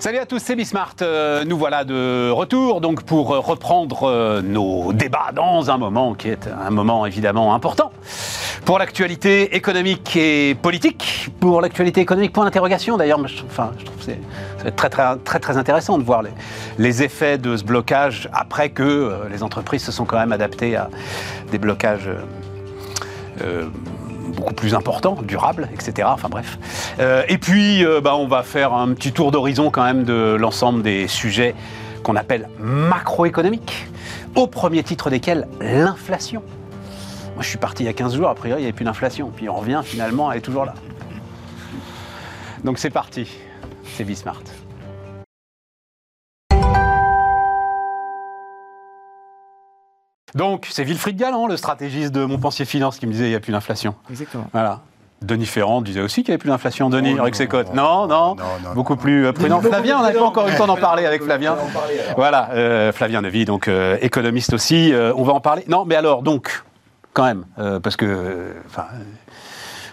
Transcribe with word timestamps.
Salut 0.00 0.16
à 0.16 0.24
tous, 0.24 0.38
c'est 0.38 0.56
Bismart. 0.56 0.94
Euh, 1.02 1.44
nous 1.44 1.58
voilà 1.58 1.84
de 1.84 2.30
retour 2.30 2.80
donc 2.80 3.02
pour 3.02 3.34
euh, 3.34 3.38
reprendre 3.38 4.04
euh, 4.04 4.40
nos 4.40 4.94
débats 4.94 5.30
dans 5.34 5.70
un 5.70 5.76
moment 5.76 6.14
qui 6.14 6.30
est 6.30 6.48
un 6.48 6.70
moment 6.70 7.04
évidemment 7.04 7.54
important 7.54 7.92
pour 8.64 8.78
l'actualité 8.78 9.54
économique 9.54 10.16
et 10.16 10.54
politique. 10.54 11.28
Pour 11.38 11.60
l'actualité 11.60 12.00
économique, 12.00 12.32
point 12.32 12.46
d'interrogation 12.46 12.96
d'ailleurs. 12.96 13.20
Enfin, 13.44 13.72
je 13.78 13.84
trouve 13.84 13.98
que 13.98 14.04
c'est 14.04 14.74
très, 14.74 14.88
très 14.88 15.16
très 15.18 15.38
très 15.38 15.58
intéressant 15.58 15.98
de 15.98 16.02
voir 16.02 16.22
les, 16.78 17.02
effets 17.02 17.36
de 17.36 17.58
ce 17.58 17.64
blocage 17.64 18.30
après 18.32 18.70
que 18.70 19.28
les 19.30 19.42
entreprises 19.42 19.84
se 19.84 19.92
sont 19.92 20.06
quand 20.06 20.18
même 20.18 20.32
adaptées 20.32 20.76
à 20.76 20.88
des 21.52 21.58
blocages. 21.58 22.08
Beaucoup 24.40 24.54
plus 24.54 24.74
important, 24.74 25.16
durable, 25.22 25.68
etc. 25.72 26.08
Enfin 26.10 26.28
bref. 26.28 26.58
Euh, 26.98 27.22
et 27.28 27.38
puis, 27.38 27.84
euh, 27.84 28.00
bah, 28.00 28.16
on 28.16 28.26
va 28.26 28.42
faire 28.42 28.72
un 28.72 28.92
petit 28.94 29.12
tour 29.12 29.30
d'horizon 29.30 29.70
quand 29.70 29.84
même 29.84 30.04
de 30.04 30.36
l'ensemble 30.38 30.82
des 30.82 31.06
sujets 31.06 31.54
qu'on 32.02 32.16
appelle 32.16 32.48
macroéconomiques, 32.58 33.86
au 34.34 34.46
premier 34.46 34.82
titre 34.82 35.10
desquels 35.10 35.46
l'inflation. 35.60 36.42
Moi, 37.34 37.42
je 37.42 37.48
suis 37.48 37.58
parti 37.58 37.82
il 37.82 37.86
y 37.86 37.90
a 37.90 37.92
15 37.92 38.16
jours, 38.16 38.28
a 38.28 38.34
priori, 38.34 38.60
il 38.60 38.64
n'y 38.64 38.68
avait 38.68 38.76
plus 38.76 38.84
d'inflation. 38.84 39.30
Puis 39.34 39.48
on 39.48 39.54
revient 39.54 39.82
finalement, 39.84 40.32
elle 40.32 40.38
est 40.38 40.42
toujours 40.42 40.64
là. 40.64 40.74
Donc 42.64 42.78
c'est 42.78 42.90
parti, 42.90 43.28
c'est 43.96 44.04
Bismart. 44.04 44.42
Donc, 50.34 50.66
c'est 50.70 50.84
Wilfried 50.84 51.16
Galland, 51.16 51.46
le 51.46 51.56
stratégiste 51.56 52.12
de 52.12 52.24
Montpensier 52.24 52.64
Finance, 52.64 52.98
qui 52.98 53.06
me 53.06 53.12
disait 53.12 53.24
qu'il 53.24 53.30
n'y 53.30 53.36
a 53.36 53.40
plus 53.40 53.52
d'inflation. 53.52 53.94
Exactement. 54.10 54.46
Voilà. 54.52 54.80
Denis 55.22 55.44
Ferrand 55.44 55.82
disait 55.82 56.00
aussi 56.00 56.22
qu'il 56.22 56.32
n'y 56.32 56.34
avait 56.34 56.38
plus 56.38 56.48
d'inflation, 56.48 56.88
Denis, 56.88 57.18
avec 57.18 57.34
ses 57.34 57.46
cotes. 57.46 57.74
Non, 57.74 58.06
non, 58.06 58.36
beaucoup 58.74 58.96
plus 58.96 59.26
euh, 59.26 59.32
prudent. 59.32 59.60
Flavien, 59.60 59.98
on 59.98 60.02
n'a 60.02 60.12
pas 60.12 60.22
encore 60.22 60.48
eu 60.48 60.52
le 60.52 60.56
temps 60.56 60.66
d'en 60.66 60.76
parler 60.76 61.04
avec 61.04 61.22
Flavien. 61.22 61.56
Voilà, 62.16 62.50
euh, 62.52 62.90
Flavien 62.90 63.20
Nevy, 63.20 63.44
donc 63.44 63.68
euh, 63.68 63.98
économiste 64.00 64.54
aussi. 64.54 64.94
Euh, 64.94 65.12
on 65.16 65.22
va 65.24 65.34
en 65.34 65.40
parler. 65.40 65.64
Non, 65.68 65.84
mais 65.84 65.94
alors, 65.94 66.22
donc, 66.22 66.62
quand 67.12 67.24
même, 67.24 67.44
euh, 67.58 67.80
parce 67.80 67.96
que, 67.96 68.06
euh, 68.06 68.52
enfin, 68.66 68.86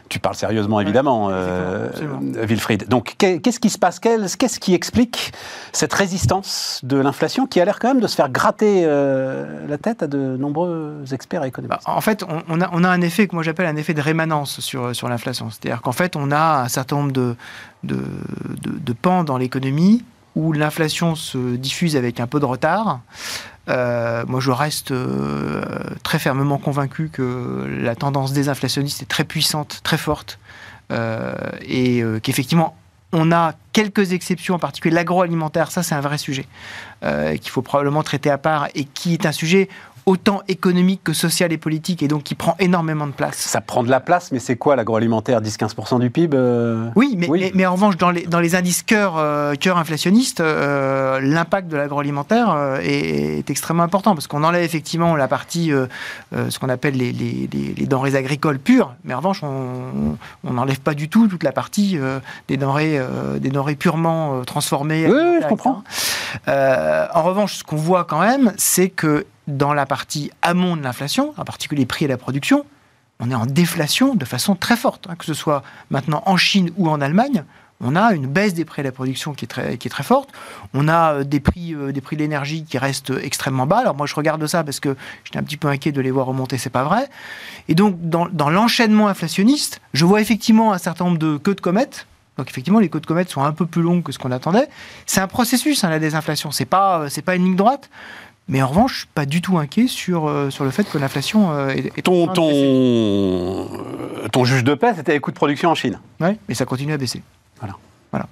tu 0.09 0.19
parles 0.19 0.35
sérieusement, 0.35 0.79
évidemment, 0.79 1.29
euh, 1.31 1.89
Wilfried. 2.43 2.87
Donc, 2.87 3.15
qu'est- 3.17 3.39
qu'est-ce 3.39 3.59
qui 3.59 3.69
se 3.69 3.77
passe? 3.77 3.99
Qu'est-ce 3.99 4.59
qui 4.59 4.73
explique 4.73 5.31
cette 5.71 5.93
résistance 5.93 6.81
de 6.83 6.97
l'inflation 6.97 7.45
qui 7.47 7.59
a 7.61 7.65
l'air 7.65 7.79
quand 7.79 7.89
même 7.89 7.99
de 7.99 8.07
se 8.07 8.15
faire 8.15 8.29
gratter 8.29 8.83
euh, 8.85 9.67
la 9.67 9.77
tête 9.77 10.03
à 10.03 10.07
de 10.07 10.17
nombreux 10.37 11.03
experts 11.11 11.43
économiques 11.43 11.77
Bah, 11.85 11.91
en 11.93 12.01
fait, 12.01 12.23
on, 12.23 12.41
on 12.49 12.61
a, 12.61 12.69
on 12.73 12.83
a 12.83 12.89
un 12.89 13.01
effet 13.01 13.27
que 13.27 13.35
moi 13.35 13.43
j'appelle 13.43 13.65
un 13.67 13.75
effet 13.75 13.93
de 13.93 14.01
rémanence 14.01 14.59
sur, 14.59 14.95
sur 14.95 15.09
l'inflation. 15.09 15.49
C'est-à-dire 15.49 15.81
qu'en 15.81 15.91
fait, 15.91 16.15
on 16.15 16.31
a 16.31 16.61
un 16.63 16.67
certain 16.67 16.97
nombre 16.97 17.11
de, 17.11 17.35
de, 17.83 17.95
de- 17.95 18.79
de 18.79 18.93
pans 18.93 19.23
dans 19.23 19.37
l'économie 19.37 20.03
où 20.37 20.53
l'inflation 20.53 21.15
se 21.15 21.55
diffuse 21.55 21.95
avec 21.95 22.19
un 22.19 22.27
peu 22.27 22.39
de 22.39 22.45
retard. 22.45 22.99
Euh, 23.69 24.23
moi, 24.27 24.39
je 24.39 24.51
reste 24.51 24.91
euh, 24.91 25.63
très 26.03 26.19
fermement 26.19 26.59
convaincu 26.59 27.09
que 27.11 27.65
la 27.81 27.95
tendance 27.95 28.33
désinflationniste 28.33 29.01
est 29.01 29.07
très 29.07 29.23
puissante, 29.23 29.81
très 29.81 29.97
forte, 29.97 30.37
euh, 30.91 31.33
et 31.61 32.03
qu'effectivement, 32.21 32.77
on 33.13 33.31
a 33.31 33.55
quelques 33.73 34.13
exceptions, 34.13 34.53
en 34.53 34.59
particulier 34.59 34.93
l'agroalimentaire, 34.93 35.71
ça 35.71 35.81
c'est 35.81 35.95
un 35.95 36.01
vrai 36.01 36.19
sujet, 36.19 36.45
qu'il 37.01 37.49
faut 37.49 37.63
probablement 37.63 38.03
traiter 38.03 38.29
à 38.29 38.37
part, 38.37 38.67
et 38.75 38.83
qui 38.83 39.13
est 39.13 39.25
un 39.25 39.31
sujet 39.31 39.69
autant 40.07 40.41
économique 40.47 41.01
que 41.03 41.11
social 41.11 41.51
et 41.51 41.57
politique, 41.57 42.01
et 42.01 42.07
donc 42.07 42.23
qui 42.23 42.33
prend 42.33 42.55
énormément 42.59 43.05
de 43.07 43.11
place. 43.11 43.35
Ça 43.35 43.59
prend 43.59 43.83
de 43.83 43.89
la 43.89 43.99
place, 43.99 44.31
mais 44.31 44.39
c'est 44.39 44.55
quoi 44.55 44.77
l'agroalimentaire 44.77 45.41
10-15% 45.41 45.99
du 45.99 46.09
PIB 46.09 46.35
euh? 46.37 46.89
Oui, 46.95 47.15
mais, 47.17 47.29
Oui. 47.29 47.39
Mais, 47.41 47.51
mais 47.53 47.65
en 47.65 47.73
revanche, 47.73 47.97
dans 47.97 48.09
les, 48.09 48.25
dans 48.25 48.39
les 48.39 48.55
indices 48.55 48.83
cœur, 48.83 49.15
euh, 49.17 49.55
cœur 49.55 49.77
inflationniste, 49.77 50.39
euh, 50.39 51.19
l'impact 51.19 51.67
de 51.67 51.75
l'agroalimentaire 51.75 52.51
euh, 52.51 52.79
est, 52.81 53.39
est 53.39 53.49
extrêmement 53.49 53.83
important 53.83 54.15
parce 54.15 54.27
qu'on 54.27 54.45
enlève 54.45 54.63
effectivement 54.63 55.17
la 55.17 55.27
partie, 55.27 55.71
ce 56.31 56.57
qu'on 56.59 56.69
appelle 56.69 56.95
les, 56.95 57.11
les- 57.11 57.49
les- 57.51 57.73
les 57.75 57.85
denrées 57.85 58.15
agricoles 58.15 58.59
pures, 58.59 58.93
mais 59.03 59.13
en 59.13 59.17
revanche, 59.17 59.43
on 59.43 60.15
n'enlève 60.45 60.79
pas 60.79 60.93
du 60.93 61.09
tout 61.09 61.27
toute 61.27 61.43
la 61.43 61.51
partie 61.51 61.99
des, 62.47 62.55
denrées, 62.55 62.97
des 63.41 63.49
denrées 63.49 63.75
purement 63.75 64.41
transformées. 64.45 65.05
Oui, 65.07 65.13
oui, 65.13 65.39
je 65.43 65.47
comprends. 65.47 65.83
en 66.47 67.23
revanche, 67.23 67.55
ce 67.55 67.63
qu'on 67.65 67.75
voit 67.75 68.05
quand 68.05 68.21
même, 68.21 68.53
c'est 68.57 68.87
que 68.89 69.25
dans 69.47 69.73
la 69.73 69.85
partie 69.85 70.31
amont 70.41 70.75
de 70.75 70.83
l'inflation, 70.83 71.33
en 71.37 71.43
particulier 71.43 71.81
les 71.81 71.85
prix 71.85 72.05
à 72.05 72.09
la 72.09 72.17
production, 72.17 72.65
on 73.19 73.31
est 73.31 73.35
en 73.35 73.45
déflation 73.45 74.15
de 74.15 74.25
façon 74.25 74.55
très 74.55 74.75
forte, 74.75 75.07
hein, 75.09 75.15
que 75.15 75.25
ce 75.25 75.33
soit 75.33 75.63
maintenant 75.89 76.21
en 76.25 76.37
Chine 76.37 76.71
ou 76.77 76.89
en 76.89 77.01
Allemagne. 77.01 77.43
On 77.79 77.95
a 77.95 78.13
une 78.13 78.25
baisse 78.25 78.55
des 78.55 78.65
prix 78.65 78.81
à 78.81 78.83
la 78.83 78.91
production 78.91 79.33
qui 79.33 79.45
est 79.45 79.47
très, 79.47 80.03
forte. 80.03 80.29
On 80.73 80.87
a 80.87 81.13
euh, 81.13 81.23
des 81.23 81.39
prix, 81.39 81.75
euh, 81.75 81.91
des 81.91 82.01
prix 82.01 82.15
de 82.15 82.21
l'énergie 82.21 82.63
qui 82.63 82.79
restent 82.79 83.13
extrêmement 83.21 83.67
bas. 83.67 83.79
Alors 83.79 83.95
moi, 83.95 84.07
je 84.07 84.15
regarde 84.15 84.45
ça 84.47 84.63
parce 84.63 84.79
que 84.79 84.95
j'étais 85.23 85.37
un 85.37 85.43
petit 85.43 85.57
peu 85.57 85.67
inquiet 85.67 85.91
de 85.91 86.01
les 86.01 86.09
voir 86.09 86.25
remonter, 86.25 86.57
c'est 86.57 86.71
pas 86.71 86.83
vrai. 86.83 87.07
Et 87.67 87.75
donc, 87.75 87.97
dans, 88.01 88.27
dans 88.29 88.49
l'enchaînement 88.49 89.07
inflationniste, 89.07 89.79
je 89.93 90.05
vois 90.05 90.21
effectivement 90.21 90.73
un 90.73 90.79
certain 90.79 91.05
nombre 91.05 91.19
de 91.19 91.37
queues 91.37 91.55
de 91.55 91.61
comètes. 91.61 92.07
Donc 92.37 92.49
effectivement, 92.49 92.79
les 92.79 92.89
queues 92.89 92.99
de 92.99 93.05
comètes 93.05 93.29
sont 93.29 93.43
un 93.43 93.51
peu 93.51 93.65
plus 93.65 93.81
longues 93.81 94.03
que 94.03 94.11
ce 94.11 94.19
qu'on 94.19 94.31
attendait. 94.31 94.69
C'est 95.05 95.21
un 95.21 95.27
processus, 95.27 95.83
hein, 95.83 95.89
la 95.89 95.99
désinflation. 95.99 96.51
C'est 96.51 96.65
pas, 96.65 97.01
euh, 97.01 97.09
c'est 97.09 97.23
pas 97.23 97.35
une 97.35 97.43
ligne 97.43 97.55
droite. 97.55 97.89
Mais 98.49 98.61
en 98.61 98.67
revanche, 98.67 98.93
je 98.93 98.97
suis 98.99 99.07
pas 99.13 99.25
du 99.25 99.41
tout 99.41 99.57
inquiet 99.57 99.87
sur, 99.87 100.27
euh, 100.29 100.49
sur 100.49 100.63
le 100.63 100.71
fait 100.71 100.89
que 100.89 100.97
l'inflation 100.97 101.51
euh, 101.51 101.67
est, 101.69 101.97
est 101.97 102.01
ton, 102.01 102.27
ton, 102.27 103.67
ton 104.31 104.45
juge 104.45 104.63
de 104.63 104.73
paix, 104.73 104.93
c'était 104.95 105.11
les 105.13 105.19
coûts 105.19 105.31
de 105.31 105.35
production 105.35 105.69
en 105.69 105.75
Chine. 105.75 105.99
Ouais, 106.21 106.37
mais 106.47 106.55
ça 106.55 106.65
continue 106.65 106.93
à 106.93 106.97
baisser. 106.97 107.21
Voilà. 107.59 107.75
Voilà. 108.11 108.25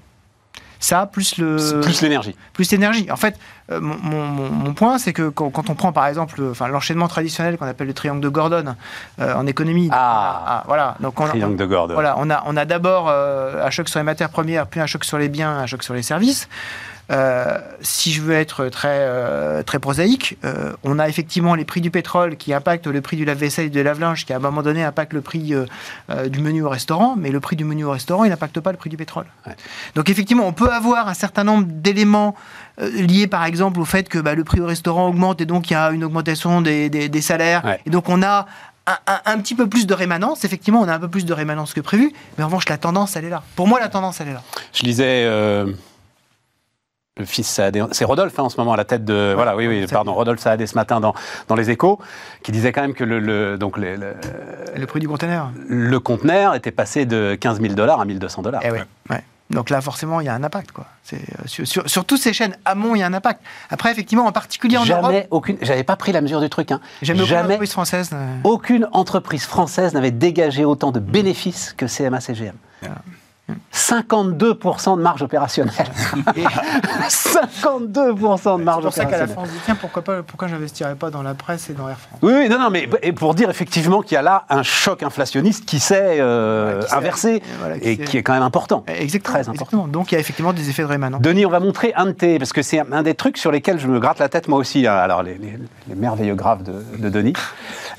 Ça, 0.79 1.05
plus 1.05 1.37
le. 1.37 1.81
Plus 1.81 2.01
l'énergie. 2.01 2.35
plus 2.53 2.71
l'énergie. 2.71 3.09
En 3.11 3.15
fait, 3.17 3.37
euh, 3.71 3.81
mon, 3.81 3.95
mon- 4.25 4.73
point, 4.73 4.97
c'est 4.99 5.13
que 5.13 5.29
quand, 5.29 5.49
quand 5.49 5.69
on 5.69 5.75
prend 5.75 5.91
par 5.91 6.05
exemple 6.07 6.39
le- 6.39 6.53
l'enchaînement 6.71 7.07
traditionnel 7.07 7.57
qu'on 7.57 7.65
appelle 7.65 7.87
le 7.87 7.93
triangle 7.93 8.21
de 8.21 8.29
Gordon 8.29 8.75
euh, 9.19 9.33
en 9.35 9.47
économie. 9.47 9.89
Ah. 9.91 10.63
voilà. 10.67 10.95
Donc 10.99 11.19
on, 11.19 11.27
Triangle 11.27 11.55
de 11.57 11.65
Gordon. 11.65 11.93
Voilà, 11.93 12.15
on 12.19 12.29
a, 12.29 12.43
on 12.45 12.55
a 12.55 12.65
d'abord 12.65 13.07
euh, 13.09 13.65
un 13.65 13.69
choc 13.69 13.89
sur 13.89 13.99
les 13.99 14.03
matières 14.03 14.29
premières, 14.29 14.67
puis 14.67 14.79
un 14.79 14.85
choc 14.85 15.03
sur 15.05 15.17
les 15.17 15.27
biens, 15.29 15.57
un 15.59 15.65
choc 15.65 15.81
sur 15.83 15.93
les 15.93 16.03
services. 16.03 16.47
Euh, 17.11 17.59
si 17.81 18.11
je 18.11 18.21
veux 18.21 18.33
être 18.33 18.67
très, 18.69 18.87
euh, 19.01 19.61
très 19.61 19.77
prosaïque, 19.77 20.37
euh, 20.43 20.73
on 20.83 20.97
a 20.97 21.07
effectivement 21.07 21.53
les 21.53 21.63
prix 21.65 21.79
du 21.81 21.91
pétrole 21.91 22.35
qui 22.35 22.51
impactent 22.53 22.87
le 22.87 22.99
prix 23.01 23.15
du 23.15 23.25
lave-vaisselle 23.25 23.67
et 23.67 23.69
du 23.69 23.83
lave-linge, 23.83 24.25
qui 24.25 24.33
à 24.33 24.37
un 24.37 24.39
moment 24.39 24.63
donné 24.63 24.83
impactent 24.83 25.13
le 25.13 25.21
prix 25.21 25.53
du 26.29 26.39
menu 26.39 26.63
au 26.63 26.69
restaurant, 26.69 27.15
mais 27.17 27.29
le 27.29 27.39
prix 27.39 27.55
du 27.55 27.63
menu 27.63 27.83
au 27.85 27.91
restaurant, 27.91 28.23
il 28.23 28.29
n'impacte 28.29 28.59
pas 28.59 28.71
le 28.71 28.77
prix 28.77 28.89
du 28.89 28.97
pétrole. 28.97 29.25
Ouais. 29.45 29.53
Donc 29.93 30.09
effectivement, 30.09 30.47
on 30.47 30.53
peut 30.53 30.69
avoir 30.71 31.07
un 31.07 31.13
certain 31.13 31.43
nombre 31.43 31.65
d'éléments 31.67 32.35
liés 32.81 33.27
par 33.27 33.45
exemple 33.45 33.79
au 33.79 33.85
fait 33.85 34.09
que 34.09 34.17
bah, 34.19 34.33
le 34.35 34.43
prix 34.43 34.59
au 34.59 34.65
restaurant 34.65 35.07
augmente 35.07 35.41
et 35.41 35.45
donc 35.45 35.69
il 35.69 35.73
y 35.73 35.77
a 35.77 35.91
une 35.91 36.03
augmentation 36.03 36.61
des, 36.61 36.89
des- 36.89 37.07
des 37.07 37.21
salaires. 37.21 37.63
Ouais. 37.63 37.79
Et 37.85 37.89
donc 37.89 38.09
on 38.09 38.21
a 38.23 38.47
un, 38.87 38.97
un- 39.07 39.21
un 39.33 39.37
petit 39.39 39.55
peu 39.55 39.67
plus 39.69 39.87
de 39.87 39.93
rémanence. 39.93 40.43
Effectivement, 40.43 40.81
on 40.81 40.87
a 40.87 40.93
un 40.95 40.99
peu 40.99 41.07
plus 41.07 41.25
de 41.25 41.33
rémanence 41.33 41.73
que 41.73 41.81
prévu, 41.81 42.11
mais 42.37 42.43
en 42.43 42.47
revanche, 42.47 42.67
la 42.69 42.77
tendance, 42.77 43.15
elle 43.15 43.25
est 43.25 43.29
là. 43.29 43.43
Pour 43.55 43.67
moi, 43.67 43.79
la 43.79 43.87
tendance, 43.89 44.21
elle 44.21 44.27
est 44.29 44.33
là. 44.33 44.43
Je 44.73 44.83
lisais 44.83 45.23
euh, 45.25 45.71
le 47.17 47.25
fils 47.25 47.47
Saadé, 47.47 47.81
c'est 47.91 48.03
Rodolphe 48.03 48.37
hein, 48.39 48.43
en 48.43 48.49
ce 48.49 48.57
moment 48.57 48.73
à 48.73 48.77
la 48.77 48.83
tête 48.83 49.05
de. 49.05 49.31
Voilà, 49.35 49.55
oui, 49.55 49.67
oui, 49.67 49.85
pardon, 49.87 50.13
Rodolphe 50.13 50.41
Saadé 50.41 50.67
ce 50.67 50.75
matin 50.75 50.99
dans, 50.99 51.13
dans 51.47 51.55
Les 51.55 51.69
Échos, 51.69 51.99
qui 52.43 52.51
disait 52.51 52.73
quand 52.73 52.81
même 52.81 52.93
que 52.93 53.05
le, 53.05 53.19
le- 53.19 53.57
donc 53.57 53.77
le, 53.77 53.95
le, 53.95 54.15
Le 54.75 54.85
prix 54.85 54.99
du 54.99 55.07
conteneur. 55.07 55.49
le 55.67 55.99
conteneur 55.99 56.55
était 56.55 56.71
passé 56.71 57.05
de 57.05 57.35
15 57.39 57.61
000 57.61 57.73
dollars 57.73 58.01
à 58.01 58.05
1200 58.05 58.41
dollars. 58.41 58.61
Eh 58.65 58.71
ouais, 58.71 58.83
ouais. 59.09 59.23
Donc 59.51 59.69
là, 59.69 59.79
forcément, 59.79 60.19
il 60.19 60.25
y 60.25 60.27
a 60.27 60.33
un 60.33 60.43
impact. 60.43 60.71
Quoi. 60.73 60.87
C'est, 61.03 61.17
euh, 61.17 61.43
sur, 61.45 61.65
sur, 61.67 61.87
sur 61.89 62.03
toutes 62.03 62.19
ces 62.19 62.33
chaînes 62.33 62.57
amont, 62.65 62.95
il 62.95 62.99
y 62.99 63.03
a 63.03 63.05
un 63.05 63.13
impact. 63.13 63.39
Après, 63.69 63.91
effectivement, 63.91 64.25
en 64.25 64.31
particulier 64.33 64.75
en 64.77 64.83
Europe, 64.85 65.03
Jamais 65.05 65.27
aucune. 65.31 65.57
J'avais 65.61 65.83
pas 65.83 65.95
pris 65.95 66.11
la 66.11 66.19
mesure 66.19 66.41
du 66.41 66.49
truc. 66.49 66.71
Hein. 66.71 66.81
jamais 67.01 67.19
aucune 67.21 67.29
Jamais 67.29 67.43
entreprise 67.45 67.71
française. 67.71 68.09
aucune 68.43 68.87
entreprise 68.91 69.45
française 69.45 69.93
n'avait 69.93 70.11
dégagé 70.11 70.65
autant 70.65 70.91
de 70.91 70.99
bénéfices 70.99 71.73
que 71.77 71.85
CMA-CGM. 71.85 72.55
52% 73.73 74.97
de 74.97 75.01
marge 75.01 75.21
opérationnelle. 75.21 75.73
et- 76.35 76.43
52% 76.43 78.59
de 78.59 78.63
marge 78.63 78.83
C'est 78.83 78.85
pour 78.85 78.93
ça 78.93 79.05
qu'à 79.05 79.17
la 79.17 79.23
opérationnelle. 79.25 79.35
fin, 79.35 79.41
on 79.41 79.45
se 79.45 79.51
dit 79.51 79.57
tiens, 79.65 79.75
pourquoi, 79.75 80.01
pas, 80.03 80.23
pourquoi 80.23 80.47
j'investirais 80.47 80.95
pas 80.95 81.09
dans 81.11 81.21
la 81.21 81.33
presse 81.33 81.69
et 81.69 81.73
dans 81.73 81.87
Air 81.87 81.97
France? 81.99 82.19
Oui, 82.21 82.33
oui, 82.35 82.49
non, 82.49 82.59
non, 82.59 82.69
mais 82.69 82.89
et 83.03 83.13
pour 83.13 83.35
dire 83.35 83.49
effectivement 83.49 84.01
qu'il 84.01 84.15
y 84.15 84.17
a 84.17 84.21
là 84.21 84.45
un 84.49 84.63
choc 84.63 85.03
inflationniste 85.03 85.65
qui 85.65 85.79
s'est 85.79 86.17
euh, 86.19 86.81
inversé 86.91 87.41
voilà, 87.59 87.77
qui 87.79 87.89
et 87.89 87.97
qui 87.97 88.17
est 88.17 88.23
quand 88.23 88.33
même 88.33 88.43
important. 88.43 88.83
Exactement, 88.87 89.33
Très 89.33 89.39
important. 89.41 89.53
exactement. 89.53 89.87
Donc 89.87 90.11
il 90.11 90.15
y 90.15 90.17
a 90.17 90.21
effectivement 90.21 90.53
des 90.53 90.69
effets 90.69 90.83
de 90.83 90.87
rémanence. 90.87 91.21
Denis, 91.21 91.45
on 91.45 91.49
va 91.51 91.59
montrer 91.59 91.93
un 91.95 92.07
de 92.07 92.11
tes, 92.11 92.39
parce 92.39 92.53
que 92.53 92.61
c'est 92.61 92.79
un 92.79 93.03
des 93.03 93.15
trucs 93.15 93.37
sur 93.37 93.51
lesquels 93.51 93.79
je 93.79 93.87
me 93.87 93.99
gratte 93.99 94.19
la 94.19 94.29
tête 94.29 94.47
moi 94.47 94.59
aussi. 94.59 94.87
hein. 94.87 94.93
Alors, 94.95 95.23
les, 95.23 95.37
les- 95.37 95.59
les 95.87 95.95
merveilleux 95.95 96.35
graphes 96.35 96.63
de, 96.63 96.73
de 96.97 97.09
Denis. 97.09 97.33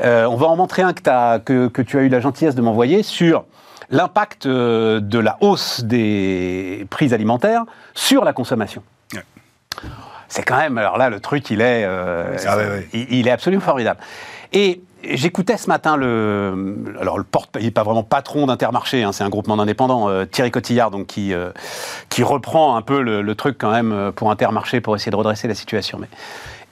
Euh, 0.04 0.26
on 0.26 0.37
va 0.37 0.46
en 0.46 0.56
montrer 0.56 0.82
un 0.82 0.93
que, 0.93 1.38
que, 1.38 1.69
que 1.69 1.82
tu 1.82 1.98
as 1.98 2.02
eu 2.02 2.08
la 2.08 2.20
gentillesse 2.20 2.54
de 2.54 2.62
m'envoyer 2.62 3.02
sur 3.02 3.44
l'impact 3.91 4.47
euh, 4.47 5.00
de 5.00 5.19
la 5.19 5.37
hausse 5.41 5.83
des 5.85 6.87
prix 6.91 7.12
alimentaires 7.15 7.65
sur 7.94 8.25
la 8.25 8.33
consommation. 8.33 8.83
Ouais. 9.15 9.23
C'est 10.29 10.43
quand 10.43 10.56
même, 10.56 10.79
alors 10.79 10.99
là, 10.99 11.11
le 11.11 11.21
truc, 11.21 11.50
il 11.50 11.61
est, 11.61 11.85
euh, 11.85 12.37
Ah 12.47 12.56
il, 12.93 13.06
il 13.12 13.29
est 13.29 13.31
absolument 13.31 13.62
formidable. 13.62 14.00
Et 14.53 14.81
j'écoutais 15.15 15.56
ce 15.56 15.69
matin 15.69 15.97
le, 15.97 16.77
alors 17.00 17.19
le 17.19 17.25
porte, 17.25 17.56
il 17.59 17.65
n'est 17.65 17.71
pas 17.71 17.83
vraiment 17.83 18.03
patron 18.03 18.47
d'Intermarché, 18.47 19.03
hein, 19.03 19.12
c'est 19.12 19.25
un 19.25 19.29
groupement 19.29 19.56
d'indépendants, 19.56 20.09
euh, 20.09 20.25
Thierry 20.25 20.50
Cotillard, 20.50 20.91
donc 20.91 21.06
qui 21.06 21.32
euh, 21.32 21.50
qui 22.09 22.23
reprend 22.23 22.77
un 22.77 22.82
peu 22.82 23.00
le, 23.00 23.35
truc 23.35 23.56
quand 23.59 23.71
même 23.71 24.12
pour 24.15 24.31
Intermarché 24.31 24.81
pour 24.81 24.97
essayer 24.97 25.11
de 25.11 25.17
redresser 25.17 25.47
la 25.49 25.55
situation. 25.55 25.99
Mais 26.00 26.09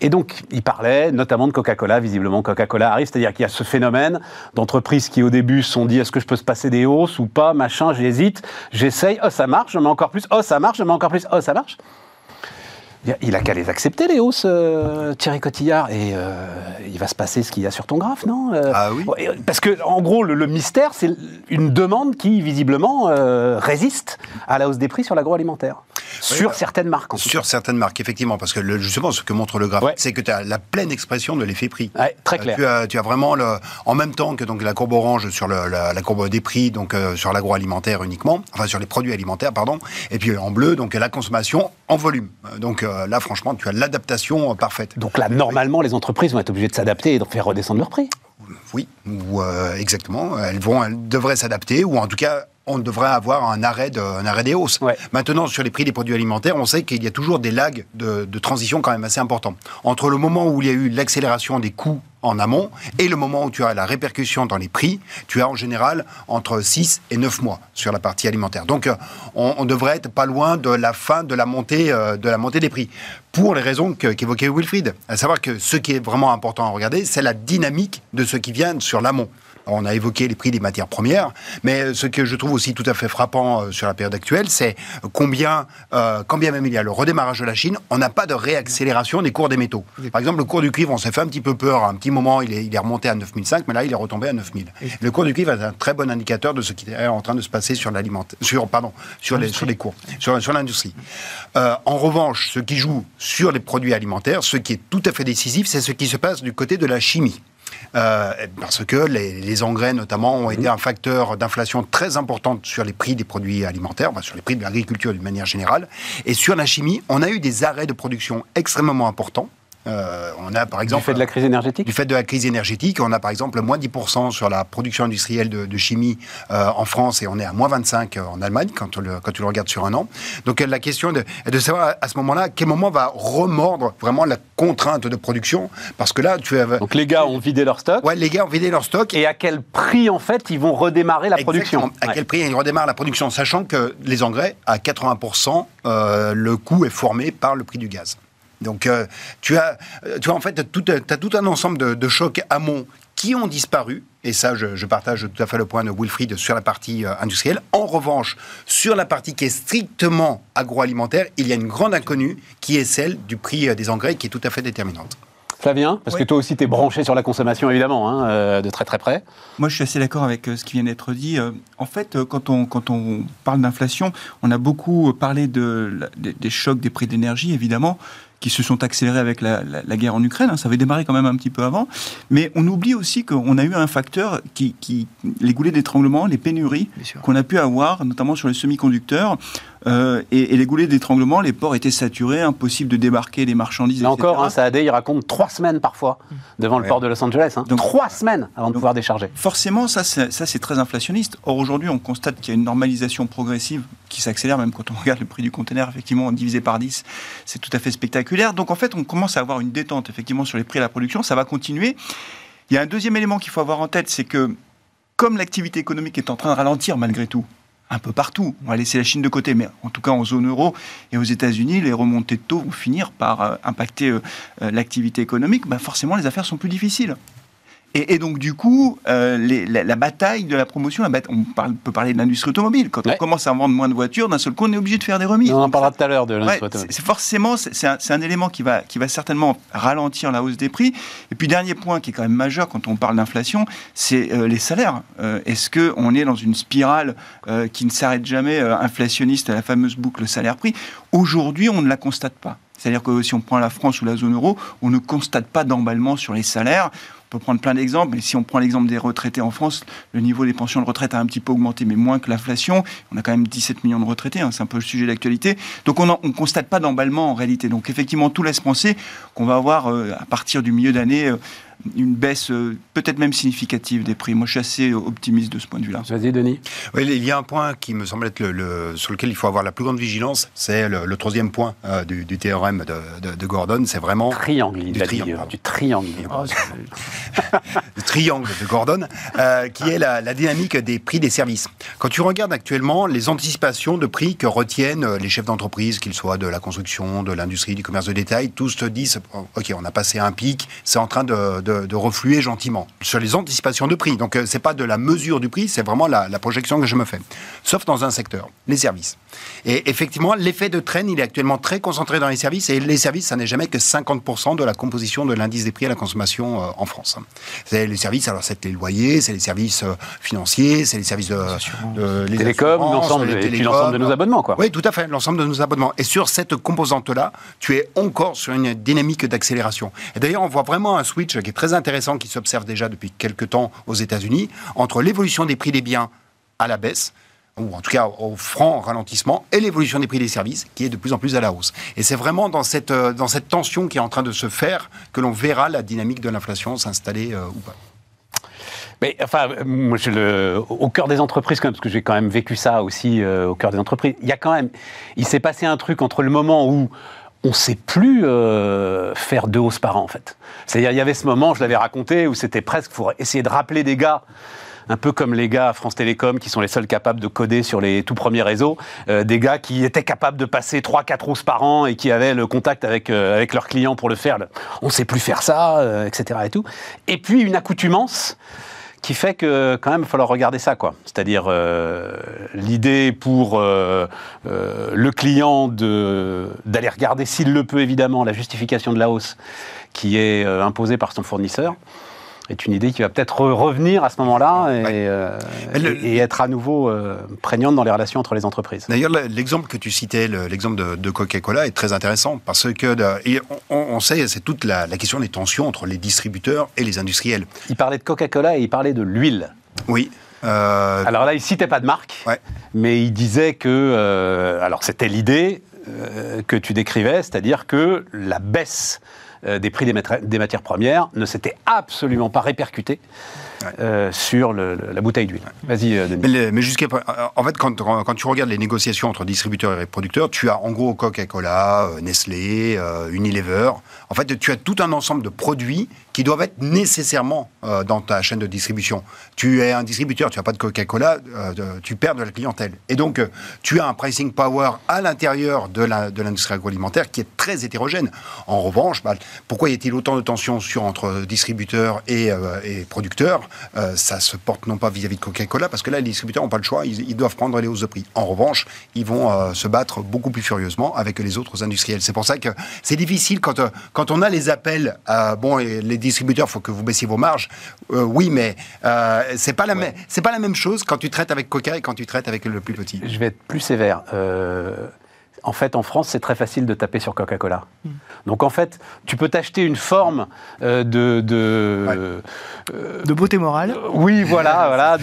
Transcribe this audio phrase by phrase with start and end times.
[0.01, 2.01] et donc, il parlait notamment de Coca-Cola.
[2.01, 4.21] Visiblement, Coca-Cola arrive, c'est-à-dire qu'il y a ce phénomène
[4.55, 7.19] d'entreprises qui, au début, se sont dit est-ce que je peux se passer des hausses
[7.19, 8.43] ou pas, machin, j'hésite,
[8.73, 11.27] j'essaye, oh ça marche, je mets encore plus, oh ça marche, je mets encore plus,
[11.33, 11.79] oh ça marche.
[13.21, 16.47] Il a qu'à les accepter, les hausses, euh, Thierry Cotillard, et euh,
[16.87, 19.05] il va se passer ce qu'il y a sur ton graphe, non euh, Ah oui
[19.45, 21.11] Parce que, en gros, le, mystère, c'est
[21.51, 23.05] une demande qui, visiblement,
[23.59, 24.19] résiste
[24.49, 25.83] à la hausse des prix sur l'agroalimentaire.
[26.21, 29.59] sur bah, certaines marques, en Sur certaines marques, effectivement, parce que justement, ce que montre
[29.59, 31.91] le graphe, c'est que tu as la pleine expression de l'effet prix.
[32.25, 32.87] très clair.
[32.89, 36.03] Tu as, vraiment, le, en même temps que donc, la courbe orange sur la, la,
[36.03, 39.79] courbe des prix, donc sur l'agroalimentaire uniquement, enfin sur les produits alimentaires, pardon,
[40.11, 42.29] et puis en bleu, donc la consommation en volume.
[42.59, 44.99] Donc euh, là, franchement, tu as l'adaptation euh, parfaite.
[44.99, 47.91] Donc là, normalement, les entreprises vont être obligées de s'adapter et de faire redescendre leur
[47.91, 48.09] prix.
[48.73, 50.39] Oui, ou, euh, exactement.
[50.39, 54.01] Elles, vont, elles devraient s'adapter, ou en tout cas, on devrait avoir un arrêt, de,
[54.01, 54.81] un arrêt des hausses.
[55.13, 57.85] Maintenant, sur les prix des produits alimentaires, on sait qu'il y a toujours des lags
[57.95, 59.57] de, de, transition quand même assez importants.
[59.83, 63.17] Entre le moment où il y a eu l'accélération des coûts en amont et le
[63.17, 64.99] moment où tu as la répercussion dans les prix,
[65.29, 68.67] tu as en général entre 6 et 9 mois sur la partie alimentaire.
[68.67, 68.95] Donc, euh,
[69.35, 72.61] on, devrait être pas loin de la fin de la montée, euh, de la montée
[72.61, 72.89] des prix.
[73.33, 74.95] Pour les raisons qu'évoquait Wilfried.
[75.09, 78.37] À savoir que ce qui est vraiment important à regarder, c'est la dynamique de ce
[78.37, 79.29] qui vient sur l'amont.
[79.67, 81.33] On a évoqué les prix des matières premières,
[81.63, 84.49] mais ce que je trouve aussi tout à fait frappant euh, sur la période actuelle,
[84.49, 84.77] c'est
[85.13, 88.11] combien, euh, quand bien même il y a le redémarrage de la Chine, on n'a
[88.11, 89.85] pas de réaccélération des cours des métaux.
[90.13, 91.85] Par exemple, le cours du cuivre, on s'est fait un petit peu peur.
[91.85, 94.67] un petit moment, il est, remonté à 9005, mais là, il est retombé à 9000.
[95.01, 97.35] Le cours du cuivre est un très bon indicateur de ce qui est en train
[97.35, 97.93] de se passer sur
[98.41, 100.95] sur, pardon, sur les, sur les cours, sur, sur l'industrie.
[101.57, 105.13] Euh, en revanche, ce qui joue sur les produits alimentaires, ce qui est tout à
[105.13, 107.41] fait décisif, c'est ce qui se passe du côté de la chimie.
[107.95, 112.93] Euh, parce que les, engrais, notamment, ont été un facteur d'inflation très important sur les
[112.93, 115.89] prix des produits alimentaires, sur les prix de l'agriculture d'une manière générale.
[116.27, 119.49] Et sur la chimie, on a eu des arrêts de production extrêmement importants.
[119.87, 121.03] Euh, on a par exemple.
[121.03, 123.31] Du fait de la crise énergétique Du fait de la crise énergétique, on a par
[123.31, 126.19] exemple moins 10% sur la production industrielle de, chimie
[126.51, 129.43] euh, en France et on est à moins 25 en Allemagne quand, le, quand tu
[129.43, 130.09] le regardes sur un an.
[130.47, 133.95] Donc la question est de, de savoir à ce moment-là, à quel moment va remordre
[134.01, 136.67] vraiment la contrainte de production Parce que là, tu as.
[136.79, 139.13] Donc les gars ont vidé leur stock Ouais, les gars ont vidé leur stock.
[139.15, 141.91] Et à quel prix en fait ils vont redémarrer la production?
[142.01, 143.31] À quel prix ils redémarrent la production?
[143.31, 147.89] Sachant que les engrais, à 80%, euh, le coût est formé par le prix du
[147.89, 148.17] gaz.
[148.61, 149.07] Donc, euh,
[149.41, 152.87] tu, as, euh, tu as en fait tout, as tout un ensemble de, chocs amont
[153.15, 154.05] qui ont disparu.
[154.25, 157.13] Et ça, je, partage tout à fait le point de Wilfried sur la partie euh,
[157.21, 157.61] industrielle.
[157.73, 158.37] En revanche,
[158.67, 162.85] sur la partie qui est strictement agroalimentaire, il y a une grande inconnue qui est
[162.85, 165.17] celle du prix des engrais qui est tout à fait déterminante.
[165.61, 168.85] Flavien, parce que toi aussi, tu es branché sur la consommation, évidemment, hein, de très
[168.85, 169.25] très près.
[169.59, 171.39] Moi, je suis assez d'accord avec ce qui vient d'être dit.
[171.79, 174.13] en fait, quand on, quand on parle d'inflation,
[174.43, 177.99] on a beaucoup parlé de, des chocs des prix d'énergie, évidemment
[178.45, 179.63] qui se sont accélérés avec la,
[179.97, 180.51] guerre en Ukraine.
[180.51, 180.59] Hein.
[180.59, 181.89] ça avait démarré quand même un petit peu avant.
[182.29, 185.09] Mais on oublie aussi qu'on a eu un facteur qui, qui
[185.41, 186.91] les goulets d'étranglement, les pénuries
[187.23, 189.39] qu'on a pu avoir, notamment sur les semi-conducteurs.
[189.87, 194.03] Euh, et, les goulets d'étranglement, les ports étaient saturés, impossible de débarquer des marchandises.
[194.03, 196.19] Là encore, hein, Saadé, il raconte trois semaines parfois
[196.59, 197.55] devant le port de Los Angeles.
[197.57, 197.65] Hein.
[197.69, 199.31] Donc, trois semaines avant de pouvoir décharger.
[199.35, 201.37] Forcément, ça c'est très inflationniste.
[201.45, 204.95] Or, aujourd'hui, on constate qu'il y a une normalisation progressive qui s'accélère, même quand on
[204.95, 207.05] regarde le prix du conteneur, effectivement, divisé par 10,
[207.45, 208.55] c'est tout à fait spectaculaire.
[208.55, 210.89] Donc, en fait, on commence à avoir une détente, effectivement, sur les prix à la
[210.89, 211.23] production.
[211.23, 211.97] Ça va continuer.
[212.71, 214.55] Il y a un deuxième élément qu'il faut avoir en tête, c'est que
[215.17, 217.45] comme l'activité économique est en train de ralentir malgré tout,
[217.95, 218.55] un peu partout.
[218.65, 220.75] On va laisser la Chine de côté, mais en tout cas en zone euro
[221.13, 224.21] et aux États-Unis, les remontées de taux vont finir par euh, impacter euh,
[224.63, 225.67] euh, l'activité économique.
[225.67, 227.17] Ben forcément, les affaires sont plus difficiles.
[227.97, 232.51] Et, donc, du coup, euh, la, bataille de la promotion, on peut parler de l'industrie
[232.51, 232.91] automobile.
[232.91, 235.05] Quand on commence à vendre moins de voitures, d'un seul coup, on est obligé de
[235.05, 235.53] faire des remises.
[235.53, 236.93] On en parlera tout à l'heure de l'industrie automobile.
[236.93, 240.93] C'est forcément, c'est un, élément qui va, qui va certainement ralentir la hausse des prix.
[241.31, 244.49] Et puis, dernier point qui est quand même majeur quand on parle d'inflation, c'est euh,
[244.49, 245.03] les salaires.
[245.21, 247.15] Euh, est-ce qu'on est dans une spirale
[247.73, 250.75] qui ne s'arrête jamais, inflationniste, à la fameuse boucle salaire-prix?
[251.13, 252.59] Aujourd'hui, on ne la constate pas.
[252.77, 255.65] C'est-à-dire que si on prend la France ou la zone euro, on ne constate pas
[255.65, 256.91] d'emballement sur les salaires.
[257.35, 260.47] Peut prendre plein d'exemples, mais si on prend l'exemple des retraités en France, le niveau
[260.47, 262.85] des pensions de retraite a un petit peu augmenté, mais moins que l'inflation.
[263.11, 265.59] On a quand même 17 millions de retraités, hein, c'est un peu le sujet d'actualité.
[265.85, 267.69] Donc on ne constate pas d'emballement en réalité.
[267.69, 268.97] Donc effectivement, tout laisse penser
[269.35, 271.37] qu'on va avoir, euh, à partir du milieu d'année, euh,
[271.97, 274.35] une baisse euh, peut-être même significative des prix.
[274.35, 276.03] Moi, je suis assez optimiste de ce point de vue-là.
[276.09, 276.61] Vas-y, Denis.
[276.95, 279.47] Oui, il y a un point qui me semble être le, sur lequel il faut
[279.47, 283.99] avoir la plus grande vigilance, c'est le, troisième point euh, du, théorème de, Gordon, c'est
[283.99, 284.31] vraiment...
[284.31, 286.09] Triangle, il du, triangle, du triangle.
[286.31, 286.45] Oh,
[288.07, 289.07] triangle de Gordon,
[289.39, 291.69] euh, qui est la, dynamique des prix des services.
[291.99, 296.39] Quand tu regardes actuellement les anticipations de prix que retiennent les chefs d'entreprise, qu'ils soient
[296.39, 299.21] de la construction, de l'industrie, du commerce de détail, tous te disent
[299.55, 302.87] OK, on a passé un pic, c'est en train de, refluer gentiment.
[303.03, 304.17] Sur les anticipations de prix.
[304.17, 307.05] Donc, c'est pas de la mesure du prix, c'est vraiment la projection que je me
[307.05, 307.21] fais.
[307.63, 309.17] Sauf dans un secteur, les services.
[309.65, 312.71] Et effectivement, l'effet de traîne, il est actuellement très concentré dans les services.
[312.71, 315.87] Et les services, ça n'est jamais que 50% de la composition de l'indice des prix
[315.87, 317.19] à la consommation euh, en France.
[317.65, 321.29] C'est les services, alors c'est les loyers, c'est les services euh, financiers, c'est les services
[321.29, 321.37] de,
[321.97, 324.43] de les télécoms, l'ensemble de nos abonnements.
[324.43, 324.57] Quoi.
[324.59, 325.93] Oui, tout à fait, l'ensemble de nos abonnements.
[325.99, 329.93] Et sur cette composante-là, tu es encore sur une dynamique d'accélération.
[330.17, 333.11] Et d'ailleurs, on voit vraiment un switch qui est très intéressant, qui s'observe déjà depuis
[333.11, 336.11] quelques temps aux États-Unis, entre l'évolution des prix des biens
[336.59, 337.13] à la baisse
[337.59, 340.89] ou en tout cas au franc ralentissement, et l'évolution des prix des services, qui est
[340.89, 341.73] de plus en plus à la hausse.
[341.97, 344.49] Et c'est vraiment dans cette, euh, dans cette tension qui est en train de se
[344.49, 347.77] faire que l'on verra la dynamique de l'inflation s'installer euh, ou pas.
[349.03, 352.29] Mais enfin, moi, je le, au cœur des entreprises, quand parce que j'ai quand même
[352.29, 354.71] vécu ça aussi euh, au cœur des entreprises, il y a quand même,
[355.17, 356.91] il s'est passé un truc entre le moment où
[357.45, 358.23] on ne sait plus
[359.15, 360.39] faire deux hausses par an, en fait.
[360.65, 363.51] C'est-à-dire, il y avait ce moment, je l'avais raconté, où c'était presque pour essayer de
[363.51, 364.23] rappeler des gars
[364.89, 367.63] un peu comme les gars à France Télécom qui sont les seuls capables de coder
[367.63, 368.77] sur les tout premiers réseaux,
[369.09, 372.35] euh, des gars qui étaient capables de passer 3-4 hausses par an et qui avaient
[372.35, 374.39] le contact avec, euh, avec leurs clients pour le faire.
[374.83, 376.41] On ne sait plus faire ça, euh, etc.
[377.07, 378.37] Et puis une accoutumance
[379.03, 380.95] qui fait que quand même il va falloir regarder ça quoi.
[381.05, 381.51] C'est-à-dire
[382.55, 384.09] l'idée pour le
[385.11, 389.37] client d'aller regarder s'il le peut évidemment la justification de la hausse
[389.93, 391.75] qui est imposée par son fournisseur
[392.51, 395.39] est une idée qui va peut-être revenir à ce moment-là et, euh,
[396.05, 398.87] être à nouveau euh, prégnante dans les relations entre les entreprises.
[398.89, 402.97] D'ailleurs, l'exemple que tu citais, l'exemple de, Coca-Cola, est très intéressant parce que
[403.71, 407.47] on, sait, c'est toute la, question des tensions entre les distributeurs et les industriels.
[407.69, 409.53] Il parlait de Coca-Cola et il parlait de l'huile.
[409.89, 410.11] Oui.
[410.45, 412.25] Euh, alors là, il citait pas de marque,
[412.75, 415.63] mais il disait que, alors c'était l'idée
[416.47, 419.01] que tu décrivais, c'est-à-dire que la baisse
[419.47, 422.99] des prix des, matières premières ne s'était absolument pas répercuté
[423.79, 425.43] euh, sur la bouteille d'huile.
[425.65, 426.51] Vas-y, euh, Denis.
[426.53, 426.87] Mais, jusqu'à.
[427.37, 430.73] En fait, quand, quand, tu regardes les négociations entre distributeurs et producteurs, tu as en
[430.73, 432.79] gros Coca-Cola, Nestlé,
[433.11, 433.71] Unilever.
[434.11, 437.51] En fait, tu as tout un ensemble de produits qui doivent être nécessairement
[437.87, 439.03] dans ta chaîne de distribution.
[439.37, 441.19] Tu es un distributeur, tu n'as pas de Coca-Cola,
[441.83, 442.73] tu perds de la clientèle.
[442.89, 443.21] Et donc,
[443.63, 448.11] tu as un pricing power à l'intérieur de l'industrie agroalimentaire qui est très hétérogène.
[448.47, 449.15] En revanche, bah,
[449.49, 452.31] pourquoi y a-t-il autant de tensions sur, entre distributeurs et,
[452.65, 453.49] et producteurs?
[453.77, 456.49] Euh, ça se porte non pas vis-à-vis de Coca-Cola, parce que là, les distributeurs n'ont
[456.49, 458.05] pas le choix, ils, doivent prendre les hausses de prix.
[458.15, 462.03] En revanche, ils vont euh, se battre beaucoup plus furieusement avec les autres industriels.
[462.03, 462.49] C'est pour ça que
[462.83, 464.99] c'est difficile quand, euh, quand on a les appels,
[465.39, 467.49] bon, les distributeurs, il faut que vous baissiez vos marges.
[467.91, 468.57] oui, mais
[469.37, 469.75] c'est pas, la
[470.09, 472.45] c'est pas la même chose quand tu traites avec Coca et quand tu traites avec
[472.45, 473.01] le plus petit.
[473.07, 474.03] Je vais être plus sévère
[475.45, 477.65] en fait, en France, c'est très facile de taper sur Coca-Cola.
[477.85, 477.91] Hmm.
[478.27, 480.27] Donc, en fait, tu peux t'acheter une forme
[480.63, 481.21] euh, de.
[481.21, 482.23] De,
[482.73, 483.73] euh, de beauté morale.
[483.73, 484.97] Euh, oui, voilà, voilà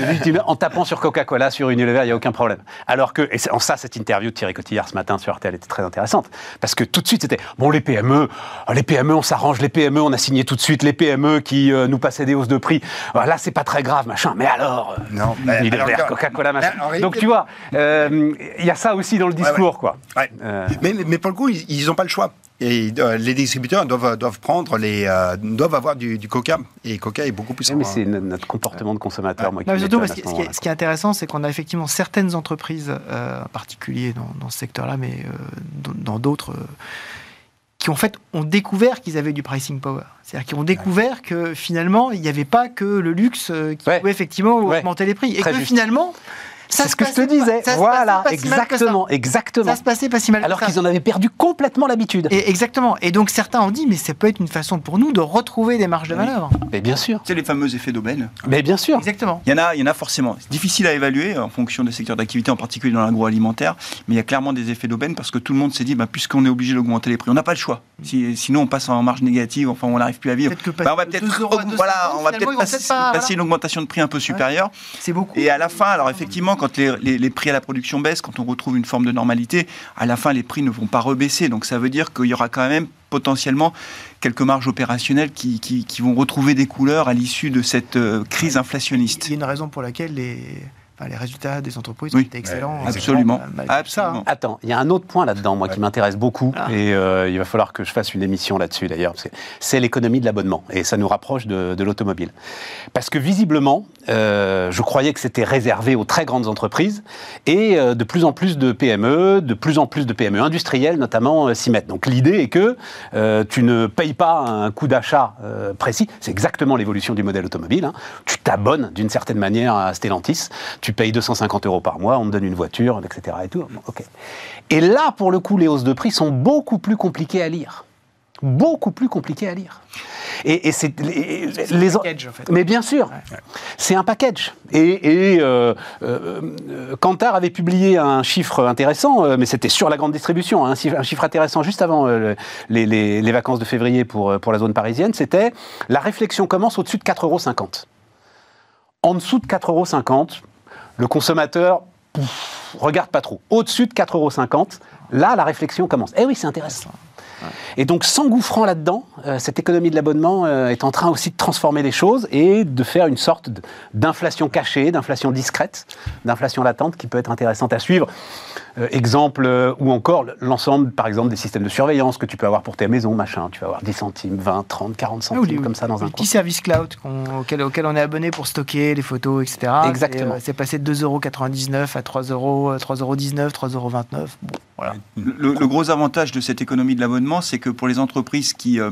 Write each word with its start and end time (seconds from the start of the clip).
en 0.45 0.55
tapant 0.55 0.83
sur 0.83 0.99
Coca-Cola, 0.99 1.51
sur 1.51 1.69
Unilever, 1.69 2.01
il 2.01 2.05
n'y 2.05 2.11
a 2.11 2.15
aucun 2.15 2.31
problème. 2.31 2.57
Alors 2.87 3.13
que, 3.13 3.29
et 3.31 3.37
en 3.51 3.59
ça, 3.59 3.77
cette 3.77 3.95
interview 3.95 4.31
de 4.31 4.35
Thierry 4.35 4.53
Cotillard 4.53 4.89
ce 4.89 4.95
matin 4.95 5.19
sur 5.19 5.35
RTL 5.35 5.53
était 5.53 5.67
très 5.67 5.83
intéressante. 5.83 6.29
Parce 6.59 6.73
que 6.73 6.83
tout 6.83 7.01
de 7.01 7.07
suite, 7.07 7.21
c'était 7.21 7.39
bon, 7.59 7.69
les 7.69 7.81
PME, 7.81 8.27
les 8.73 8.83
PME, 8.83 9.13
on 9.13 9.21
s'arrange, 9.21 9.61
les 9.61 9.69
PME, 9.69 10.01
on 10.01 10.11
a 10.11 10.17
signé 10.17 10.43
tout 10.43 10.55
de 10.55 10.61
suite, 10.61 10.81
les 10.81 10.93
PME 10.93 11.39
qui 11.41 11.71
nous 11.71 11.99
passaient 11.99 12.25
des 12.25 12.33
hausses 12.33 12.47
de 12.47 12.57
prix. 12.57 12.81
là, 13.13 13.37
c'est 13.37 13.51
pas 13.51 13.63
très 13.63 13.83
grave, 13.83 14.07
machin. 14.07 14.33
Mais 14.35 14.47
alors. 14.47 14.95
Non, 15.11 15.35
Unilever, 15.45 15.95
Coca-Cola, 16.07 16.51
machin. 16.51 16.71
Donc, 16.99 17.17
tu 17.17 17.27
vois, 17.27 17.45
il 17.73 18.65
y 18.65 18.71
a 18.71 18.75
ça 18.75 18.95
aussi 18.95 19.19
dans 19.19 19.27
le 19.27 19.33
discours, 19.33 19.77
quoi. 19.77 19.97
Euh. 20.41 20.67
Mais, 20.81 20.93
mais, 20.93 21.17
pour 21.17 21.31
le 21.31 21.35
coup, 21.35 21.49
ils 21.49 21.85
n'ont 21.85 21.95
pas 21.95 22.03
le 22.03 22.09
choix. 22.09 22.33
Et 22.59 22.93
euh, 22.99 23.17
les 23.17 23.33
distributeurs 23.33 23.85
doivent, 23.85 24.17
doivent 24.17 24.39
prendre 24.39 24.77
les, 24.77 25.05
euh, 25.05 25.35
doivent 25.37 25.73
avoir 25.73 25.95
du, 25.95 26.19
Coca. 26.27 26.59
Et 26.83 26.97
Coca 26.99 27.25
est 27.25 27.31
beaucoup 27.31 27.53
plus. 27.53 27.69
Oui, 27.69 27.75
mais 27.75 27.83
c'est 27.83 28.05
notre 28.05 28.47
comportement 28.47 28.93
de 28.93 28.99
consommateur. 28.99 29.51
Moi, 29.51 29.63
qui 29.63 29.79
surtout, 29.79 30.05
ce, 30.05 30.13
qui 30.13 30.21
est, 30.21 30.53
ce, 30.53 30.59
qui 30.59 30.67
est, 30.67 30.71
intéressant, 30.71 31.13
c'est 31.13 31.25
qu'on 31.27 31.43
a 31.43 31.49
effectivement 31.49 31.87
certaines 31.87 32.35
entreprises, 32.35 32.91
en 32.91 33.49
particulier 33.49 34.13
dans, 34.13 34.29
dans 34.39 34.49
ce 34.49 34.59
secteur-là, 34.59 34.97
mais 34.97 35.25
dans 35.95 36.19
d'autres, 36.19 36.53
qui 37.79 37.89
en 37.89 37.95
fait 37.95 38.15
ont 38.33 38.43
découvert 38.43 39.01
qu'ils 39.01 39.17
avaient 39.17 39.33
du 39.33 39.41
pricing 39.41 39.79
power. 39.79 40.03
C'est-à-dire 40.21 40.47
qu'ils 40.47 40.57
ont 40.59 40.63
découvert 40.63 41.23
que 41.23 41.55
finalement, 41.55 42.11
il 42.11 42.21
n'y 42.21 42.27
avait 42.27 42.45
pas 42.45 42.69
que 42.69 42.85
le 42.85 43.11
luxe 43.11 43.51
qui 43.79 43.85
pouvait 43.85 44.11
effectivement 44.11 44.57
augmenter 44.57 45.07
les 45.07 45.15
prix. 45.15 45.35
Et 45.35 45.41
que 45.41 45.53
finalement, 45.55 46.13
c'est 46.71 46.87
ce 46.87 46.95
que 46.95 47.05
je 47.05 47.11
te 47.11 47.21
disais. 47.21 47.61
voilà, 47.77 48.23
exactement, 48.31 49.07
exactement. 49.09 49.65
Ça 49.65 49.75
se 49.75 49.83
passait 49.83 50.09
pas 50.09 50.19
si 50.19 50.31
mal. 50.31 50.43
Alors 50.43 50.59
qu'ils 50.61 50.79
en 50.79 50.85
avaient 50.85 50.99
perdu 50.99 51.29
complètement 51.29 51.87
l'habitude. 51.87 52.27
Et 52.31 52.49
exactement. 52.49 52.97
Et 53.01 53.11
donc 53.11 53.29
certains 53.29 53.61
ont 53.61 53.71
dit, 53.71 53.85
mais 53.87 53.97
ça 53.97 54.13
peut 54.13 54.27
être 54.27 54.39
une 54.39 54.47
façon 54.47 54.79
pour 54.79 54.97
nous 54.97 55.11
de 55.11 55.19
retrouver 55.19 55.77
des 55.77 55.87
marges 55.87 56.09
de 56.09 56.15
manœuvre. 56.15 56.49
Mais 56.71 56.81
bien 56.81 56.95
sûr. 56.95 57.21
C'est 57.25 57.35
les 57.35 57.43
fameux 57.43 57.73
effets 57.75 57.91
d'aubaine. 57.91 58.29
Mais 58.47 58.61
bien 58.61 58.77
sûr. 58.77 58.97
Exactement. 58.97 59.41
Il 59.45 59.49
y 59.49 59.53
en 59.53 59.57
a, 59.57 59.75
il 59.75 59.79
y 59.79 59.83
en 59.83 59.87
a 59.87 59.93
forcément. 59.93 60.35
C'est 60.39 60.51
difficile 60.51 60.87
à 60.87 60.93
évaluer 60.93 61.37
en 61.37 61.49
fonction 61.49 61.83
des 61.83 61.91
secteurs 61.91 62.15
d'activité, 62.15 62.51
en 62.51 62.55
particulier 62.55 62.93
dans 62.93 63.03
l'agroalimentaire, 63.03 63.75
mais 64.07 64.15
il 64.15 64.17
y 64.17 64.21
a 64.21 64.23
clairement 64.23 64.53
des 64.53 64.69
effets 64.71 64.87
d'aubaine 64.87 65.15
parce 65.15 65.31
que 65.31 65.39
tout 65.39 65.53
le 65.53 65.59
monde 65.59 65.73
s'est 65.73 65.83
dit, 65.83 65.95
bah, 65.95 66.07
puisqu'on 66.11 66.45
est 66.45 66.49
obligé 66.49 66.73
d'augmenter 66.73 67.09
les 67.09 67.17
prix, 67.17 67.29
on 67.29 67.33
n'a 67.33 67.43
pas 67.43 67.53
le 67.53 67.57
choix. 67.57 67.81
sinon, 68.03 68.61
on 68.61 68.67
passe 68.67 68.89
en 68.89 69.01
marge 69.03 69.21
négative, 69.21 69.69
enfin, 69.69 69.87
on 69.87 69.97
n'arrive 69.97 70.19
plus 70.19 70.31
à 70.31 70.35
vivre. 70.35 70.53
Bah, 70.77 70.93
on 70.93 70.95
va 70.95 71.05
peut-être, 71.05 71.25
voilà, 71.75 72.13
on 72.17 72.23
va 72.23 72.31
peut-être 72.31 72.57
passer, 73.13 73.33
une 73.33 73.41
augmentation 73.41 73.81
de 73.81 73.87
prix 73.87 74.01
un 74.01 74.07
peu 74.07 74.19
supérieure. 74.19 74.71
C'est 74.99 75.13
beaucoup. 75.13 75.37
Et 75.37 75.49
à 75.49 75.57
la 75.57 75.69
fin, 75.69 75.85
alors 75.85 76.09
effectivement, 76.09 76.55
quand 76.61 76.77
les, 76.77 77.29
prix 77.31 77.49
à 77.49 77.53
la 77.53 77.61
production 77.61 77.99
baissent, 77.99 78.21
quand 78.21 78.37
on 78.37 78.43
retrouve 78.43 78.77
une 78.77 78.85
forme 78.85 79.03
de 79.03 79.11
normalité, 79.11 79.65
à 79.97 80.05
la 80.05 80.15
fin, 80.15 80.31
les 80.31 80.43
prix 80.43 80.61
ne 80.61 80.69
vont 80.69 80.85
pas 80.85 80.99
rebaisser. 80.99 81.49
Donc 81.49 81.65
ça 81.65 81.79
veut 81.79 81.89
dire 81.89 82.13
qu'il 82.13 82.25
y 82.25 82.35
aura 82.35 82.49
quand 82.49 82.69
même 82.69 82.85
potentiellement 83.09 83.73
quelques 84.19 84.41
marges 84.41 84.67
opérationnelles 84.67 85.31
qui, 85.31 85.59
qui, 85.59 86.01
vont 86.03 86.13
retrouver 86.13 86.53
des 86.53 86.67
couleurs 86.67 87.07
à 87.07 87.15
l'issue 87.15 87.49
de 87.49 87.63
cette 87.63 87.95
euh, 87.95 88.23
crise 88.29 88.57
inflationniste. 88.57 89.25
Il 89.25 89.31
y 89.31 89.33
a 89.33 89.37
une 89.37 89.43
raison 89.43 89.69
pour 89.69 89.81
laquelle 89.81 90.13
les 90.13 90.37
les 91.07 91.15
résultats 91.15 91.61
des 91.61 91.77
entreprises 91.77 92.15
ont 92.15 92.19
été 92.19 92.37
excellents. 92.37 92.79
absolument. 92.85 93.39
absolument. 93.67 94.23
Attends, 94.25 94.59
il 94.63 94.69
y 94.69 94.73
a 94.73 94.79
un 94.79 94.89
autre 94.89 95.05
point 95.05 95.25
là-dedans, 95.25 95.55
moi, 95.55 95.69
qui 95.69 95.79
m'intéresse 95.79 96.17
beaucoup, 96.17 96.53
ah. 96.55 96.71
et 96.71 96.93
euh, 96.93 97.29
il 97.29 97.37
va 97.37 97.45
falloir 97.45 97.73
que 97.73 97.83
je 97.83 97.91
fasse 97.91 98.13
une 98.13 98.23
émission 98.23 98.57
là-dessus 98.57 98.87
d'ailleurs, 98.87 99.13
c'est 99.59 99.79
l'économie 99.79 100.19
de 100.19 100.25
l'abonnement, 100.25 100.63
et 100.69 100.83
ça 100.83 100.97
nous 100.97 101.07
rapproche 101.07 101.47
de, 101.47 101.83
l'automobile. 101.83 102.29
Parce 102.93 103.09
que 103.09 103.17
visiblement, 103.17 103.85
euh, 104.09 104.71
je 104.71 104.81
croyais 104.83 105.13
que 105.13 105.19
c'était 105.19 105.43
réservé 105.43 105.95
aux 105.95 106.05
très 106.05 106.25
grandes 106.25 106.47
entreprises, 106.47 107.03
et 107.45 107.77
euh, 107.77 107.95
de 107.95 108.03
plus 108.03 108.23
en 108.23 108.33
plus 108.33 108.57
de 108.57 108.71
PME, 108.71 109.41
de 109.41 109.53
plus 109.53 109.77
en 109.77 109.87
plus 109.87 110.05
de 110.05 110.13
PME 110.13 110.41
industrielles 110.41 110.97
notamment, 110.97 111.53
s'y 111.53 111.71
mettent. 111.71 111.87
Donc 111.87 112.05
l'idée 112.05 112.39
est 112.39 112.49
que 112.49 112.77
tu 113.45 113.63
ne 113.63 113.87
payes 113.87 114.13
pas 114.13 114.39
un 114.39 114.71
coût 114.71 114.87
d'achat 114.87 115.33
précis, 115.77 116.07
c'est 116.19 116.31
exactement 116.31 116.75
l'évolution 116.75 117.13
du 117.13 117.23
modèle 117.23 117.45
automobile, 117.45 117.85
hein. 117.85 117.93
tu 118.25 118.37
t'abonnes 118.37 118.91
d'une 118.93 119.09
certaine 119.09 119.37
manière 119.37 119.75
à 119.75 119.93
Stellantis, 119.93 120.49
tu 120.81 120.90
payes 120.93 121.11
250 121.11 121.65
euros 121.65 121.81
par 121.81 121.99
mois, 121.99 122.17
on 122.17 122.25
te 122.25 122.31
donne 122.31 122.43
une 122.43 122.55
voiture, 122.55 123.01
etc. 123.03 123.37
Et, 123.43 123.47
tout. 123.47 123.65
et 124.69 124.81
là, 124.81 125.13
pour 125.15 125.31
le 125.31 125.39
coup, 125.39 125.57
les 125.57 125.67
hausses 125.67 125.83
de 125.83 125.93
prix 125.93 126.11
sont 126.11 126.31
beaucoup 126.31 126.77
plus 126.77 126.97
compliquées 126.97 127.41
à 127.41 127.49
lire. 127.49 127.85
Beaucoup 128.41 128.89
plus 128.89 129.07
compliquées 129.07 129.47
à 129.49 129.53
lire. 129.53 129.81
Et, 130.45 130.71
c'est 130.71 130.99
les, 130.99 131.47
les 131.47 131.91
package, 131.91 132.27
en 132.27 132.31
fait. 132.31 132.49
mais 132.49 132.63
bien 132.63 132.81
sûr, 132.81 133.11
c'est 133.77 133.93
un 133.93 134.03
package. 134.03 134.53
Et, 134.71 135.35
et 135.35 135.39
euh, 135.39 135.75
euh, 136.01 136.95
Kantar 136.99 137.35
avait 137.35 137.51
publié 137.51 137.99
un 137.99 138.23
chiffre 138.23 138.65
intéressant, 138.65 139.23
euh, 139.23 139.35
mais 139.37 139.45
c'était 139.45 139.69
sur 139.69 139.89
la 139.89 139.97
grande 139.97 140.13
distribution, 140.13 140.65
hein, 140.65 140.71
un, 140.71 141.03
chiffre, 141.03 141.23
intéressant 141.23 141.61
juste 141.61 141.83
avant 141.83 142.07
les, 142.07 142.85
les, 142.87 143.31
vacances 143.31 143.59
de 143.59 143.65
février 143.65 144.05
pour, 144.05 144.39
pour 144.39 144.51
la 144.51 144.57
zone 144.57 144.73
parisienne. 144.73 145.13
C'était 145.13 145.53
la 145.89 145.99
réflexion 145.99 146.47
commence 146.47 146.79
au-dessus 146.79 146.97
de 146.97 147.03
4,50 147.03 147.25
euros. 147.25 147.39
En 149.03 149.13
dessous 149.13 149.37
de 149.37 149.45
4,50 149.45 149.69
euros, 149.69 150.25
le 151.01 151.07
consommateur 151.07 151.81
regarde 152.79 153.09
pas 153.09 153.21
trop. 153.21 153.41
Au-dessus 153.49 153.87
de 153.87 153.93
4,50 153.93 154.15
euros, 154.15 154.67
là, 155.11 155.35
la 155.35 155.43
réflexion 155.43 155.87
commence. 155.87 156.13
Eh 156.15 156.25
oui, 156.25 156.35
c'est 156.35 156.45
intéressant. 156.45 156.91
Et 157.77 157.85
donc, 157.85 158.03
s'engouffrant 158.03 158.65
là-dedans, 158.65 159.05
euh, 159.25 159.39
cette 159.39 159.59
économie 159.59 159.89
de 159.89 159.95
l'abonnement 159.95 160.45
euh, 160.45 160.67
est 160.67 160.83
en 160.83 160.91
train 160.91 161.09
aussi 161.09 161.31
de 161.31 161.37
transformer 161.37 161.83
les 161.83 161.91
choses 161.91 162.27
et 162.31 162.63
de 162.63 162.83
faire 162.83 163.07
une 163.07 163.17
sorte 163.17 163.49
d'inflation 163.93 164.49
cachée, 164.49 164.91
d'inflation 164.91 165.31
discrète, 165.31 165.85
d'inflation 166.25 166.63
latente 166.63 166.97
qui 166.97 167.07
peut 167.07 167.17
être 167.17 167.31
intéressante 167.31 167.73
à 167.73 167.79
suivre. 167.79 168.07
Euh, 168.77 168.87
exemple, 168.91 169.75
ou 169.79 169.91
encore 169.91 170.25
l'ensemble, 170.39 170.91
par 170.91 171.07
exemple, 171.07 171.29
des 171.29 171.35
systèmes 171.35 171.63
de 171.63 171.69
surveillance 171.69 172.17
que 172.17 172.25
tu 172.25 172.37
peux 172.37 172.45
avoir 172.45 172.61
pour 172.61 172.77
tes 172.77 172.87
maisons, 172.87 173.15
machin. 173.15 173.49
Tu 173.51 173.59
vas 173.59 173.67
avoir 173.67 173.81
10 173.83 173.93
centimes, 173.93 174.37
20, 174.37 174.67
30, 174.67 174.95
40 174.95 175.23
centimes, 175.23 175.61
comme 175.61 175.75
ça 175.75 175.87
dans 175.87 176.03
un 176.03 176.09
petit 176.09 176.25
service 176.25 176.61
cloud 176.61 176.95
auquel, 177.39 177.61
auquel, 177.61 177.85
on 177.85 177.95
est 177.95 178.01
abonné 178.01 178.31
pour 178.31 178.47
stocker 178.47 178.95
les 178.95 179.01
photos, 179.01 179.43
etc. 179.43 179.73
Exactement. 179.87 180.35
C'est 180.39 180.53
passé 180.53 180.79
de 180.79 180.93
2,99€ 180.93 181.97
à 181.97 182.01
3 182.01 182.23
euros, 182.23 182.73
3,19€, 182.75 183.49
3,29€. 183.49 184.27
Bon, 184.41 184.55
voilà. 184.77 184.95
le, 185.17 185.53
le 185.53 185.67
gros 185.67 185.89
avantage 185.89 186.31
de 186.31 186.39
cette 186.39 186.61
économie 186.61 186.95
de 186.95 187.01
l'abonnement, 187.01 187.30
c'est 187.39 187.59
que 187.59 187.69
pour 187.69 187.87
les 187.87 187.99
entreprises 187.99 188.51
qui, 188.51 188.81
euh, 188.81 188.91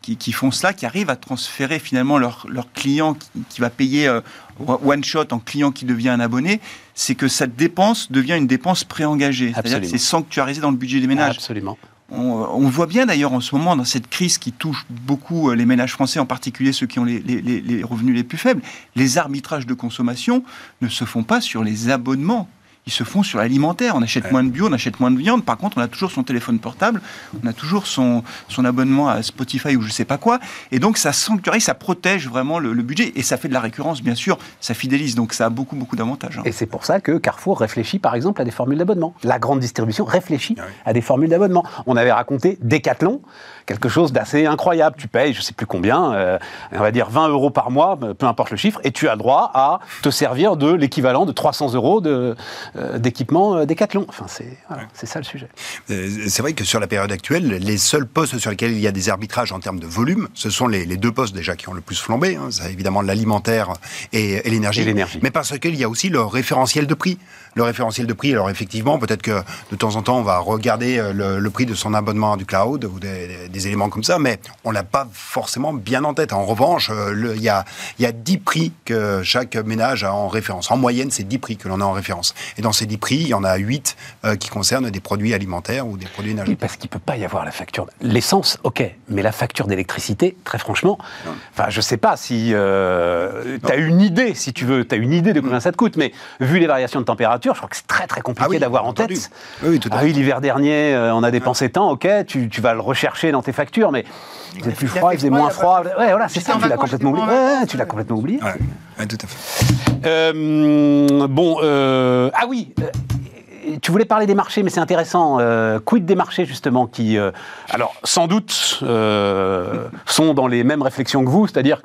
qui, 0.00 0.32
font 0.32 0.50
cela, 0.50 0.72
qui 0.72 0.86
arrivent 0.86 1.10
à 1.10 1.16
transférer 1.16 1.78
finalement 1.78 2.18
leur, 2.18 2.46
leur 2.48 2.72
client 2.72 3.16
qui, 3.50 3.60
va 3.60 3.68
payer 3.68 4.06
euh, 4.06 4.20
one 4.66 5.04
shot 5.04 5.26
en 5.32 5.38
client 5.38 5.72
qui 5.72 5.84
devient 5.84 6.10
un 6.10 6.20
abonné, 6.20 6.60
c'est 6.94 7.14
que 7.14 7.28
cette 7.28 7.56
dépense 7.56 8.12
devient 8.12 8.36
une 8.36 8.46
dépense 8.46 8.84
préengagée. 8.84 9.52
C'est-à-dire 9.52 9.80
que 9.80 9.86
c'est 9.86 9.98
sanctuarisé 9.98 10.60
dans 10.60 10.70
le 10.70 10.76
budget 10.76 11.00
des 11.00 11.06
ménages. 11.06 11.36
Absolument. 11.36 11.76
On, 12.10 12.68
voit 12.68 12.86
bien 12.86 13.06
d'ailleurs 13.06 13.32
en 13.32 13.40
ce 13.40 13.54
moment, 13.56 13.74
dans 13.74 13.84
cette 13.84 14.08
crise 14.08 14.38
qui 14.38 14.52
touche 14.52 14.84
beaucoup 14.88 15.50
euh, 15.50 15.56
les 15.56 15.66
ménages 15.66 15.92
français, 15.92 16.20
en 16.20 16.26
particulier 16.26 16.72
ceux 16.72 16.86
qui 16.86 16.98
ont 16.98 17.04
les, 17.04 17.18
les 17.20 17.82
revenus 17.82 18.14
les 18.14 18.22
plus 18.22 18.38
faibles, 18.38 18.62
les 18.94 19.18
arbitrages 19.18 19.66
de 19.66 19.74
consommation 19.74 20.44
ne 20.80 20.88
se 20.88 21.04
font 21.04 21.24
pas 21.24 21.40
sur 21.40 21.64
les 21.64 21.88
abonnements 21.88 22.48
ils 22.86 22.92
se 22.92 23.04
font 23.04 23.22
sur 23.22 23.38
l'alimentaire. 23.38 23.94
On 23.96 24.02
achète 24.02 24.30
moins 24.30 24.44
de 24.44 24.50
bio, 24.50 24.68
on 24.68 24.72
achète 24.72 25.00
moins 25.00 25.10
de 25.10 25.18
viande. 25.18 25.44
Par 25.44 25.56
contre, 25.56 25.78
on 25.78 25.80
a 25.80 25.88
toujours 25.88 26.10
son 26.10 26.22
téléphone 26.22 26.58
portable, 26.58 27.00
on 27.42 27.46
a 27.46 27.52
toujours 27.52 27.86
son, 27.86 28.22
son 28.48 28.64
abonnement 28.64 29.08
à 29.08 29.22
Spotify 29.22 29.76
ou 29.76 29.82
je 29.82 29.90
sais 29.90 30.04
pas 30.04 30.18
quoi. 30.18 30.38
Et 30.70 30.78
donc, 30.78 30.98
ça 30.98 31.12
sanctuarise, 31.12 31.64
ça 31.64 31.74
protège 31.74 32.28
vraiment 32.28 32.58
le, 32.58 32.74
budget. 32.84 33.12
Et 33.16 33.22
ça 33.22 33.36
fait 33.36 33.48
de 33.48 33.54
la 33.54 33.60
récurrence, 33.60 34.02
bien 34.02 34.14
sûr. 34.14 34.38
Ça 34.60 34.74
fidélise. 34.74 35.14
Donc, 35.14 35.32
ça 35.32 35.46
a 35.46 35.50
beaucoup, 35.50 35.76
beaucoup 35.76 35.96
d'avantages. 35.96 36.38
Hein. 36.38 36.42
Et 36.44 36.52
c'est 36.52 36.66
pour 36.66 36.84
ça 36.84 37.00
que 37.00 37.16
Carrefour 37.18 37.60
réfléchit, 37.60 37.98
par 37.98 38.14
exemple, 38.14 38.42
à 38.42 38.44
des 38.44 38.50
formules 38.50 38.78
d'abonnement. 38.78 39.14
La 39.22 39.38
grande 39.38 39.60
distribution 39.60 40.04
réfléchit 40.04 40.56
ah 40.58 40.64
à 40.84 40.92
des 40.92 41.00
formules 41.00 41.30
d'abonnement. 41.30 41.64
On 41.86 41.96
avait 41.96 42.12
raconté 42.12 42.58
Decathlon 42.62 43.22
quelque 43.66 43.88
chose 43.88 44.12
d'assez 44.12 44.46
incroyable. 44.46 44.96
Tu 44.98 45.08
payes, 45.08 45.32
je 45.32 45.40
sais 45.40 45.52
plus 45.52 45.66
combien, 45.66 46.12
euh, 46.12 46.38
on 46.72 46.80
va 46.80 46.90
dire 46.90 47.08
20 47.08 47.28
euros 47.28 47.50
par 47.50 47.70
mois, 47.70 47.98
peu 48.18 48.26
importe 48.26 48.50
le 48.50 48.56
chiffre, 48.56 48.80
et 48.84 48.90
tu 48.90 49.08
as 49.08 49.16
droit 49.16 49.50
à 49.54 49.80
te 50.02 50.10
servir 50.10 50.56
de 50.56 50.72
l'équivalent 50.72 51.24
de 51.24 51.32
300 51.32 51.74
euros 51.74 52.00
de, 52.00 52.36
euh, 52.76 52.98
d'équipement 52.98 53.64
Decathlon. 53.64 54.06
Enfin, 54.08 54.26
c'est 54.28 55.06
ça 55.06 55.18
le 55.18 55.24
sujet. 55.24 55.48
C'est 55.88 56.40
vrai 56.40 56.52
que 56.52 56.64
sur 56.64 56.80
la 56.80 56.86
période 56.86 57.12
actuelle, 57.12 57.48
les 57.48 57.78
seuls 57.78 58.06
postes 58.06 58.38
sur 58.38 58.50
lesquels 58.50 58.72
il 58.72 58.80
y 58.80 58.86
a 58.86 58.92
des 58.92 59.08
arbitrages 59.08 59.52
en 59.52 59.60
termes 59.60 59.80
de 59.80 59.86
volume, 59.86 60.28
ce 60.34 60.50
sont 60.50 60.66
les, 60.66 60.84
deux 60.96 61.12
postes 61.12 61.34
déjà 61.34 61.56
qui 61.56 61.68
ont 61.68 61.74
le 61.74 61.80
plus 61.80 61.98
flambé. 62.00 62.36
Hein. 62.36 62.48
C'est 62.50 62.72
évidemment 62.72 63.02
l'alimentaire 63.02 63.72
et, 64.12 64.42
l'énergie. 64.48 64.84
Mais 65.22 65.30
parce 65.30 65.58
qu'il 65.58 65.74
y 65.74 65.84
a 65.84 65.88
aussi 65.88 66.08
le 66.08 66.22
référentiel 66.22 66.86
de 66.86 66.94
prix. 66.94 67.18
Le 67.54 67.62
référentiel 67.62 68.06
de 68.06 68.12
prix, 68.12 68.32
alors 68.32 68.50
effectivement, 68.50 68.98
peut-être 68.98 69.22
que 69.22 69.42
de 69.70 69.76
temps 69.76 69.96
en 69.96 70.02
temps, 70.02 70.18
on 70.18 70.22
va 70.22 70.38
regarder 70.38 71.02
le, 71.12 71.48
prix 71.50 71.66
de 71.66 71.74
son 71.74 71.94
abonnement 71.94 72.36
du 72.36 72.46
cloud 72.46 72.84
ou 72.84 72.98
des 72.98 73.48
des 73.54 73.66
éléments 73.66 73.88
comme 73.88 74.04
ça, 74.04 74.18
mais 74.18 74.38
on 74.64 74.70
l'a 74.70 74.82
pas 74.82 75.06
forcément 75.12 75.72
bien 75.72 76.04
en 76.04 76.12
tête. 76.12 76.32
En 76.32 76.44
revanche, 76.44 76.90
euh, 76.90 77.34
il 77.36 77.42
y 77.42 77.48
a, 77.48 77.64
y 77.98 78.06
a 78.06 78.12
10 78.12 78.38
prix 78.38 78.72
que 78.84 79.22
chaque 79.22 79.56
ménage 79.56 80.04
a 80.04 80.12
en 80.12 80.28
référence. 80.28 80.70
En 80.70 80.76
moyenne, 80.76 81.10
c'est 81.10 81.24
10 81.24 81.38
prix 81.38 81.56
que 81.56 81.68
l'on 81.68 81.80
a 81.80 81.84
en 81.84 81.92
référence. 81.92 82.34
Et 82.58 82.62
dans 82.62 82.72
ces 82.72 82.86
10 82.86 82.98
prix, 82.98 83.16
il 83.16 83.28
y 83.28 83.34
en 83.34 83.44
a 83.44 83.56
8 83.56 83.96
euh, 84.24 84.36
qui 84.36 84.48
concernent 84.48 84.90
des 84.90 85.00
produits 85.00 85.34
alimentaires 85.34 85.86
ou 85.86 85.96
des 85.96 86.06
produits 86.06 86.32
énergétiques. 86.32 86.60
parce 86.60 86.76
qu'il 86.76 86.88
ne 86.88 86.92
peut 86.92 86.98
pas 86.98 87.16
y 87.16 87.24
avoir 87.24 87.44
la 87.44 87.52
facture. 87.52 87.86
L'essence, 88.00 88.58
ok, 88.64 88.82
mais 89.08 89.22
la 89.22 89.32
facture 89.32 89.66
d'électricité, 89.66 90.36
très 90.44 90.58
franchement, 90.58 90.98
enfin, 91.52 91.70
je 91.70 91.80
sais 91.80 91.96
pas 91.96 92.16
si 92.16 92.50
euh, 92.52 93.58
tu 93.64 93.72
as 93.72 93.76
une 93.76 94.00
idée, 94.00 94.34
si 94.34 94.52
tu 94.52 94.64
veux, 94.64 94.86
tu 94.86 94.94
as 94.94 94.98
une 94.98 95.12
idée 95.12 95.32
de 95.32 95.40
combien 95.40 95.60
ça 95.60 95.70
te 95.70 95.76
coûte, 95.76 95.96
mais 95.96 96.12
vu 96.40 96.58
les 96.58 96.66
variations 96.66 97.00
de 97.00 97.04
température, 97.04 97.43
je 97.52 97.58
crois 97.58 97.68
que 97.68 97.76
c'est 97.76 97.86
très 97.86 98.06
très 98.06 98.22
compliqué 98.22 98.56
ah 98.56 98.60
d'avoir 98.60 98.86
en 98.86 98.92
tête. 98.94 99.30
Oui, 99.62 99.78
tout 99.78 99.90
à 99.92 99.96
ah 99.98 100.00
oui, 100.02 100.12
l'hiver 100.12 100.40
dernier, 100.40 100.96
on 101.12 101.22
a 101.22 101.30
dépensé 101.30 101.68
tant, 101.68 101.90
ok, 101.90 102.08
tu, 102.26 102.48
tu 102.48 102.60
vas 102.60 102.72
le 102.72 102.80
rechercher 102.80 103.32
dans 103.32 103.42
tes 103.42 103.52
factures, 103.52 103.92
mais 103.92 104.04
il 104.54 104.62
faisait 104.62 104.72
plus 104.72 104.88
froid, 104.88 105.12
il 105.12 105.18
faisait 105.18 105.30
moins 105.30 105.50
froid. 105.50 105.82
Ouais, 105.98 106.10
voilà, 106.10 106.28
c'est 106.28 106.40
ça, 106.40 106.56
tu 106.60 106.68
l'as 106.68 106.76
complètement 106.76 107.10
oublié. 107.10 107.26
Ouais, 107.26 107.66
tu 107.66 107.76
l'as 107.76 107.86
complètement 107.86 108.16
oublié. 108.16 108.40
Ouais, 108.42 109.06
tout 109.06 109.18
à 109.20 109.26
fait. 109.26 109.84
Euh, 110.06 111.26
bon, 111.28 111.58
euh, 111.62 112.30
ah 112.34 112.44
oui. 112.48 112.72
Euh, 112.80 112.90
tu 113.80 113.90
voulais 113.90 114.04
parler 114.04 114.26
des 114.26 114.34
marchés, 114.34 114.62
mais 114.62 114.68
c'est 114.68 114.80
intéressant. 114.80 115.38
quid 115.86 116.04
des 116.04 116.14
marchés, 116.14 116.44
justement, 116.44 116.86
qui, 116.86 117.16
alors, 117.70 117.94
sans 118.04 118.26
doute, 118.26 118.52
sont 118.52 120.34
dans 120.34 120.46
les 120.46 120.64
mêmes 120.64 120.82
réflexions 120.82 121.24
que 121.24 121.30
vous, 121.30 121.46
c'est-à-dire 121.46 121.80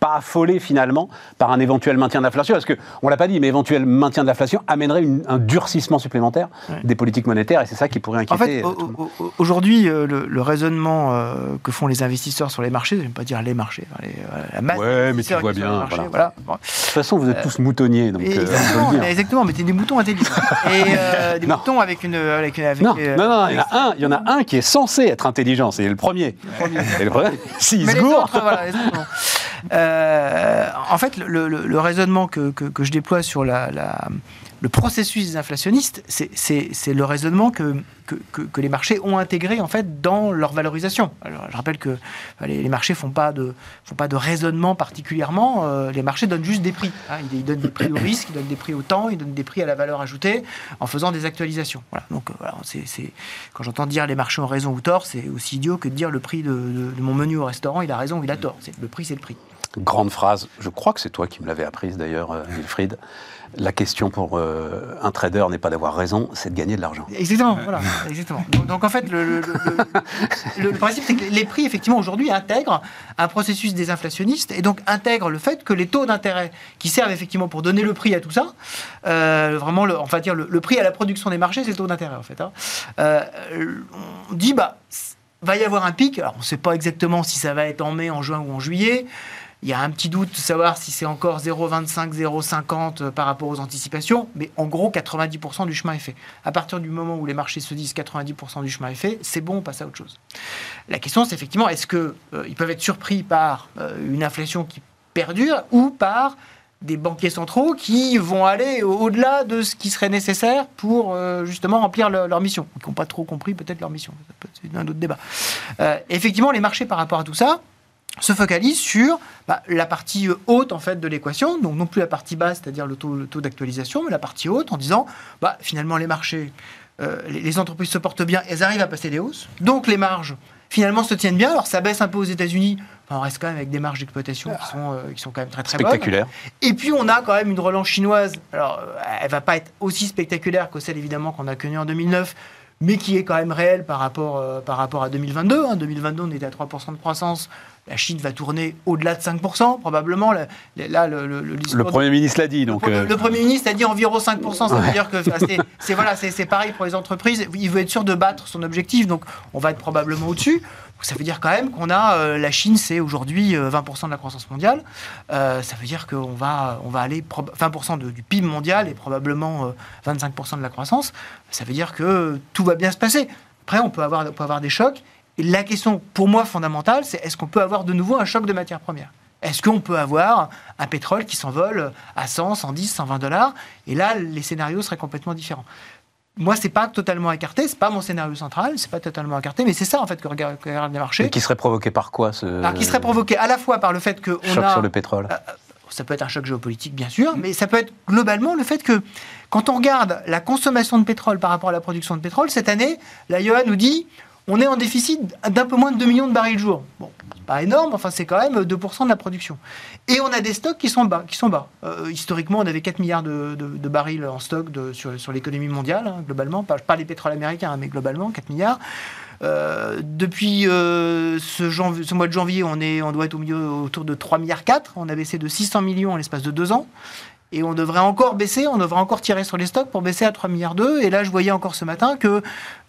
pas 0.00 0.16
affolé 0.16 0.58
finalement 0.60 1.08
par 1.38 1.50
un 1.50 1.60
éventuel 1.60 1.96
maintien 1.96 2.20
de 2.20 2.24
l'inflation, 2.24 2.54
parce 2.54 2.64
qu'on 2.64 3.06
ne 3.06 3.10
l'a 3.10 3.16
pas 3.16 3.28
dit, 3.28 3.40
mais 3.40 3.48
éventuel 3.48 3.86
maintien 3.86 4.22
de 4.22 4.28
l'inflation 4.28 4.62
amènerait 4.66 5.06
un 5.26 5.38
durcissement 5.38 5.98
supplémentaire 5.98 6.48
des 6.84 6.94
politiques 6.94 7.26
monétaires, 7.26 7.62
et 7.62 7.66
c'est 7.66 7.74
ça 7.74 7.88
qui 7.88 8.00
pourrait 8.00 8.20
inquiéter. 8.20 8.42
En 8.42 8.46
fait, 8.46 8.62
euh, 8.64 9.28
aujourd'hui, 9.38 9.88
euh, 9.88 10.06
le, 10.06 10.42
raisonnement 10.42 11.14
euh, 11.14 11.56
que 11.62 11.72
font 11.72 11.86
les 11.86 12.02
investisseurs 12.02 12.50
sur 12.50 12.62
les 12.62 12.70
marchés, 12.70 12.96
je 12.96 13.02
ne 13.02 13.06
vais 13.06 13.12
pas 13.12 13.24
dire 13.24 13.42
les 13.42 13.54
marchés, 13.54 13.84
les, 14.02 14.14
la 14.54 14.60
masse 14.60 14.78
ouais, 14.78 15.12
mais 15.12 15.22
tu 15.22 15.34
vois 15.34 15.52
bien. 15.52 15.86
voilà. 16.10 16.32
De 16.36 16.52
toute 16.52 16.64
façon, 16.64 17.18
vous 17.18 17.28
êtes 17.28 17.42
tous 17.42 17.58
moutonniers, 17.58 18.12
donc. 18.12 18.22
Exactement, 18.22 19.02
exactement 19.02 19.44
mais 19.44 19.52
es 19.52 19.62
des 19.62 19.72
moutons 19.72 19.98
intelligents. 19.98 20.24
et 21.36 21.38
des 21.38 21.46
moutons 21.46 21.80
avec 21.80 22.04
une. 22.04 22.14
Avec 22.14 22.58
une 22.58 22.64
non, 22.82 22.94
non, 22.94 23.28
non, 23.28 23.48
il 23.48 23.56
y, 23.56 23.58
en 23.58 23.62
a 23.62 23.66
un, 23.72 23.94
il 23.96 24.02
y 24.02 24.06
en 24.06 24.12
a 24.12 24.22
un 24.26 24.44
qui 24.44 24.56
est 24.56 24.62
censé 24.62 25.04
être 25.04 25.26
intelligent, 25.26 25.70
c'est 25.70 25.88
le 25.88 25.96
premier. 25.96 26.36
Et 27.00 27.04
le 27.04 27.10
premier, 27.10 27.30
s'il 27.58 27.88
se 27.88 27.96
gourre. 27.98 28.30
Euh, 28.34 28.72
en 29.72 30.98
fait, 30.98 31.16
le, 31.16 31.78
raisonnement 31.78 32.26
que, 32.26 32.52
je 32.80 32.90
déploie 32.90 33.22
sur 33.22 33.44
la, 33.44 34.08
le 34.60 34.68
processus 34.68 35.36
inflationniste, 35.36 36.02
c'est 36.08 36.94
le 36.94 37.04
raisonnement 37.04 37.50
que, 37.50 37.74
les 38.56 38.68
marchés 38.68 38.98
ont 39.02 39.18
intégré 39.18 39.60
en 39.60 39.68
fait 39.68 40.00
dans 40.00 40.32
leur 40.32 40.52
valorisation. 40.52 41.10
Alors, 41.22 41.46
je 41.50 41.56
rappelle 41.56 41.78
que 41.78 41.96
les, 42.40 42.68
marchés 42.68 42.94
font 42.94 43.12
font 43.12 43.94
pas 43.94 44.08
de 44.08 44.16
raisonnement 44.16 44.74
particulièrement. 44.74 45.64
Euh, 45.64 45.92
les 45.92 46.02
marchés 46.02 46.26
donnent 46.26 46.44
juste 46.44 46.62
des 46.62 46.72
prix. 46.72 46.90
Hein. 47.10 47.18
Ils, 47.32 47.44
donnent 47.44 47.60
des 47.60 47.68
prix 47.68 47.92
au 47.92 47.96
risque, 47.96 48.28
ils 48.30 48.34
donnent 48.34 48.46
des 48.46 48.56
prix 48.56 48.74
au 48.74 48.82
temps, 48.82 49.08
ils 49.08 49.18
donnent 49.18 49.34
des 49.34 49.44
prix 49.44 49.62
à 49.62 49.66
la 49.66 49.74
valeur 49.74 50.00
ajoutée 50.00 50.42
en 50.80 50.86
faisant 50.86 51.12
des 51.12 51.24
actualisations. 51.24 51.82
Donc 52.10 52.30
euh, 52.30 52.46
quand 53.52 53.62
j'entends 53.62 53.86
dire 53.86 54.06
les 54.06 54.14
marchés 54.14 54.40
ont 54.40 54.46
raison 54.46 54.72
ou 54.72 54.80
tort, 54.80 55.06
c'est 55.06 55.28
aussi 55.28 55.56
idiot 55.56 55.76
que 55.76 55.88
de 55.88 55.94
dire 55.94 56.10
le 56.10 56.20
prix 56.20 56.42
de, 56.42 56.50
mon 56.98 57.14
menu 57.14 57.36
au 57.36 57.44
restaurant, 57.44 57.82
il 57.82 57.92
a 57.92 57.96
raison 57.96 58.18
ou 58.18 58.24
il 58.24 58.30
a 58.30 58.36
tort. 58.36 58.56
Le 58.80 58.88
prix, 58.88 59.04
c'est 59.04 59.14
le 59.14 59.20
prix. 59.20 59.36
Grande 59.76 60.10
phrase, 60.10 60.48
je 60.60 60.70
crois 60.70 60.92
que 60.92 61.00
c'est 61.00 61.10
toi 61.10 61.26
qui 61.26 61.42
me 61.42 61.46
l'avais 61.46 61.64
apprise 61.64 61.96
d'ailleurs, 61.98 62.32
euh, 62.32 62.42
Wilfried. 62.48 62.98
La 63.56 63.72
question 63.72 64.10
pour 64.10 64.36
euh, 64.36 64.96
un 65.02 65.10
trader 65.10 65.46
n'est 65.50 65.58
pas 65.58 65.70
d'avoir 65.70 65.94
raison, 65.94 66.28
c'est 66.34 66.50
de 66.50 66.54
gagner 66.54 66.76
de 66.76 66.80
l'argent. 66.80 67.06
Exactement, 67.14 67.58
voilà, 67.62 67.80
exactement. 68.08 68.44
Donc, 68.66 68.84
en 68.84 68.88
fait, 68.88 69.10
le, 69.10 69.40
principe, 70.78 71.04
c'est 71.06 71.14
que 71.14 71.24
les 71.24 71.44
prix, 71.44 71.64
effectivement, 71.64 71.98
aujourd'hui, 71.98 72.30
intègrent 72.30 72.82
un 73.16 73.28
processus 73.28 73.74
désinflationniste 73.74 74.52
et 74.52 74.62
donc 74.62 74.80
intègrent 74.86 75.30
le 75.30 75.38
fait 75.38 75.64
que 75.64 75.72
les 75.72 75.86
taux 75.86 76.06
d'intérêt 76.06 76.50
qui 76.78 76.88
servent 76.88 77.10
effectivement 77.10 77.48
pour 77.48 77.62
donner 77.62 77.82
le 77.82 77.94
prix 77.94 78.14
à 78.14 78.20
tout 78.20 78.30
ça, 78.30 78.52
euh, 79.06 79.56
vraiment, 79.58 79.82
on 79.82 80.04
va 80.04 80.20
dire, 80.20 80.34
le 80.34 80.60
prix 80.60 80.78
à 80.78 80.82
la 80.82 80.90
production 80.90 81.30
des 81.30 81.38
marchés, 81.38 81.64
c'est 81.64 81.70
le 81.70 81.76
taux 81.76 81.86
d'intérêt, 81.86 82.16
en 82.16 82.22
fait. 82.22 82.40
hein. 82.40 82.52
Euh, 82.98 83.24
on 84.30 84.34
dit, 84.34 84.52
bah, 84.52 84.78
va 85.42 85.56
y 85.56 85.64
avoir 85.64 85.84
un 85.84 85.92
pic. 85.92 86.18
Alors, 86.18 86.34
on 86.36 86.40
ne 86.40 86.44
sait 86.44 86.56
pas 86.56 86.72
exactement 86.72 87.22
si 87.22 87.38
ça 87.38 87.54
va 87.54 87.66
être 87.66 87.80
en 87.80 87.92
mai, 87.92 88.10
en 88.10 88.22
juin 88.22 88.40
ou 88.46 88.52
en 88.52 88.60
juillet. 88.60 89.06
Il 89.62 89.68
y 89.68 89.72
a 89.72 89.80
un 89.80 89.90
petit 89.90 90.08
doute 90.08 90.30
de 90.30 90.36
savoir 90.36 90.76
si 90.76 90.92
c'est 90.92 91.04
encore 91.06 91.40
0,25, 91.40 92.12
0,50 92.12 93.02
euh, 93.02 93.10
par 93.10 93.26
rapport 93.26 93.48
aux 93.48 93.58
anticipations, 93.58 94.28
mais 94.36 94.52
en 94.56 94.66
gros, 94.66 94.90
90% 94.90 95.66
du 95.66 95.74
chemin 95.74 95.94
est 95.94 95.98
fait. 95.98 96.14
À 96.44 96.52
partir 96.52 96.78
du 96.78 96.90
moment 96.90 97.16
où 97.16 97.26
les 97.26 97.34
marchés 97.34 97.58
se 97.60 97.74
disent 97.74 97.92
90% 97.92 98.62
du 98.62 98.70
chemin 98.70 98.90
est 98.90 98.94
fait, 98.94 99.18
c'est 99.22 99.40
bon, 99.40 99.56
on 99.56 99.60
passe 99.60 99.82
à 99.82 99.86
autre 99.86 99.96
chose. 99.96 100.20
La 100.88 101.00
question, 101.00 101.24
c'est 101.24 101.34
effectivement, 101.34 101.68
est-ce 101.68 101.88
qu'ils 101.88 102.54
peuvent 102.56 102.70
être 102.70 102.80
surpris 102.80 103.24
par 103.24 103.68
euh, 103.78 103.96
une 104.12 104.22
inflation 104.22 104.62
qui 104.64 104.80
perdure 105.12 105.64
ou 105.72 105.90
par 105.90 106.36
des 106.80 106.96
banquiers 106.96 107.30
centraux 107.30 107.74
qui 107.74 108.16
vont 108.18 108.46
aller 108.46 108.84
au- 108.84 108.96
au-delà 108.98 109.42
de 109.42 109.62
ce 109.62 109.74
qui 109.74 109.90
serait 109.90 110.08
nécessaire 110.08 110.68
pour 110.76 111.12
euh, 111.12 111.44
justement 111.44 111.80
remplir 111.80 112.08
leur, 112.08 112.40
mission, 112.40 112.68
qui 112.80 112.88
n'ont 112.88 112.94
pas 112.94 113.06
trop 113.06 113.24
compris 113.24 113.54
peut-être 113.54 113.80
leur 113.80 113.90
mission. 113.90 114.12
C'est 114.62 114.76
un 114.76 114.82
autre 114.86 114.92
débat. 115.00 115.18
Euh, 115.80 115.98
effectivement, 116.08 116.52
les 116.52 116.60
marchés 116.60 116.86
par 116.86 116.98
rapport 116.98 117.18
à 117.18 117.24
tout 117.24 117.34
ça 117.34 117.60
se 118.20 118.32
focalisent 118.32 118.80
sur 118.80 119.18
bah, 119.46 119.62
la 119.68 119.86
partie 119.86 120.28
euh, 120.28 120.34
haute 120.46 120.72
en 120.72 120.78
fait 120.78 121.00
de 121.00 121.08
l'équation, 121.08 121.58
donc 121.58 121.76
non 121.76 121.86
plus 121.86 122.00
la 122.00 122.06
partie 122.06 122.36
basse, 122.36 122.60
c'est-à-dire 122.62 122.86
le 122.86 122.96
taux, 122.96 123.14
le 123.14 123.26
taux 123.26 123.40
d'actualisation, 123.40 124.04
mais 124.04 124.10
la 124.10 124.18
partie 124.18 124.48
haute 124.48 124.72
en 124.72 124.76
disant 124.76 125.06
bah, 125.40 125.56
finalement 125.60 125.96
les 125.96 126.06
marchés, 126.06 126.52
euh, 127.00 127.20
les, 127.28 127.40
les 127.40 127.58
entreprises 127.58 127.90
se 127.90 127.98
portent 127.98 128.22
bien, 128.22 128.42
elles 128.48 128.62
arrivent 128.62 128.80
à 128.80 128.86
passer 128.86 129.10
des 129.10 129.18
hausses, 129.18 129.48
donc 129.60 129.86
les 129.86 129.96
marges 129.96 130.36
finalement 130.70 131.02
se 131.02 131.14
tiennent 131.14 131.36
bien. 131.36 131.50
Alors 131.50 131.66
ça 131.66 131.80
baisse 131.80 132.00
un 132.00 132.08
peu 132.08 132.18
aux 132.18 132.24
États-Unis, 132.24 132.78
enfin, 133.06 133.18
on 133.18 133.20
reste 133.20 133.38
quand 133.40 133.46
même 133.46 133.56
avec 133.56 133.70
des 133.70 133.80
marges 133.80 134.00
d'exploitation 134.00 134.50
qui 134.54 134.66
sont, 134.66 134.92
euh, 134.92 135.12
qui 135.14 135.20
sont 135.20 135.30
quand 135.30 135.40
même 135.40 135.50
très 135.50 135.62
très 135.62 135.78
bonnes. 135.78 135.88
Spectaculaire. 135.88 136.26
Et 136.62 136.74
puis 136.74 136.92
on 136.92 137.08
a 137.08 137.22
quand 137.22 137.34
même 137.34 137.50
une 137.50 137.60
relance 137.60 137.88
chinoise. 137.88 138.34
Alors 138.52 138.82
elle 139.20 139.30
va 139.30 139.40
pas 139.40 139.56
être 139.56 139.72
aussi 139.80 140.06
spectaculaire 140.06 140.70
que 140.70 140.80
celle 140.80 140.98
évidemment 140.98 141.32
qu'on 141.32 141.48
a 141.48 141.56
connue 141.56 141.78
en 141.78 141.84
2009, 141.84 142.34
mais 142.80 142.96
qui 142.96 143.16
est 143.16 143.24
quand 143.24 143.34
même 143.34 143.52
réelle 143.52 143.84
par 143.84 143.98
rapport, 143.98 144.36
euh, 144.36 144.60
par 144.60 144.76
rapport 144.76 145.02
à 145.02 145.08
2022. 145.08 145.64
En 145.64 145.76
2022, 145.76 146.22
on 146.22 146.30
était 146.30 146.46
à 146.46 146.50
3% 146.50 146.92
de 146.92 146.96
croissance. 146.96 147.48
La 147.88 147.96
Chine 147.96 148.18
va 148.18 148.32
tourner 148.32 148.76
au-delà 148.86 149.14
de 149.14 149.20
5%, 149.22 149.80
probablement. 149.80 150.32
Là, 150.32 150.46
là, 150.76 151.06
le, 151.06 151.26
le, 151.26 151.40
le 151.42 151.56
discours 151.56 151.78
Le 151.78 151.84
de- 151.84 151.90
Premier 151.90 152.10
ministre 152.10 152.40
l'a 152.40 152.46
dit, 152.48 152.60
le 152.60 152.72
donc... 152.72 152.86
Euh, 152.86 153.06
Le 153.06 153.16
Premier 153.16 153.40
ministre 153.40 153.70
a 153.70 153.74
dit 153.74 153.84
environ 153.84 154.18
5%, 154.18 154.68
ça 154.68 154.74
veut 154.74 154.92
dire 154.92 155.10
que 155.10 155.18
c'est- 155.80 155.94
voilà, 155.94 156.14
c'est 156.16 156.30
c'est 156.30 156.46
pareil 156.46 156.72
pour 156.72 156.84
les 156.84 156.94
entreprises. 156.94 157.46
Il 157.54 157.70
veut 157.70 157.80
être 157.80 157.90
sûr 157.90 158.04
de 158.04 158.14
battre 158.14 158.46
son 158.48 158.62
objectif, 158.62 159.06
donc 159.06 159.24
on 159.54 159.58
va 159.58 159.70
être 159.70 159.78
probablement 159.78 160.28
au-dessus. 160.28 160.62
Ça 161.00 161.14
veut 161.14 161.22
dire 161.22 161.38
quand 161.38 161.50
même 161.50 161.70
qu'on 161.70 161.90
a 161.90 162.14
euh, 162.16 162.38
la 162.38 162.50
Chine, 162.50 162.76
c'est 162.76 162.98
aujourd'hui 162.98 163.54
euh, 163.54 163.70
20% 163.70 164.06
de 164.06 164.10
la 164.10 164.16
croissance 164.16 164.50
mondiale. 164.50 164.82
Euh, 165.32 165.62
ça 165.62 165.76
veut 165.80 165.86
dire 165.86 166.08
qu'on 166.08 166.32
va 166.32 166.80
on 166.84 166.88
va 166.88 167.00
aller 167.02 167.22
prob- 167.22 167.52
20% 167.56 167.98
de- 167.98 168.10
du 168.10 168.22
PIB 168.24 168.46
mondial 168.46 168.88
et 168.88 168.94
probablement 168.94 169.66
euh, 170.06 170.12
25% 170.12 170.56
de 170.58 170.62
la 170.62 170.68
croissance. 170.70 171.12
Ça 171.52 171.64
veut 171.64 171.72
dire 171.72 171.94
que 171.94 172.40
tout 172.52 172.64
va 172.64 172.74
bien 172.74 172.90
se 172.90 172.96
passer. 172.96 173.28
Après, 173.64 173.78
on 173.78 173.90
peut 173.90 174.02
avoir 174.02 174.26
on 174.28 174.32
peut 174.32 174.42
avoir 174.42 174.60
des 174.60 174.70
chocs. 174.70 175.02
Et 175.38 175.44
la 175.44 175.62
question, 175.62 176.02
pour 176.14 176.28
moi, 176.28 176.44
fondamentale, 176.44 177.04
c'est 177.04 177.24
est-ce 177.24 177.36
qu'on 177.36 177.46
peut 177.46 177.62
avoir 177.62 177.84
de 177.84 177.92
nouveau 177.92 178.18
un 178.18 178.24
choc 178.24 178.44
de 178.44 178.52
matières 178.52 178.80
premières? 178.80 179.12
Est-ce 179.40 179.62
qu'on 179.62 179.80
peut 179.80 179.98
avoir 179.98 180.50
un 180.80 180.86
pétrole 180.88 181.24
qui 181.24 181.36
s'envole 181.36 181.92
à 182.16 182.26
100, 182.26 182.56
110, 182.56 182.92
120 182.92 183.18
dollars? 183.20 183.54
Et 183.86 183.94
là, 183.94 184.16
les 184.16 184.42
scénarios 184.42 184.82
seraient 184.82 184.96
complètement 184.96 185.34
différents. 185.34 185.64
Moi, 186.36 186.56
c'est 186.56 186.68
pas 186.68 186.88
totalement 186.88 187.30
écarté, 187.30 187.66
c'est 187.68 187.78
pas 187.78 187.90
mon 187.90 188.00
scénario 188.00 188.34
central, 188.34 188.74
c'est 188.78 188.90
pas 188.90 189.00
totalement 189.00 189.38
écarté, 189.38 189.64
mais 189.64 189.72
c'est 189.72 189.84
ça 189.84 190.00
en 190.00 190.06
fait 190.06 190.20
que 190.20 190.28
que 190.28 190.68
regardent 190.68 190.92
les 190.92 190.98
marchés. 190.98 191.24
et 191.24 191.30
qui 191.30 191.40
serait 191.40 191.56
provoqué 191.56 191.90
par 191.90 192.12
quoi, 192.12 192.32
ce 192.32 192.46
Alors, 192.46 192.74
qui 192.74 192.84
serait 192.84 193.00
provoqué 193.00 193.36
à 193.36 193.48
la 193.48 193.58
fois 193.58 193.78
par 193.78 193.92
le 193.92 193.98
fait 193.98 194.24
qu'on 194.24 194.40
choc 194.44 194.62
a 194.62 194.72
sur 194.72 194.82
le 194.82 194.88
pétrole 194.88 195.26
euh, 195.30 195.36
ça 195.90 196.04
peut 196.04 196.14
être 196.14 196.22
un 196.22 196.28
choc 196.28 196.44
géopolitique, 196.44 196.94
bien 196.94 197.08
sûr, 197.08 197.36
mais 197.36 197.52
ça 197.52 197.66
peut 197.66 197.78
être 197.78 197.92
globalement 198.06 198.54
le 198.54 198.62
fait 198.62 198.82
que 198.82 199.00
quand 199.50 199.68
on 199.68 199.76
regarde 199.76 200.22
la 200.26 200.40
consommation 200.40 200.98
de 200.98 201.04
pétrole 201.04 201.38
par 201.38 201.50
rapport 201.50 201.70
à 201.70 201.72
la 201.72 201.80
production 201.80 202.14
de 202.14 202.20
pétrole, 202.20 202.50
cette 202.50 202.68
année, 202.68 202.98
la 203.28 203.40
IOA 203.40 203.64
nous 203.64 203.76
dit 203.76 204.06
on 204.48 204.60
est 204.60 204.66
en 204.66 204.76
déficit 204.76 205.20
d'un 205.48 205.66
peu 205.66 205.76
moins 205.76 205.92
de 205.92 205.98
2 205.98 206.06
millions 206.06 206.26
de 206.26 206.32
barils 206.32 206.54
le 206.54 206.58
jour. 206.58 206.82
Bon, 206.98 207.10
pas 207.46 207.62
énorme, 207.62 207.92
enfin 207.94 208.10
c'est 208.10 208.24
quand 208.24 208.40
même 208.40 208.62
2% 208.62 209.04
de 209.04 209.08
la 209.08 209.16
production. 209.16 209.58
Et 210.08 210.20
on 210.20 210.26
a 210.26 210.40
des 210.40 210.54
stocks 210.54 210.78
qui 210.78 210.88
sont 210.88 211.04
bas. 211.04 211.24
Qui 211.28 211.36
sont 211.36 211.48
bas. 211.48 211.68
Euh, 211.84 212.10
historiquement, 212.10 212.58
on 212.58 212.66
avait 212.66 212.80
4 212.80 212.98
milliards 212.98 213.22
de, 213.22 213.56
barils 213.88 214.24
en 214.26 214.38
stock 214.38 214.66
sur, 214.92 215.32
l'économie 215.32 215.68
mondiale, 215.68 216.06
hein, 216.08 216.22
globalement, 216.24 216.64
pas, 216.64 216.76
pas 216.78 216.96
les 216.96 217.04
pétroles 217.04 217.32
américains, 217.32 217.72
hein, 217.72 217.76
mais 217.78 217.88
globalement, 217.88 218.30
4 218.30 218.50
milliards. 218.50 218.78
Euh, 219.40 220.00
depuis 220.02 220.66
euh, 220.66 221.38
ce 221.38 222.14
mois 222.14 222.26
de 222.26 222.32
janvier, 222.32 222.64
on, 222.64 222.80
est, 222.80 223.02
on 223.02 223.12
doit 223.12 223.26
être 223.26 223.34
au 223.34 223.38
milieu 223.38 223.68
autour 223.68 224.04
de 224.04 224.14
3 224.14 224.38
milliards 224.38 224.64
4. 224.64 224.94
On 224.96 225.08
a 225.08 225.14
baissé 225.14 225.38
de 225.38 225.46
600 225.46 225.82
millions 225.82 226.12
en 226.12 226.16
l'espace 226.16 226.42
de 226.42 226.50
deux 226.50 226.72
ans. 226.72 226.86
Et 227.50 227.62
on 227.62 227.72
devrait 227.72 228.00
encore 228.00 228.34
baisser, 228.34 228.66
on 228.66 228.76
devrait 228.76 229.00
encore 229.00 229.22
tirer 229.22 229.42
sur 229.42 229.56
les 229.56 229.64
stocks 229.64 229.88
pour 229.88 230.02
baisser 230.02 230.26
à 230.26 230.32
3 230.32 230.50
milliards 230.50 230.74
2. 230.74 231.00
Et 231.00 231.08
là, 231.08 231.24
je 231.24 231.30
voyais 231.30 231.50
encore 231.50 231.74
ce 231.74 231.86
matin 231.86 232.16
que 232.18 232.28
euh, 232.28 232.42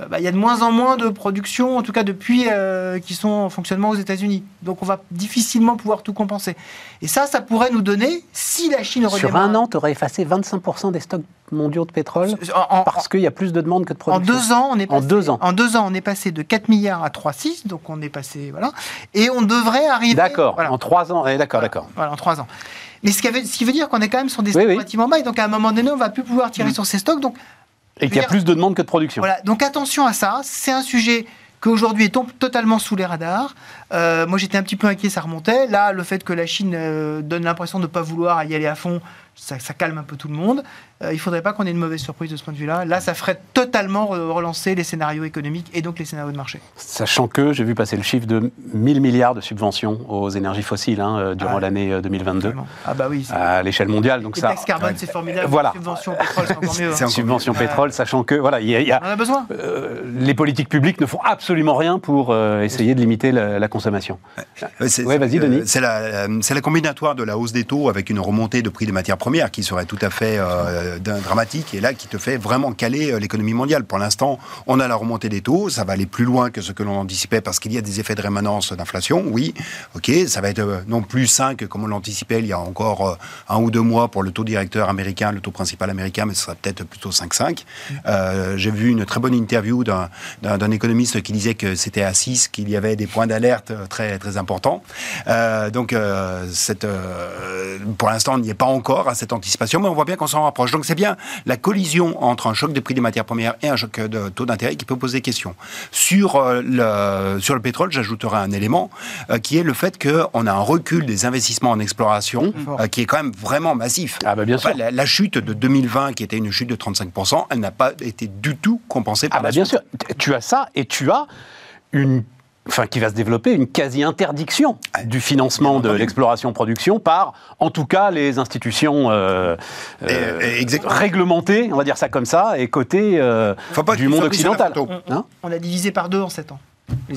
bah, 0.10 0.20
il 0.20 0.24
y 0.26 0.28
a 0.28 0.34
de 0.34 0.38
moins 0.38 0.62
en 0.64 0.72
moins 0.74 0.98
de 0.98 1.08
production, 1.08 1.78
en 1.78 1.82
tout 1.82 1.94
cas 1.94 2.04
depuis, 2.04 2.48
euh, 2.52 3.00
qui 3.00 3.14
sont 3.14 3.30
en 3.30 3.50
fonctionnement 3.50 3.90
aux 3.90 3.96
États-Unis. 3.96 4.44
Donc 4.62 4.80
on 4.82 4.86
va 4.86 5.00
difficilement 5.12 5.78
pouvoir 5.78 6.04
tout 6.04 6.12
compenser. 6.12 6.58
Et 7.02 7.08
ça, 7.08 7.26
ça 7.26 7.40
pourrait 7.40 7.70
nous 7.72 7.82
donner, 7.82 8.26
si 8.34 8.70
la 8.70 8.84
Chine 8.84 9.04
Sur 9.04 9.14
redémarre... 9.14 9.44
un 9.44 9.56
an, 9.56 9.68
tu 9.68 9.78
aurais 9.78 9.94
effacé 9.94 10.26
25% 10.26 10.92
des 10.92 11.00
stocks 11.00 11.24
mondiaux 11.54 11.86
de 11.86 11.92
pétrole 11.94 12.30
en, 12.54 12.80
en- 12.80 12.84
parce 12.84 13.08
qu'il 13.08 13.22
y 13.22 13.28
a 13.28 13.32
plus 13.32 13.54
de 13.54 13.62
demandes 13.62 13.86
que 13.86 13.94
de 13.94 13.98
en 13.98 14.20
production. 14.20 14.34
deux 14.36 14.52
ans, 14.52 14.70
on 14.74 14.78
est 14.80 14.92
En 14.92 14.96
passé, 14.98 15.08
deux 15.08 15.30
ans. 15.30 15.40
En 15.42 15.54
deux 15.54 15.78
ans, 15.78 15.86
on 15.90 15.94
est 15.94 16.02
passé 16.02 16.32
de 16.32 16.42
4 16.42 16.68
milliards 16.68 17.04
à 17.04 17.08
3,6, 17.10 17.66
donc 17.66 17.90
on 17.90 18.02
est 18.02 18.10
passé, 18.10 18.52
voilà. 18.52 18.72
Et 19.14 19.30
on 19.30 19.42
devrait 19.42 19.88
arriver... 19.88 20.16
D'accord, 20.16 20.56
voilà. 20.56 20.72
en 20.74 20.78
trois 20.78 21.12
ans. 21.14 21.26
eh, 21.26 21.38
d'accord, 21.38 21.62
d'accord. 21.62 21.88
Voilà, 21.96 22.12
en 22.12 22.18
trois 22.18 22.42
ans. 22.42 22.48
Mais 23.04 23.12
ce 23.12 23.22
qui, 23.22 23.28
avait- 23.28 23.44
ce 23.46 23.58
qui 23.58 23.66
veut 23.66 23.72
dire 23.72 23.90
qu'on 23.90 24.02
est 24.02 24.10
quand 24.10 24.18
même 24.18 24.30
sur 24.30 24.44
des 24.44 24.52
stocks 24.52 24.64
oui. 24.68 24.74
relativement 24.74 25.08
bas, 25.08 25.20
et 25.20 25.24
donc 25.24 25.40
à 25.40 25.46
un 25.46 25.48
moment 25.48 25.72
donné, 25.72 25.90
on 25.92 25.98
va 25.98 26.10
plus 26.10 26.24
pouvoir 26.24 26.52
tirer 26.52 26.72
sur 26.74 26.86
ces 26.86 27.00
stocks. 27.00 27.20
Donc 27.22 27.36
Et 28.00 28.08
qu'il 28.08 28.18
y 28.18 28.20
a 28.20 28.28
plus 28.28 28.44
de 28.46 28.54
demandes 28.54 28.76
que 28.76 28.82
de 28.82 28.88
production. 28.88 29.22
voilà, 29.22 29.40
donc 29.42 29.64
attention 29.64 30.06
à 30.06 30.14
ça. 30.14 30.42
C'est 30.44 30.72
un 30.72 30.82
sujet 30.82 31.26
qu'aujourd'hui 31.62 32.06
est 32.06 32.18
totalement 32.40 32.80
sous 32.80 32.96
les 32.96 33.06
radars. 33.06 33.54
Euh, 33.94 34.26
moi, 34.28 34.38
j'étais 34.38 34.58
un 34.58 34.64
petit 34.64 34.78
peu 34.78 34.88
inquiet, 34.88 35.10
ça 35.10 35.20
remontait. 35.22 35.68
Là, 35.68 35.92
le 35.92 36.04
fait 36.04 36.24
que 36.24 36.32
la 36.34 36.46
Chine 36.46 36.74
euh, 36.74 37.22
donne 37.22 37.44
l'impression 37.44 37.80
de 37.80 37.84
ne 37.84 37.88
pas 37.88 38.02
vouloir 38.02 38.44
y 38.46 38.56
aller 38.56 38.68
à 38.68 38.76
fond, 38.76 39.02
ça, 39.36 39.60
ça 39.60 39.74
calme 39.74 39.98
un 39.98 40.04
peu 40.04 40.16
tout 40.16 40.30
le 40.30 40.36
monde. 40.36 40.64
Euh, 41.02 41.12
il 41.12 41.16
ne 41.16 41.20
faudrait 41.20 41.42
pas 41.42 41.54
qu'on 41.54 41.66
ait 41.66 41.72
une 41.72 41.78
mauvaise 41.78 42.02
surprise 42.02 42.30
de 42.30 42.36
ce 42.36 42.44
point 42.44 42.52
de 42.54 42.58
vue-là. 42.58 42.84
Là, 42.84 43.00
ça 43.00 43.14
ferait 43.14 43.40
totalement 43.54 44.08
re- 44.14 44.32
relancer 44.32 44.76
les 44.76 44.84
scénarios 44.84 45.24
économiques 45.24 45.68
et 45.74 45.82
donc 45.82 45.98
les 45.98 46.04
scénarios 46.04 46.34
de 46.34 46.38
marché. 46.38 46.60
Sachant 46.76 47.30
que 47.30 47.54
j'ai 47.54 47.64
vu 47.64 47.74
passer 47.74 47.96
le 47.96 48.04
chiffre 48.04 48.28
de 48.28 48.52
1000 48.74 49.00
milliards 49.00 49.34
de 49.34 49.40
subventions 49.40 50.00
aux 50.10 50.30
énergies 50.30 50.62
fossiles 50.62 51.00
hein, 51.00 51.18
euh, 51.20 51.36
durant 51.36 51.56
Ah. 51.58 51.62
l'année 51.62 51.94
euh, 51.94 52.02
2022 52.02 52.54
Ah 52.86 52.94
bah 52.94 53.08
oui. 53.10 53.26
à 53.32 53.64
l'échelle 53.64 53.88
mondiale. 53.88 54.22
Donc 54.22 54.36
Les 54.36 54.42
ça, 54.42 54.50
taxes 54.50 54.66
carbone, 54.66 54.94
c'est 54.98 55.10
formidable. 55.10 55.48
Voilà. 55.50 55.72
Les 55.74 55.80
subventions 55.80 56.12
au 56.12 56.16
pétrole, 56.18 56.46
c'est 56.48 56.58
encore 56.58 56.80
mieux. 56.82 56.92
C'est 56.94 57.04
hein. 57.06 57.08
subvention 57.08 57.54
pétrole, 57.54 57.94
sachant 57.94 58.24
que 58.26 58.36
voilà, 58.36 58.60
il 58.60 58.68
y 58.70 58.76
a- 58.76 58.82
il 58.82 58.88
y 58.88 58.92
a- 58.92 59.00
On 59.02 59.08
en 59.08 59.12
a 59.12 59.16
besoin. 59.16 59.46
euh, 59.52 60.02
les 60.20 60.34
politiques 60.34 60.68
publiques 60.68 61.00
ne 61.00 61.06
font 61.06 61.22
absolument 61.24 61.76
rien 61.76 62.00
pour 62.00 62.32
euh, 62.32 62.62
essayer 62.64 62.94
de 62.94 63.00
limiter 63.00 63.32
la, 63.32 63.58
la 63.58 63.68
consommation. 63.70 64.20
Ouais, 64.82 65.18
vas-y, 65.18 65.38
euh, 65.38 65.42
Denis. 65.44 65.62
C'est 65.66 65.80
la, 65.80 65.98
euh, 66.00 66.40
la 66.50 66.62
combinatoire 66.62 67.16
de 67.16 67.24
la 67.24 67.38
hausse 67.38 67.54
des 67.54 67.64
taux 67.64 67.88
avec 67.88 68.10
une 68.10 68.20
remontée 68.20 68.62
de 68.62 68.70
prix 68.70 68.86
des 68.86 68.92
matières 68.92 69.18
premières 69.18 69.50
qui 69.50 69.64
serait 69.64 69.86
tout 69.86 69.98
à 70.02 70.10
fait 70.10 70.36
euh, 70.38 70.89
dramatique 70.98 71.74
et 71.74 71.82
là 71.82 71.94
qui 71.94 72.08
te 72.08 72.18
fait 72.18 72.38
vraiment 72.38 72.72
caler 72.74 73.12
euh, 73.12 73.20
l'économie 73.20 73.54
mondiale. 73.54 73.84
Pour 73.84 74.00
l'instant, 74.00 74.40
on 74.68 74.80
a 74.80 74.88
la 74.88 74.96
remontée 74.96 75.30
des 75.30 75.42
taux, 75.42 75.70
ça 75.70 75.84
va 75.84 75.94
aller 75.94 76.06
plus 76.06 76.26
loin 76.26 76.50
que 76.50 76.62
ce 76.62 76.72
que 76.72 76.84
l'on 76.84 76.98
anticipait 76.98 77.42
parce 77.42 77.60
qu'il 77.60 77.72
y 77.74 77.78
a 77.78 77.82
des 77.82 78.00
effets 78.00 78.16
de 78.16 78.22
rémanence 78.22 78.74
d'inflation, 78.74 79.24
oui, 79.28 79.54
ok, 79.96 80.12
ça 80.28 80.42
va 80.42 80.50
être 80.50 80.60
euh, 80.60 80.82
non 80.88 81.02
plus 81.02 81.28
5 81.28 81.68
comme 81.68 81.84
on 81.84 81.88
l'anticipait 81.88 82.40
il 82.40 82.48
y 82.48 82.54
a 82.54 82.60
encore 82.60 83.08
euh, 83.10 83.16
un 83.50 83.58
ou 83.62 83.70
deux 83.72 83.82
mois 83.82 84.08
pour 84.10 84.24
le 84.24 84.32
taux 84.32 84.44
directeur 84.44 84.90
américain, 84.90 85.32
le 85.32 85.42
taux 85.42 85.52
principal 85.52 85.90
américain, 85.90 86.26
mais 86.26 86.34
ce 86.34 86.44
sera 86.44 86.56
peut-être 86.56 86.84
plutôt 86.86 87.10
5,5. 87.12 87.64
Euh, 88.08 88.58
J'ai 88.58 88.72
vu 88.72 88.90
une 88.90 89.06
très 89.06 89.20
bonne 89.20 89.34
interview 89.36 89.84
d'un- 89.84 90.10
économiste 90.72 91.22
qui 91.24 91.34
disait 91.34 91.56
que 91.56 91.76
c'était 91.76 92.04
à 92.04 92.14
6 92.14 92.48
qu'il 92.48 92.70
y 92.70 92.76
avait 92.78 92.96
des 92.96 93.08
points 93.08 93.28
d'alerte 93.28 93.72
euh, 93.72 93.86
très, 93.88 94.18
très 94.20 94.38
importants. 94.38 94.84
Euh, 95.28 95.70
donc, 95.70 95.94
euh, 95.94 96.46
euh, 96.84 97.78
pour 97.98 98.10
l'instant, 98.10 98.34
on 98.36 98.40
n'y 98.40 98.50
est 98.50 98.54
pas 98.54 98.66
encore 98.66 99.08
à 99.10 99.16
cette 99.16 99.34
anticipation, 99.34 99.80
mais 99.80 99.90
on 99.90 99.94
voit 99.94 100.06
bien 100.06 100.16
qu'on 100.16 100.28
s'en 100.28 100.44
rapproche. 100.44 100.72
C'est 100.86 100.96
bien 100.96 101.16
la 101.46 101.58
collision 101.58 102.22
entre 102.24 102.48
un 102.48 102.54
choc 102.54 102.74
des 102.74 102.82
prix 102.82 102.94
des 102.94 103.02
matières 103.02 103.26
premières 103.26 103.56
et 103.62 103.70
un 103.70 103.76
choc 103.76 104.00
de 104.00 104.30
taux 104.30 104.46
d'intérêt 104.46 104.76
qui 104.76 104.86
peut 104.86 104.96
poser 104.96 105.22
question. 105.22 105.56
Sur, 105.92 106.36
euh, 106.36 106.62
le, 106.64 107.40
sur 107.42 107.56
le 107.56 107.62
pétrole, 107.62 107.92
j'ajouterai 107.92 108.38
un 108.38 108.52
élément 108.52 108.90
euh, 109.30 109.38
qui 109.40 109.58
est 109.58 109.64
le 109.64 109.74
fait 109.74 110.02
qu'on 110.02 110.48
a 110.48 110.52
un 110.52 110.60
recul 110.60 111.06
des 111.06 111.26
investissements 111.26 111.72
en 111.72 111.80
exploration 111.80 112.54
euh, 112.80 112.88
qui 112.88 113.02
est 113.02 113.06
quand 113.06 113.18
même 113.24 113.32
vraiment 113.38 113.76
massif. 113.76 114.20
Ah 114.26 114.36
bah 114.36 114.46
bien 114.46 114.58
sûr. 114.58 114.70
Enfin, 114.70 114.78
la, 114.78 114.92
la 114.92 115.06
chute 115.06 115.38
de 115.38 115.54
2020, 115.54 116.14
qui 116.14 116.24
était 116.24 116.38
une 116.38 116.52
chute 116.52 116.70
de 116.70 116.76
35%, 116.76 117.46
elle 117.50 117.60
n'a 117.60 117.72
pas 117.72 117.92
été 118.02 118.28
du 118.28 118.56
tout 118.58 118.82
compensée 118.88 119.30
par 119.30 119.40
Ah 119.40 119.44
bah 119.44 119.50
la 119.50 119.54
bien 119.54 119.66
suite. 119.66 119.80
sûr, 119.80 120.16
tu 120.18 120.34
as 120.34 120.42
ça 120.42 120.70
et 120.76 120.86
tu 120.86 121.10
as 121.12 121.28
une 121.92 122.24
enfin, 122.70 122.88
qui 122.88 123.00
va 123.00 123.10
se 123.10 123.14
développer 123.14 123.54
une 123.54 123.68
quasi-interdiction 123.68 124.78
du 125.06 125.20
financement 125.20 125.80
de 125.80 125.90
l'exploration-production 125.90 127.00
par, 127.00 127.34
en 127.60 127.70
tout 127.70 127.86
cas, 127.86 128.12
les 128.12 128.40
institutions 128.40 129.12
euh, 129.12 129.56
euh, 130.04 130.56
réglementées, 130.86 131.70
on 131.72 131.76
va 131.76 131.84
dire 131.84 131.98
ça 131.98 132.10
comme 132.10 132.26
ça, 132.26 132.58
et 132.58 132.68
cotées 132.68 133.22
du 133.98 134.08
monde 134.08 134.24
occidental. 134.24 134.74
Hein 135.10 135.26
on 135.44 135.52
a 135.52 135.58
divisé 135.58 135.92
par 135.92 136.10
deux 136.10 136.22
en 136.22 136.30
sept 136.30 136.52
ans. 136.52 136.60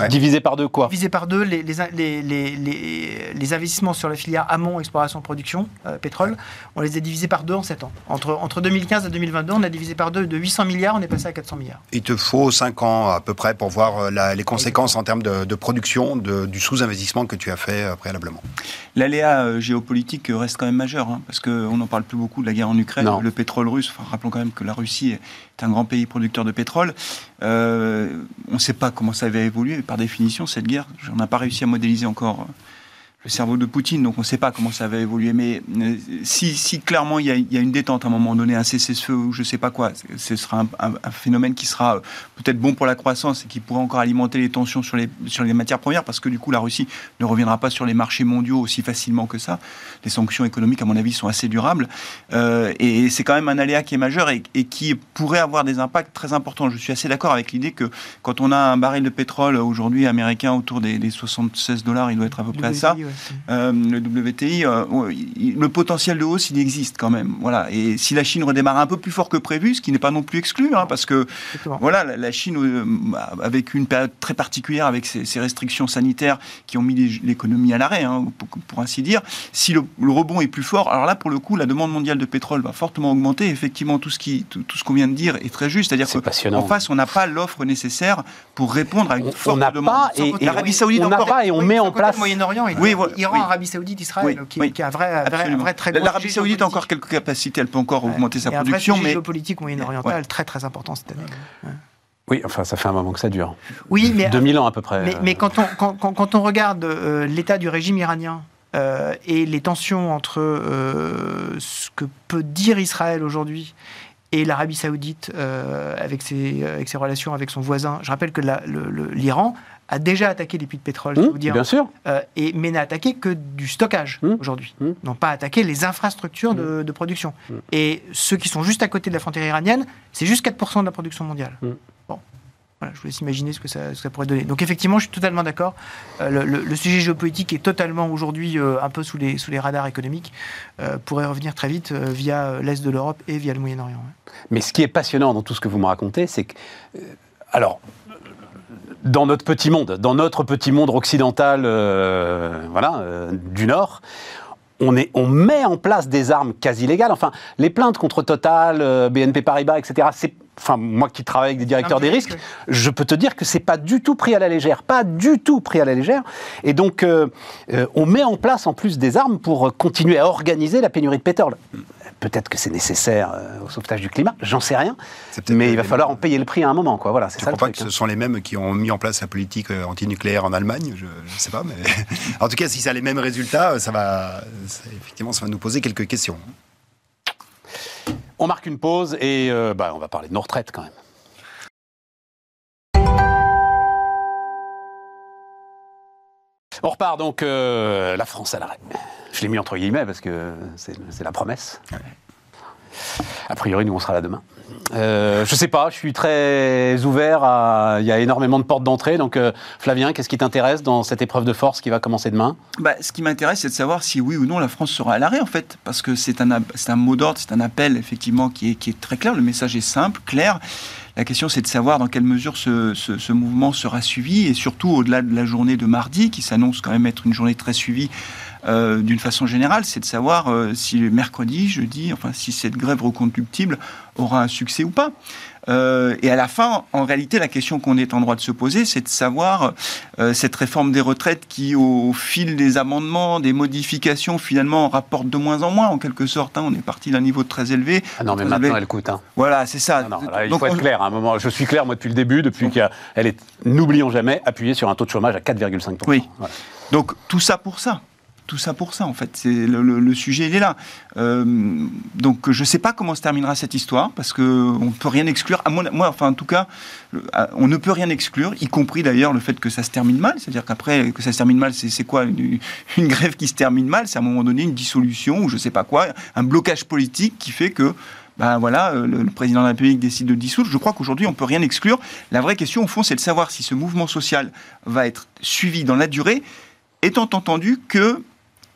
Divisé 0.09 0.41
par 0.41 0.57
deux 0.57 0.69
quoi 0.69 0.89
Divisé 0.89 1.09
par 1.09 1.27
deux 1.27 1.43
les, 1.43 1.63
les, 1.63 2.23
les, 2.23 3.33
les, 3.35 3.55
investissements 3.55 3.93
sur 3.93 4.09
la 4.09 4.17
filière 4.17 4.47
amont, 4.49 4.81
exploration, 4.81 5.21
production, 5.21 5.69
euh, 5.87 5.99
pétrole, 5.99 6.37
on 6.77 6.81
les 6.81 6.97
a 6.97 7.01
divisés 7.01 7.29
par 7.29 7.45
deux 7.45 7.55
en 7.55 7.63
7 7.63 7.85
ans. 7.85 7.93
Entre, 8.09 8.31
entre 8.31 8.61
2015 8.61 9.07
et 9.07 9.11
2022, 9.11 9.53
on 9.53 9.63
a 9.63 9.69
divisé 9.69 9.95
par 9.95 10.11
deux 10.11 10.27
de 10.27 10.37
800 10.37 10.65
milliards, 10.65 10.95
on 10.97 11.03
est 11.03 11.09
passé 11.09 11.27
à 11.27 11.33
400 11.33 11.57
milliards. 11.57 11.81
Il 11.93 12.03
te 12.03 12.17
faut 12.17 12.51
5 12.51 12.83
ans 12.83 13.11
à 13.11 13.21
peu 13.21 13.35
près 13.35 13.55
pour 13.55 13.69
voir 13.69 13.99
euh, 13.99 14.35
les 14.35 14.45
conséquences 14.45 14.97
en 14.97 15.05
termes 15.05 15.23
de, 15.23 15.55
production 15.55 16.17
de, 16.17 16.47
du 16.47 16.61
sous-investissement 16.61 17.27
que 17.27 17.37
tu 17.37 17.51
as 17.51 17.57
fait 17.57 17.85
euh, 17.85 17.97
préalablement. 17.97 18.43
L'aléa 18.97 19.61
géopolitique 19.61 20.31
reste 20.31 20.57
quand 20.57 20.67
même 20.67 20.77
majeur, 20.77 21.09
hein, 21.09 21.21
parce 21.27 21.41
qu'on 21.41 21.77
n'en 21.77 21.87
parle 21.87 22.03
plus 22.03 22.17
beaucoup 22.17 22.43
de 22.43 22.47
la 22.47 22.53
guerre 22.53 22.69
en 22.69 22.79
Ukraine, 22.79 23.09
le 23.21 23.31
pétrole 23.31 23.69
russe, 23.69 23.93
enfin, 23.95 24.09
rappelons 24.11 24.31
quand 24.31 24.39
même 24.39 24.53
que 24.53 24.65
la 24.65 24.73
Russie 24.73 25.17
un 25.63 25.71
grand 25.71 25.85
pays 25.85 26.07
producteur 26.07 26.45
de 26.45 26.53
pétrole. 26.53 26.95
on 27.41 27.47
ne 27.47 28.59
sait 28.59 28.73
pas 28.73 28.91
comment 28.91 29.13
ça 29.13 29.29
va 29.29 29.41
évoluer 29.41 29.83
par 29.83 29.97
définition, 29.97 30.47
cette 30.47 30.67
guerre, 30.67 30.87
on 31.13 31.17
n'a 31.17 31.27
pas 31.27 31.39
réussi 31.39 31.65
à 31.65 31.67
modéliser 31.67 32.07
encore 32.07 32.41
euh, 32.41 32.53
le 33.25 33.31
cerveau 33.31 33.57
de 33.57 33.67
Poutine, 33.67 34.03
donc 34.03 34.15
on 34.19 34.23
ne 34.23 34.27
sait 34.27 34.37
pas 34.37 34.51
comment 34.51 34.73
ça 34.73 34.89
va 34.89 34.99
évoluer. 34.99 35.33
Mais 35.33 35.63
euh, 35.79 35.97
si, 36.25 36.57
si 36.57 36.81
clairement 36.81 37.21
il 37.21 37.27
y, 37.27 37.57
a, 37.57 37.61
une 37.61 37.71
détente 37.71 38.05
à 38.05 38.09
un 38.09 38.11
moment 38.11 38.35
donné, 38.35 38.57
un 38.57 38.65
cessez-le-feu 38.65 39.15
ou 39.15 39.33
je 39.33 39.41
ne 39.41 39.45
sais 39.45 39.59
pas 39.59 39.71
quoi, 39.71 39.93
ce 40.17 40.35
sera 40.35 40.67
un, 40.81 41.11
phénomène 41.11 41.55
qui 41.55 41.67
sera 41.67 41.97
euh, 41.97 42.01
peut-être 42.37 42.59
bon 42.59 42.75
pour 42.75 42.85
la 42.85 42.97
croissance 42.97 43.45
et 43.45 43.47
qui 43.47 43.61
pourrait 43.61 43.81
encore 43.81 44.01
alimenter 44.01 44.39
les 44.39 44.51
tensions 44.51 44.83
sur 44.83 44.97
les, 44.97 45.09
sur 45.27 45.45
les 45.45 45.53
matières 45.53 45.79
premières, 45.79 46.03
parce 46.03 46.19
que 46.19 46.29
du 46.29 46.41
coup 46.41 46.51
la 46.51 46.59
Russie 46.59 46.89
ne 47.21 47.25
reviendra 47.25 47.59
pas 47.59 47.71
sur 47.71 47.87
les 47.87 47.95
marchés 47.95 48.25
mondiaux 48.25 48.59
aussi 48.59 48.83
facilement 48.83 49.27
que 49.27 49.39
ça. 49.39 49.61
Les 50.05 50.11
sanctions 50.11 50.45
économiques, 50.45 50.83
à 50.83 50.85
mon 50.85 50.97
avis, 50.97 51.13
sont 51.13 51.29
assez 51.29 51.47
durables. 51.47 51.89
Euh, 52.33 52.73
et 52.81 53.09
c'est 53.09 53.23
quand 53.23 53.35
même 53.35 53.49
un 53.49 53.59
aléa 53.59 53.85
qui 53.85 53.95
est 53.95 53.99
majeur 53.99 54.31
et, 54.31 54.43
qui 54.43 54.95
pourrait 55.15 55.39
avoir 55.39 55.63
des 55.63 55.79
impacts 55.79 56.13
très 56.13 56.33
importants. 56.33 56.71
Je 56.71 56.77
suis 56.77 56.93
assez 56.93 57.09
d'accord 57.09 57.33
avec 57.33 57.53
l'idée 57.53 57.71
que 57.71 57.89
quand 58.23 58.41
on 58.41 58.51
a 58.51 58.57
un 58.57 58.77
baril 58.77 59.05
de 59.05 59.11
pétrole 59.11 59.57
aujourd'hui 59.57 60.07
américain 60.07 60.53
autour 60.53 60.81
des, 60.81 60.99
76 61.11 61.85
dollars, 61.85 62.11
il 62.11 62.17
doit 62.17 62.27
être 62.27 62.41
à 62.41 62.45
peu 62.45 62.53
près 62.53 62.69
à 62.69 62.75
ça. 62.75 62.97
Euh, 63.49 63.73
le 63.73 63.99
WTI, 63.99 64.65
euh, 64.65 64.85
le 65.57 65.69
potentiel 65.69 66.19
de 66.19 66.25
hausse, 66.25 66.51
il 66.51 66.59
existe 66.59 66.97
quand 66.99 67.11
même. 67.11 67.35
Voilà. 67.41 67.69
Et 67.71 67.97
si 67.97 68.15
la 68.15 68.25
Chine 68.25 68.45
redémarre 68.45 68.79
un 68.79 68.87
peu 68.87 68.97
plus 68.97 69.11
fort 69.11 69.29
que 69.29 69.37
prévu, 69.37 69.75
ce 69.75 69.81
qui 69.81 69.93
n'est 69.93 69.99
pas 69.99 70.11
non 70.11 70.23
plus 70.23 70.39
exclu, 70.39 70.75
hein, 70.75 70.87
parce 70.89 71.07
que 71.07 71.27
voilà, 71.81 72.05
la, 72.05 72.33
Chine, 72.33 72.57
euh, 72.57 72.85
avec 73.43 73.75
une 73.75 73.87
période 73.87 74.11
très 74.21 74.35
particulière, 74.35 74.87
avec 74.87 75.07
ces, 75.07 75.41
restrictions 75.41 75.87
sanitaires 75.87 76.39
qui 76.67 76.79
ont 76.79 76.83
mis 76.83 76.95
l'économie 77.23 77.73
à 77.73 77.79
l'arrêt, 77.79 78.05
hein, 78.05 78.27
pour, 78.69 78.79
ainsi 78.79 79.03
dire, 79.03 79.21
si 79.53 79.73
le, 79.73 79.83
rebond 80.09 80.41
est 80.41 80.47
plus 80.47 80.63
fort, 80.63 80.91
alors 80.91 81.07
là, 81.07 81.15
pour 81.15 81.31
le 81.31 81.39
coup, 81.39 81.57
la 81.57 81.67
demande 81.67 81.91
mondiale 81.91 82.19
de 82.19 82.25
pétrole 82.25 82.63
va 82.63 82.73
fortement 82.73 83.13
augmenter. 83.13 83.49
Effectivement, 83.49 83.99
tout 83.99 84.11
ce 84.11 84.19
qui, 84.19 84.45
tout, 84.49 84.65
ce 84.75 84.85
qu'on 84.85 84.95
vient 84.95 85.09
de 85.09 85.15
dire 85.15 85.37
est 85.37 85.53
très 85.53 85.71
juste. 85.71 85.91
C'est-à-dire 85.91 86.09
qu'en 86.09 86.67
face, 86.67 86.91
on 86.91 86.95
n'a 86.95 87.07
pas 87.07 87.27
l'offre 87.27 87.65
nécessaire 87.65 88.23
pour 88.55 88.73
répondre 88.73 89.11
à 89.11 89.19
une 89.19 89.33
forte 89.33 89.61
on 89.63 89.73
demande. 89.73 89.95
Pas 89.95 90.11
et, 90.17 90.45
l'Arabie 90.45 90.73
Saoudite 90.73 91.03
on 91.05 91.09
n'a 91.09 91.17
pas 91.19 91.45
et 91.45 91.51
on 91.51 91.63
met 91.63 91.79
en 91.79 91.93
place. 91.93 92.17
Moyen-Orient, 92.19 92.67
oui, 92.79 92.95
Iran, 93.17 93.43
Arabie 93.43 93.67
Saoudite, 93.67 94.01
Israël, 94.01 94.45
qui, 94.49 94.83
a 94.83 94.87
un 94.87 94.91
vrai, 94.91 95.25
vrai, 95.57 95.75
très 95.75 95.93
L'Arabie 95.93 96.31
Saoudite 96.31 96.63
a 96.63 96.67
encore 96.67 96.87
quelques 96.87 97.09
capacités, 97.09 97.61
elle 97.61 97.69
peut 97.69 97.79
encore 97.79 98.05
augmenter 98.05 98.39
sa 98.39 98.51
production. 98.51 98.95
Un 98.95 98.97
vrai 98.99 99.05
mais 99.05 99.13
géopolitique 99.13 99.61
moyen-oriental 99.61 100.27
très 100.27 100.45
très 100.45 100.65
important 100.65 100.95
cette 100.95 101.13
année. 101.13 101.73
Oui, 102.29 102.41
enfin, 102.45 102.65
ça 102.65 102.77
fait 102.77 102.89
un 102.89 102.93
moment 102.93 103.13
que 103.13 103.21
ça 103.21 103.29
dure. 103.29 103.57
Oui, 103.91 104.13
mais 104.15 104.29
2000 104.31 104.59
ans 104.59 104.67
à 104.67 104.73
peu 104.73 104.81
près. 104.81 105.05
Mais, 105.05 105.17
mais 105.23 105.35
quand, 105.35 105.59
on, 105.59 105.65
quand, 105.77 105.95
quand, 105.95 106.35
on 106.35 106.43
regarde 106.43 106.85
euh, 106.85 107.27
l'état 107.27 107.59
du 107.59 107.69
régime 107.69 107.99
iranien 107.99 108.43
euh, 108.75 109.15
et 109.27 109.45
les 109.45 109.61
tensions 109.61 110.15
entre 110.15 110.41
euh, 110.41 111.57
ce 111.59 111.91
que 111.95 112.05
peut 112.29 112.43
dire 112.43 112.79
Israël 112.79 113.23
aujourd'hui 113.25 113.75
et 114.31 114.47
l'Arabie 114.47 114.77
saoudite 114.77 115.31
avec, 115.99 116.23
ses, 116.23 116.65
avec 116.65 116.89
ses 116.89 116.97
relations 116.97 117.35
avec 117.35 117.51
son 117.51 117.61
voisin, 117.61 117.99
je 118.01 118.11
rappelle 118.11 118.33
que 118.33 118.41
l'Iran 119.13 119.55
a 119.93 119.99
déjà 119.99 120.31
attaqué 120.31 120.57
les 120.57 120.67
puits 120.67 120.79
de 120.79 120.83
pétrole, 120.83 121.17
je 121.17 121.21
mmh, 121.21 121.25
vous 121.27 121.39
dire. 121.39 121.53
Bien 121.53 121.65
sûr. 121.65 121.87
Euh, 122.07 122.23
et, 122.35 122.55
mais 122.55 122.71
n'a 122.71 122.81
attaqué 122.81 123.13
que 123.13 123.29
du 123.29 123.69
stockage 123.69 124.21
mmh. 124.23 124.35
aujourd'hui. 124.41 124.75
Mmh. 124.81 124.93
N'ont 125.05 125.15
pas 125.15 125.29
attaqué 125.29 125.63
les 125.63 125.85
infrastructures 125.85 126.55
de, 126.55 126.93
production. 126.93 127.35
Et 127.73 128.03
ceux 128.13 128.37
qui 128.39 128.49
sont 128.49 128.63
juste 128.63 128.83
à 128.83 128.89
côté 128.89 129.11
de 129.11 129.15
la 129.15 129.21
frontière 129.21 129.45
iranienne, 129.45 129.87
c'est 130.13 130.25
juste 130.25 130.47
4% 130.47 130.81
de 130.81 130.87
la 130.87 130.93
production 130.93 131.25
mondiale. 131.25 131.59
Bon. 132.09 132.19
Voilà, 132.81 132.95
je 132.95 133.01
vous 133.01 133.07
laisse 133.07 133.21
imaginer 133.21 133.53
ce 133.53 133.61
que, 133.61 133.69
ça, 133.69 133.95
ça, 133.95 134.11
pourrait 134.11 134.27
donner. 134.27 134.45
Donc 134.45 134.63
effectivement, 134.63 134.99
je 134.99 135.05
suis 135.05 135.15
totalement 135.15 135.43
d'accord. 135.43 135.75
Euh, 136.21 136.45
le, 136.45 136.77
sujet 136.77 137.01
géopolitique 137.01 137.53
est 137.53 137.63
totalement 137.63 138.09
aujourd'hui 138.09 138.59
euh, 138.59 138.83
un 138.83 138.89
peu 138.89 139.03
sous 139.03 139.19
les, 139.19 139.37
sous 139.37 139.51
les 139.51 139.61
radars 139.61 139.87
économiques, 139.87 140.33
pourrait 141.05 141.27
revenir 141.27 141.55
très 141.55 141.69
vite 141.69 141.93
via 141.93 142.61
l'Est 142.63 142.83
de 142.83 142.91
l'Europe 142.91 143.23
et 143.29 143.37
via 143.37 143.53
le 143.53 143.61
Moyen-Orient. 143.61 144.03
Mais 144.51 144.63
ce 144.63 144.73
qui 144.73 144.83
est 144.83 144.89
passionnant 144.89 145.35
dans 145.35 145.43
tout 145.43 145.55
ce 145.55 145.61
que 145.61 145.69
vous 145.69 145.79
me 145.79 145.87
racontez, 145.87 146.27
c'est 146.27 146.45
que... 146.45 146.55
alors, 147.53 147.81
dans 149.05 149.27
notre 149.27 149.45
petit 149.45 149.71
monde, 149.71 149.97
dans 149.99 150.15
notre 150.15 150.45
petit 150.45 150.73
monde 150.73 150.91
occidental, 150.91 151.63
euh, 151.65 152.67
voilà, 152.71 152.99
euh, 152.99 153.33
du 153.33 153.67
Nord, 153.67 154.01
on, 154.81 154.97
est, 154.97 155.11
on 155.15 155.27
met 155.27 155.65
en 155.65 155.77
place 155.77 156.09
des 156.09 156.31
armes 156.31 156.55
quasi 156.55 156.87
légales. 156.87 157.13
Enfin, 157.13 157.31
les 157.59 157.71
plaintes 157.71 157.99
contre 157.99 158.23
Total, 158.23 158.79
euh, 158.81 159.09
BNP 159.09 159.43
Paribas, 159.43 159.79
etc. 159.79 160.09
C'est, 160.13 160.35
enfin, 160.59 160.77
moi 160.77 161.09
qui 161.09 161.25
travaille 161.25 161.51
avec 161.51 161.59
des 161.59 161.67
directeurs 161.67 162.01
des 162.01 162.11
risques, 162.11 162.37
je 162.69 162.91
peux 162.91 163.05
te 163.05 163.15
dire 163.15 163.37
que 163.37 163.45
c'est 163.45 163.61
pas 163.61 163.77
du 163.77 164.03
tout 164.03 164.15
pris 164.15 164.35
à 164.35 164.39
la 164.39 164.49
légère, 164.49 164.83
pas 164.83 165.05
du 165.05 165.39
tout 165.39 165.61
pris 165.61 165.81
à 165.81 165.85
la 165.85 165.95
légère. 165.95 166.23
Et 166.65 166.73
donc, 166.75 167.07
on 167.95 168.07
met 168.07 168.25
en 168.25 168.37
place 168.37 168.67
en 168.67 168.75
plus 168.75 168.99
des 168.99 169.17
armes 169.17 169.39
pour 169.39 169.77
continuer 169.77 170.19
à 170.19 170.27
organiser 170.27 170.81
la 170.81 170.91
pénurie 170.91 171.19
de 171.19 171.23
pétrole. 171.23 171.55
Peut-être 172.23 172.49
que 172.49 172.57
c'est 172.57 172.71
nécessaire 172.71 173.33
euh, 173.35 173.59
au 173.67 173.69
sauvetage 173.69 174.01
du 174.01 174.09
climat, 174.09 174.37
j'en 174.41 174.61
sais 174.61 174.77
rien. 174.77 174.97
Mais 175.51 175.73
il 175.73 175.77
va 175.77 175.83
falloir 175.83 176.09
en 176.09 176.15
payer 176.15 176.39
le 176.39 176.45
prix 176.45 176.63
à 176.63 176.69
un 176.69 176.73
moment. 176.73 176.97
Quoi. 176.97 177.11
Voilà, 177.11 177.29
c'est 177.29 177.41
ça 177.41 177.47
crois 177.47 177.67
pas 177.67 177.73
que 177.73 177.79
ce 177.79 177.85
hein. 177.85 177.91
sont 177.91 178.07
les 178.07 178.15
mêmes 178.15 178.43
qui 178.43 178.57
ont 178.57 178.75
mis 178.75 178.93
en 178.93 178.99
place 178.99 179.21
la 179.23 179.27
politique 179.27 179.73
euh, 179.73 179.83
antinucléaire 179.83 180.45
en 180.45 180.53
Allemagne? 180.53 180.95
Je 180.95 181.07
ne 181.07 181.39
sais 181.39 181.51
pas. 181.51 181.65
Mais 181.65 181.75
en 182.41 182.49
tout 182.49 182.55
cas, 182.55 182.69
si 182.69 182.81
ça 182.81 182.91
a 182.91 182.93
les 182.93 183.03
mêmes 183.03 183.19
résultats, 183.19 183.81
ça 183.81 183.91
va, 183.91 184.45
effectivement, 184.87 185.33
ça 185.33 185.45
va 185.45 185.51
nous 185.51 185.59
poser 185.59 185.81
quelques 185.81 186.07
questions. 186.07 186.39
On 188.39 188.47
marque 188.47 188.67
une 188.67 188.79
pause 188.79 189.17
et 189.21 189.49
euh, 189.51 189.75
bah, 189.75 189.91
on 189.93 189.99
va 189.99 190.07
parler 190.07 190.29
de 190.29 190.35
nos 190.35 190.43
retraites 190.43 190.71
quand 190.71 190.83
même. 190.83 190.93
On 196.83 196.89
repart 196.91 197.19
donc 197.19 197.43
la 197.43 198.25
France 198.27 198.55
à 198.55 198.59
l'arrêt. 198.59 198.79
Je 199.33 199.41
l'ai 199.43 199.49
mis 199.49 199.59
entre 199.59 199.77
guillemets 199.77 200.05
parce 200.05 200.21
que 200.21 200.53
c'est 200.77 201.25
la 201.25 201.33
promesse. 201.33 201.81
A 203.49 203.55
priori, 203.55 203.85
nous, 203.85 203.95
on 203.95 203.99
sera 203.99 204.13
là 204.13 204.21
demain. 204.21 204.43
Euh, 204.95 205.45
je 205.47 205.55
sais 205.55 205.69
pas, 205.69 205.91
je 205.91 205.97
suis 205.97 206.13
très 206.13 207.03
ouvert 207.05 207.43
à. 207.43 207.99
Il 208.01 208.07
y 208.07 208.13
a 208.13 208.19
énormément 208.19 208.59
de 208.59 208.65
portes 208.65 208.85
d'entrée. 208.85 209.17
Donc, 209.17 209.37
euh, 209.37 209.53
Flavien, 209.79 210.13
qu'est-ce 210.13 210.29
qui 210.29 210.39
t'intéresse 210.39 210.83
dans 210.83 211.03
cette 211.03 211.23
épreuve 211.23 211.45
de 211.45 211.53
force 211.53 211.81
qui 211.81 211.89
va 211.91 212.01
commencer 212.01 212.31
demain? 212.31 212.57
Bah, 212.79 212.95
Ce 213.01 213.13
qui 213.13 213.23
m'intéresse, 213.23 213.61
c'est 213.61 213.69
de 213.69 213.73
savoir 213.73 214.03
si 214.03 214.21
oui 214.21 214.37
ou 214.37 214.45
non 214.47 214.59
la 214.59 214.69
France 214.69 214.91
sera 214.91 215.15
à 215.15 215.19
l'arrêt, 215.19 215.41
en 215.41 215.47
fait. 215.47 215.79
Parce 215.85 216.03
que 216.03 216.15
c'est 216.15 216.41
un, 216.41 216.51
un 216.51 216.97
mot 216.97 217.17
d'ordre, 217.17 217.39
c'est 217.39 217.53
un 217.53 217.61
appel, 217.61 217.97
effectivement, 217.97 218.51
qui 218.51 218.73
est, 218.73 218.75
qui 218.75 218.91
est 218.91 219.01
très 219.01 219.17
clair. 219.17 219.35
Le 219.35 219.43
message 219.43 219.75
est 219.77 219.81
simple, 219.81 220.21
clair. 220.27 220.61
La 221.15 221.27
question, 221.27 221.51
c'est 221.51 221.61
de 221.61 221.67
savoir 221.67 221.99
dans 221.99 222.07
quelle 222.07 222.23
mesure 222.23 222.57
ce, 222.57 223.33
mouvement 223.33 223.75
sera 223.75 224.01
suivi 224.01 224.47
et 224.47 224.55
surtout 224.55 224.89
au-delà 224.89 225.21
de 225.21 225.35
la 225.35 225.45
journée 225.45 225.77
de 225.77 225.85
mardi, 225.85 226.31
qui 226.31 226.41
s'annonce 226.41 226.81
quand 226.81 226.91
même 226.91 227.05
être 227.05 227.27
une 227.27 227.35
journée 227.35 227.55
très 227.55 227.75
suivie 227.75 228.09
euh, 228.67 229.03
d'une 229.03 229.19
façon 229.19 229.47
générale, 229.47 229.85
c'est 229.85 230.01
de 230.01 230.07
savoir 230.07 230.49
euh, 230.49 230.73
si 230.73 230.99
mercredi, 231.01 231.69
jeudi, 231.69 232.13
enfin 232.15 232.33
si 232.33 232.51
cette 232.51 232.77
grève 232.77 233.03
reconductible 233.03 233.79
aura 234.17 234.43
un 234.43 234.49
succès 234.49 234.85
ou 234.85 234.91
pas. 234.91 235.11
Euh, 235.69 236.17
et 236.23 236.31
à 236.31 236.37
la 236.37 236.49
fin, 236.49 236.85
en 236.93 237.05
réalité, 237.05 237.39
la 237.39 237.49
question 237.49 237.79
qu'on 237.79 237.97
est 237.99 238.15
en 238.15 238.21
droit 238.21 238.35
de 238.35 238.41
se 238.41 238.53
poser, 238.53 238.85
c'est 238.85 239.01
de 239.01 239.09
savoir 239.09 239.75
cette 240.33 240.55
réforme 240.55 240.93
des 240.93 241.01
retraites 241.01 241.47
qui, 241.49 241.75
au 241.75 242.13
fil 242.13 242.57
des 242.57 242.77
amendements, 242.77 243.41
des 243.41 243.53
modifications, 243.53 244.39
finalement, 244.39 244.89
rapporte 244.89 245.29
de 245.29 245.37
moins 245.37 245.63
en 245.63 245.71
moins, 245.71 245.89
en 245.89 245.99
quelque 245.99 246.27
sorte. 246.27 246.57
Hein. 246.59 246.65
on 246.65 246.75
est 246.75 246.83
parti 246.83 247.11
d'un 247.11 247.21
niveau 247.21 247.45
très 247.45 247.73
élevé. 247.73 248.03
Ah 248.19 248.25
non, 248.25 248.37
mais 248.37 248.45
maintenant, 248.45 248.77
elle 248.77 248.87
coûte. 248.87 249.09
Hein. 249.09 249.21
Voilà, 249.37 249.67
c'est 249.67 249.79
ça. 249.79 250.07
il 250.45 250.59
faut 250.59 250.67
être 250.67 250.77
clair. 250.77 251.03
À 251.03 251.07
un 251.07 251.11
moment, 251.11 251.39
je 251.39 251.49
suis 251.49 251.67
clair, 251.67 251.87
moi, 251.87 251.95
depuis 251.95 252.09
le 252.09 252.15
début, 252.15 252.43
depuis 252.43 252.71
qu'elle 252.71 252.91
est, 253.17 253.39
n'oublions 253.65 254.11
jamais, 254.11 254.43
appuyée 254.45 254.75
sur 254.75 254.89
un 254.89 254.95
taux 254.95 255.05
de 255.05 255.11
chômage 255.11 255.37
à 255.37 255.41
4,5%. 255.41 255.99
Oui. 256.07 256.23
Donc, 256.91 257.13
tout 257.29 257.41
ça 257.41 257.59
pour 257.59 257.81
ça 257.81 258.01
tout 258.47 258.59
ça 258.59 258.75
pour 258.75 258.95
ça, 258.95 259.07
en 259.07 259.15
fait. 259.15 259.43
Le, 259.45 260.15
sujet, 260.15 260.49
il 260.49 260.55
est 260.55 260.61
là. 260.61 260.77
Euh, 261.17 261.87
donc, 262.15 262.51
je 262.51 262.61
ne 262.61 262.65
sais 262.65 262.79
pas 262.79 262.93
comment 262.93 263.15
se 263.15 263.23
terminera 263.23 263.55
cette 263.55 263.75
histoire, 263.75 264.11
parce 264.13 264.33
qu'on 264.33 264.43
ne 264.43 264.91
peut 264.91 265.09
rien 265.09 265.27
exclure. 265.27 265.63
À 265.65 265.71
enfin, 265.71 266.29
en 266.29 266.35
tout 266.35 266.45
cas, 266.45 266.67
on 267.55 267.69
ne 267.69 267.77
peut 267.77 267.93
rien 267.93 268.09
exclure, 268.11 268.55
y 268.61 268.67
compris 268.67 269.03
d'ailleurs 269.03 269.33
le 269.33 269.41
fait 269.41 269.59
que 269.59 269.71
ça 269.71 269.83
se 269.83 269.91
termine 269.91 270.19
mal. 270.19 270.35
C'est-à-dire 270.39 270.65
qu'après, 270.65 271.13
que 271.13 271.23
ça 271.23 271.33
se 271.33 271.39
termine 271.39 271.59
mal, 271.59 271.73
c'est 271.73 272.05
quoi 272.05 272.25
une, 272.25 272.59
grève 273.09 273.37
qui 273.37 273.49
se 273.49 273.55
termine 273.55 273.87
mal? 273.87 274.09
C'est 274.09 274.19
à 274.19 274.23
un 274.23 274.25
moment 274.25 274.45
donné 274.45 274.63
une 274.63 274.75
dissolution, 274.75 275.45
ou 275.45 275.49
je 275.49 275.55
ne 275.55 275.61
sais 275.61 275.71
pas 275.71 275.85
quoi, 275.85 276.09
un 276.35 276.43
blocage 276.43 276.85
politique 276.85 277.35
qui 277.39 277.53
fait 277.53 277.71
que 277.71 277.95
ben 278.39 278.59
voilà, 278.59 278.95
le, 278.95 279.07
le, 279.07 279.31
président 279.31 279.61
de 279.61 279.65
la 279.65 279.69
République 279.73 279.99
décide 279.99 280.27
de 280.27 280.35
dissoudre. 280.35 280.71
Je 280.71 280.79
crois 280.79 280.95
qu'aujourd'hui, 280.95 281.27
on 281.27 281.35
peut 281.35 281.45
rien 281.45 281.61
exclure. 281.61 282.01
La 282.31 282.41
vraie 282.41 282.57
question, 282.57 282.83
au 282.83 282.87
fond, 282.87 283.03
c'est 283.03 283.15
de 283.15 283.21
savoir 283.21 283.51
si 283.51 283.63
ce 283.63 283.75
mouvement 283.75 284.07
social 284.07 284.51
va 284.87 285.07
être 285.07 285.29
suivi 285.43 285.85
dans 285.85 285.97
la 285.97 286.07
durée, 286.07 286.43
étant 287.03 287.29
entendu 287.33 287.79
que 287.89 288.23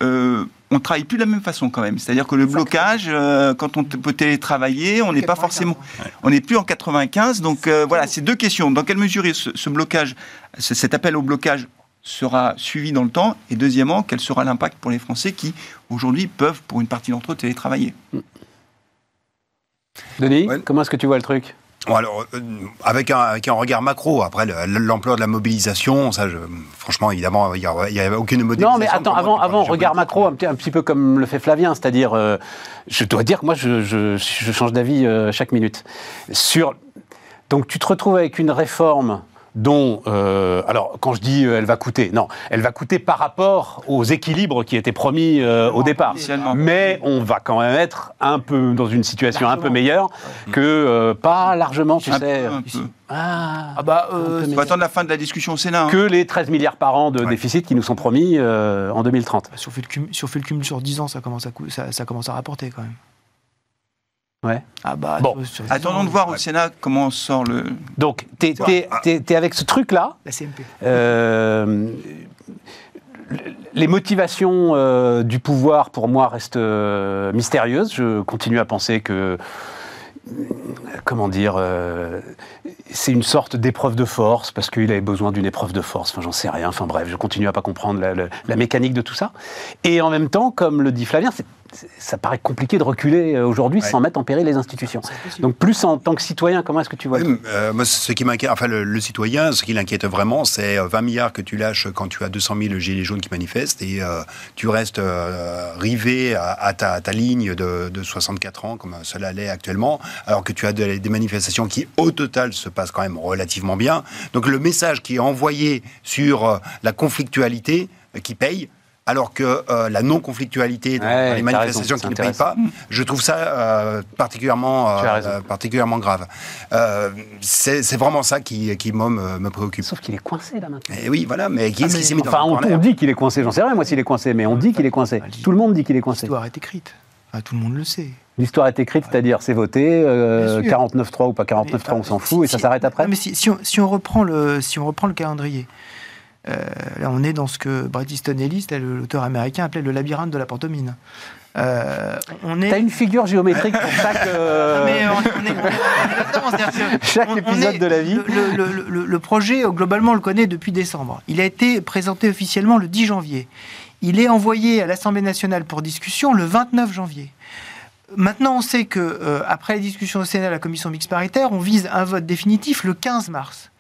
euh, 0.03 0.45
on 0.71 0.81
travaille 0.81 1.05
plus 1.05 1.17
de 1.17 1.23
la 1.23 1.31
même 1.31 1.41
façon 1.41 1.71
quand 1.71 1.81
même. 1.81 1.99
C'est-à-dire 1.99 2.27
que 2.27 2.35
le 2.35 2.47
blocage, 2.47 3.07
euh, 3.09 3.55
quand 3.55 3.77
on 3.77 3.85
peut 3.85 4.13
télétravailler, 4.13 5.01
on 5.03 5.13
n'est 5.13 5.23
pas 5.23 5.37
forcément, 5.37 5.77
on 6.23 6.31
n'est 6.31 6.41
plus 6.41 6.57
en 6.57 6.65
95. 6.65 7.41
Donc 7.41 7.67
euh, 7.67 7.87
voilà, 7.89 8.07
c'est 8.07 8.21
deux 8.21 8.35
questions. 8.35 8.71
Dans 8.71 8.83
quelle 8.83 8.99
mesure 8.99 9.25
ce, 9.33 9.71
blocage, 9.71 10.17
cet 10.59 10.93
appel 10.93 11.17
au 11.17 11.23
blocage 11.23 11.69
sera 12.03 12.55
suivi 12.57 12.93
dans 12.93 13.05
le 13.05 13.11
temps? 13.11 13.37
Et 13.51 13.57
deuxièmement, 13.57 14.03
quel 14.03 14.21
sera 14.21 14.45
l'impact 14.45 14.79
pour 14.79 14.91
les 14.91 14.99
Français 14.99 15.33
qui 15.33 15.55
aujourd'hui 15.89 16.27
peuvent, 16.27 16.61
pour 16.67 16.81
une 16.81 16.89
partie 16.89 17.11
d'entre 17.11 17.33
eux, 17.33 17.37
télétravailler? 17.37 17.95
Denis, 20.19 20.49
comment 20.65 20.83
est-ce 20.83 20.91
que 20.91 20.97
tu 20.97 21.07
vois 21.07 21.17
le 21.17 21.23
truc? 21.23 21.55
Alors, 21.95 22.27
euh, 22.35 22.41
avec 22.83 23.11
un, 23.11 23.19
avec 23.19 23.47
un, 23.49 23.53
regard 23.53 23.83
macro, 23.83 24.23
après 24.23 24.47
l'ampleur 24.67 25.17
de 25.17 25.21
la 25.21 25.27
mobilisation, 25.27 26.11
ça, 26.11 26.29
je, 26.29 26.37
franchement, 26.77 27.11
évidemment, 27.11 27.55
il 27.55 27.61
n'y 27.61 27.67
a, 28.01 28.19
aucune 28.19 28.43
modélisation. 28.43 28.73
Non, 28.73 28.79
mais 28.79 28.89
attends, 28.89 29.15
avant, 29.15 29.39
avant 29.39 29.63
regard 29.63 29.95
macro, 29.95 30.27
un 30.27 30.33
petit, 30.33 30.47
un 30.47 30.55
petit, 30.55 30.71
peu 30.71 30.83
comme 30.83 31.21
le 31.21 31.27
fait 31.27 31.39
Flavien, 31.39 31.75
c'est-à-dire, 31.75 32.15
euh, 32.15 32.39
je 32.89 33.05
dois 33.05 33.23
dire 33.23 33.41
que 33.41 33.47
moi, 33.47 33.55
je, 33.55 33.83
je, 33.83 34.17
je 34.17 34.53
change 34.53 34.73
d'avis 34.73 35.07
euh, 35.07 35.31
chaque 35.33 35.53
minute. 35.53 35.85
Sur, 36.33 36.75
donc, 37.51 37.69
tu 37.69 37.79
te 37.79 37.87
retrouves 37.87 38.17
avec 38.17 38.39
une 38.39 38.51
réforme 38.51 39.23
dont, 39.57 40.03
euh, 40.07 40.63
alors 40.69 40.99
quand 41.01 41.15
je 41.15 41.21
dis 41.23 41.45
euh, 41.45 41.59
elle 41.59 41.65
va 41.65 41.77
coûter, 41.77 42.11
non, 42.13 42.29
elle 42.51 42.61
va 42.61 42.73
coûter 42.73 42.99
par 42.99 43.19
rapport 43.19 43.83
aux 43.89 44.05
équilibres 44.05 44.65
qui 44.65 44.77
étaient 44.77 44.93
promis 44.93 45.41
euh, 45.41 45.73
au 45.73 45.83
départ. 45.83 46.15
Mais 46.55 47.01
on 47.03 47.21
va 47.21 47.41
quand 47.41 47.59
même 47.59 47.75
être 47.75 48.13
un 48.21 48.39
peu 48.39 48.75
dans 48.75 48.87
une 48.87 49.03
situation 49.03 49.49
un 49.49 49.57
peu 49.57 49.71
meilleure 49.71 50.11
que 50.53 51.15
pas 51.21 51.57
largement, 51.57 51.99
tu 51.99 52.13
sais. 52.13 52.45
Ah, 53.09 53.75
ah, 53.77 53.83
bah, 53.85 54.09
euh, 54.13 54.45
faut 54.53 54.61
attendre 54.61 54.81
la 54.81 54.89
fin 54.89 55.05
de 55.05 55.09
la 55.09 55.17
discussion 55.17 55.53
au 55.53 55.57
Sénat. 55.57 55.85
Hein. 55.85 55.91
Que 55.91 55.97
les 55.97 56.27
13 56.27 56.51
milliards 56.51 56.75
par 56.75 56.97
an 56.97 57.13
de 57.13 57.25
déficit 57.25 57.65
qui 57.65 57.77
nous 57.77 57.83
sont 57.83 57.95
promis 57.95 58.39
en 58.39 59.03
2030. 59.03 59.51
Si 59.57 59.69
on, 59.69 59.71
fait 59.71 59.81
le 59.81 59.87
cumul, 59.87 60.09
si 60.13 60.25
on 60.25 60.27
fait 60.27 60.41
le 60.41 60.45
cumul 60.45 60.65
sur 60.65 60.81
10 60.81 61.01
ans, 61.01 61.09
ça 61.09 61.21
commence 61.21 61.47
à, 61.47 61.51
ça, 61.69 61.93
ça 61.93 62.05
commence 62.05 62.29
à 62.29 62.35
rapporter 62.35 62.71
quand 62.71 62.83
même. 62.83 62.93
Ouais. 64.47 64.63
Ah 64.85 64.97
bah, 64.97 65.19
bon. 65.21 65.37
Attendons 65.69 66.05
de 66.05 66.09
voir 66.09 66.29
au 66.29 66.37
Sénat 66.37 66.71
comment 66.81 67.07
on 67.07 67.11
sort 67.11 67.45
le. 67.45 67.65
Donc, 67.99 68.27
tu 68.39 68.47
es, 68.47 69.35
avec 69.35 69.55
ce 69.55 69.65
truc-là. 69.65 70.17
La 70.25 70.33
CMP. 70.33 70.63
Euh, 70.83 71.91
les 73.75 73.89
motivations 73.89 74.73
euh, 74.75 75.23
du 75.25 75.41
pouvoir, 75.41 75.91
pour 75.91 76.09
moi, 76.09 76.29
restent 76.29 76.57
euh, 76.57 77.33
mystérieuses. 77.33 77.93
Je 77.93 78.21
continue 78.23 78.59
à 78.59 78.65
penser 78.65 79.01
que. 79.01 79.39
Comment 81.05 81.29
dire 81.29 81.61
C'est 82.91 83.13
une 83.13 83.23
sorte 83.23 83.57
d'épreuve 83.57 83.97
de 83.97 84.05
force, 84.05 84.53
parce 84.53 84.71
qu'il 84.71 84.91
avait 84.91 85.01
besoin 85.01 85.33
d'une 85.33 85.47
épreuve 85.47 85.73
de 85.73 85.81
force. 85.81 86.11
Enfin, 86.13 86.23
j'en 86.23 86.33
sais 86.33 86.49
rien. 86.49 86.69
Enfin, 86.69 86.87
bref, 86.87 87.09
je 87.09 87.17
continue 87.17 87.49
à 87.49 87.53
pas 87.53 87.63
comprendre 87.63 88.01
la, 88.01 88.15
la 88.15 88.57
mécanique 88.57 88.95
de 88.95 89.03
tout 89.03 89.15
ça. 89.15 89.33
Et 89.85 90.01
en 90.01 90.11
même 90.11 90.29
temps, 90.29 90.51
comme 90.51 90.83
le 90.83 90.93
dit 90.93 91.05
Flavien, 91.05 91.31
c'est 91.31 91.45
ça 91.99 92.19
paraît 92.19 92.39
compliqué 92.39 92.79
de 92.79 92.83
reculer 92.83 93.35
euh, 93.35 93.47
aujourd'hui 93.47 93.83
sans 93.83 94.01
mettre 94.01 94.19
en 94.19 94.25
péril 94.25 94.47
les 94.47 94.55
institutions. 94.55 95.01
Donc 95.41 95.57
plus 95.57 95.85
en 95.85 95.99
tant 95.99 96.15
que 96.15 96.23
citoyen, 96.23 96.63
comment 96.63 96.81
est-ce 96.81 96.89
que 96.89 96.97
tu 96.97 97.09
vois 97.09 97.21
euh, 97.21 97.73
Moi, 97.73 97.85
ce 97.85 98.13
qui 98.13 98.25
m'inquiète, 98.25 98.51
enfin 98.51 98.67
le, 98.67 99.01
citoyen, 99.01 99.53
ce 99.53 99.63
qui 99.63 99.73
l'inquiète 99.73 100.05
vraiment, 100.05 100.45
c'est 100.45 100.79
20 100.79 100.99
euh, 100.99 101.03
milliards 101.03 101.33
que 101.33 101.43
tu 101.43 101.57
lâches 101.57 101.89
quand 101.95 102.09
tu 102.09 102.25
as 102.25 102.29
200 102.29 102.57
000 102.63 102.79
gilets 102.79 103.05
jaunes 103.05 103.21
qui 103.21 103.29
manifestent 103.31 103.83
et 103.83 104.01
tu 104.55 104.69
restes 104.69 105.01
rivé 105.79 106.35
à, 106.35 106.73
ta, 106.75 107.13
ligne 107.13 107.55
de, 107.55 107.91
64 108.03 108.65
ans, 108.65 108.77
comme 108.77 108.97
cela 109.03 109.33
l'est 109.33 109.49
actuellement, 109.49 110.01
alors 110.27 110.45
que 110.45 110.53
tu 110.53 110.66
as 110.67 110.73
des 110.73 111.09
manifestations 111.09 111.67
qui, 111.67 111.87
au 111.97 112.11
total, 112.11 112.53
se 112.53 112.69
passent 112.69 112.91
quand 112.91 113.03
même 113.03 113.19
relativement 113.19 113.77
bien. 113.77 114.05
Donc 114.33 114.47
le 114.47 114.59
message 114.59 115.03
qui 115.03 115.17
est 115.17 115.21
envoyé 115.21 115.83
sur 116.03 116.61
la 116.83 116.93
conflictualité 116.93 117.89
qui 118.23 118.35
paye, 118.35 118.69
alors 119.07 119.33
que 119.33 119.63
euh, 119.71 119.89
la 119.89 120.03
non-conflictualité 120.03 120.99
dans 120.99 121.35
les 121.35 121.43
manifestations 121.43 121.97
qui 121.97 122.09
ne 122.09 122.15
payent 122.15 122.33
pas, 122.33 122.57
je 122.91 123.03
trouve 123.05 123.23
ça 123.23 123.37
euh, 123.37 124.03
particulièrement, 124.17 124.99
euh, 124.99 125.41
particulièrement 125.41 125.99
grave. 125.99 126.27
c'est 127.41 127.97
vraiment 127.97 128.25
ça 128.25 128.41
qui, 128.41 128.77
qui 128.77 128.93
moi, 128.93 129.09
me, 129.09 129.49
préoccupe. 129.51 129.85
Sauf 129.85 130.01
qu'il 130.01 130.15
est 130.15 130.19
coincé 130.19 130.59
là 130.59 130.69
maintenant. 130.69 130.95
Et 130.97 131.03
eh 131.05 131.09
oui, 131.09 131.25
voilà, 131.25 131.49
mais 131.49 131.71
qui 131.71 131.85
est-ce 131.85 131.97
qui 131.97 132.05
s'est 132.05 132.15
mis 132.15 132.23
Enfin, 132.27 132.43
on, 132.45 132.59
on, 132.59 132.79
dit 132.79 132.97
qu'il 132.97 133.09
est 133.09 133.15
coincé, 133.15 133.45
j'en 133.45 133.53
sais 133.53 133.63
rien 133.63 133.75
moi 133.75 133.85
s'il 133.85 133.99
est 133.99 134.05
coincé, 134.05 134.35
mais 134.35 134.47
on 134.47 134.57
dit 134.57 134.73
qu'il 134.73 134.85
est 134.85 134.91
coincé. 134.91 135.23
Tout 135.43 135.53
le 135.53 135.57
monde 135.57 135.73
dit 135.73 135.85
qu'il 135.85 135.97
est 135.97 136.01
coincé. 136.01 136.27
L'histoire 136.27 136.45
est 136.45 136.57
écrite. 136.57 136.93
Tout 137.43 137.55
le 137.55 137.61
monde 137.61 137.75
le 137.75 137.85
sait. 137.85 138.09
L'histoire 138.39 138.67
est 138.67 138.79
écrite, 138.79 139.05
c'est-à-dire 139.11 139.41
c'est 139.41 139.55
voté, 139.55 140.03
49-3 140.03 141.29
ou 141.29 141.33
pas 141.33 141.45
49-3, 141.45 141.95
on 141.95 142.03
s'en 142.03 142.19
fout, 142.19 142.45
et 142.45 142.47
ça 142.47 142.59
s'arrête 142.59 142.85
après 142.85 143.09
mais 143.09 143.17
si, 143.17 143.35
si, 143.35 143.49
on, 143.49 143.59
si, 143.63 143.81
on, 143.81 143.89
reprend 143.89 144.25
le, 144.25 144.61
si 144.61 144.79
on 144.79 144.85
reprend 144.85 145.07
le 145.07 145.15
calendrier, 145.15 145.67
euh, 146.49 146.55
là, 147.01 147.11
on 147.11 147.23
est 147.23 147.33
dans 147.33 147.47
ce 147.47 147.59
que 147.59 147.87
Bret 147.87 148.07
Easton 148.09 148.39
Ellis, 148.39 148.67
l'auteur 148.71 149.23
américain, 149.23 149.65
appelait 149.65 149.83
le 149.83 149.91
labyrinthe 149.91 150.31
de 150.31 150.39
la 150.39 150.47
pantomime. 150.47 150.95
Euh, 151.57 152.17
on 152.45 152.61
est... 152.61 152.69
T'as 152.69 152.79
une 152.79 152.91
figure 152.91 153.27
géométrique 153.27 153.73
pour 153.73 153.91
chaque. 153.91 154.29
chaque 157.03 157.37
épisode 157.37 157.79
de 157.79 157.87
la 157.87 158.03
vie. 158.03 158.21
Le, 158.27 159.19
projet, 159.19 159.63
globalement, 159.67 160.13
on 160.13 160.15
le 160.15 160.21
connaît 160.21 160.47
depuis 160.47 160.71
décembre. 160.71 161.23
Il 161.29 161.41
a 161.41 161.45
été 161.45 161.81
présenté 161.81 162.29
officiellement 162.29 162.77
le 162.77 162.89
10 162.89 163.07
janvier. 163.07 163.49
Il 164.03 164.21
est 164.21 164.29
envoyé 164.29 164.83
à 164.83 164.87
l'Assemblée 164.87 165.23
nationale 165.23 165.65
pour 165.65 165.83
discussion 165.83 166.33
le 166.33 166.45
29 166.45 166.93
janvier. 166.93 167.33
Maintenant, 168.15 168.59
on 168.59 168.61
sait 168.61 168.85
que 168.85 169.01
euh, 169.01 169.43
après 169.47 169.75
les 169.75 169.81
discussions 169.81 170.21
au 170.21 170.25
Sénat, 170.25 170.51
la 170.51 170.59
commission 170.59 170.91
mixte 170.91 171.11
paritaire, 171.11 171.51
on 171.53 171.59
vise 171.59 171.89
un 171.93 172.05
vote 172.05 172.25
définitif 172.25 172.85
le 172.85 172.95
15 172.95 173.31
mars. 173.31 173.71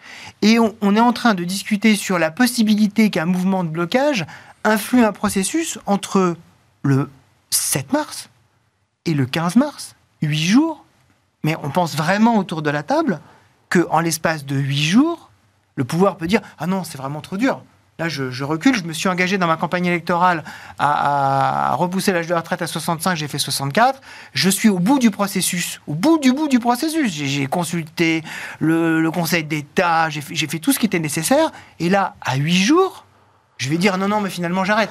Et 0.43 0.59
on, 0.59 0.97
est 0.97 1.01
en 1.01 1.13
train 1.13 1.35
de 1.35 1.45
discuter 1.45 1.97
sur 1.97 2.19
la 2.19 2.31
possibilité 2.31 3.11
qu'un 3.11 3.25
mouvement 3.25 3.65
de 3.65 3.69
blocage 3.69 4.27
influe 4.65 5.05
un 5.05 5.13
processus 5.13 5.79
entre 5.87 6.37
le 6.83 7.11
7 7.51 7.93
mars 7.93 8.29
et 9.05 9.15
le 9.15 9.27
15 9.27 9.57
mars. 9.57 9.95
Huit 10.23 10.45
jours. 10.45 10.85
Mais 11.45 11.57
on 11.63 11.71
pense 11.71 11.97
vraiment 11.97 12.39
autour 12.39 12.63
de 12.63 12.71
la 12.71 12.83
table 12.83 13.21
qu'en 13.69 14.01
l'espace 14.01 14.45
de 14.45 14.57
huit 14.57 14.83
jours, 14.83 15.31
le 15.77 15.85
pouvoir 15.85 16.17
peut 16.17 16.27
dire 16.27 16.41
Ah 16.59 16.67
non, 16.67 16.83
c'est 16.83 16.99
vraiment 16.99 17.21
trop 17.21 17.37
dur. 17.37 17.63
Là, 17.99 18.11
je, 18.11 18.45
recule. 18.45 18.77
Je 18.77 18.83
me 18.85 18.93
suis 18.93 19.09
engagé 19.09 19.39
dans 19.39 19.47
ma 19.47 19.57
campagne 19.57 19.87
électorale 19.87 20.45
à, 20.79 21.75
repousser 21.77 22.13
l'âge 22.13 22.27
de 22.27 22.35
la 22.35 22.41
retraite 22.41 22.61
à 22.61 22.67
65. 22.67 23.17
J'ai 23.17 23.27
fait 23.27 23.39
64. 23.39 24.03
Je 24.35 24.51
suis 24.51 24.69
au 24.69 24.79
bout 24.79 24.99
du 24.99 25.11
processus. 25.11 25.81
Au 25.87 25.95
bout 25.95 26.19
du 26.19 26.33
bout 26.33 26.49
du 26.49 26.59
processus. 26.59 27.11
J'ai 27.11 27.47
consulté 27.47 28.23
le, 28.61 29.09
Conseil 29.11 29.45
d'État. 29.45 30.11
J'ai 30.11 30.21
fait, 30.21 30.59
tout 30.59 30.73
ce 30.73 30.79
qui 30.79 30.87
était 30.87 30.99
nécessaire. 30.99 31.51
Et 31.81 31.89
là, 31.89 32.17
à 32.21 32.37
8 32.37 32.55
jours, 32.55 33.07
je 33.57 33.71
vais 33.71 33.79
dire 33.79 33.97
non, 33.97 34.09
non, 34.09 34.21
mais 34.21 34.29
finalement, 34.29 34.65
j'arrête. 34.65 34.91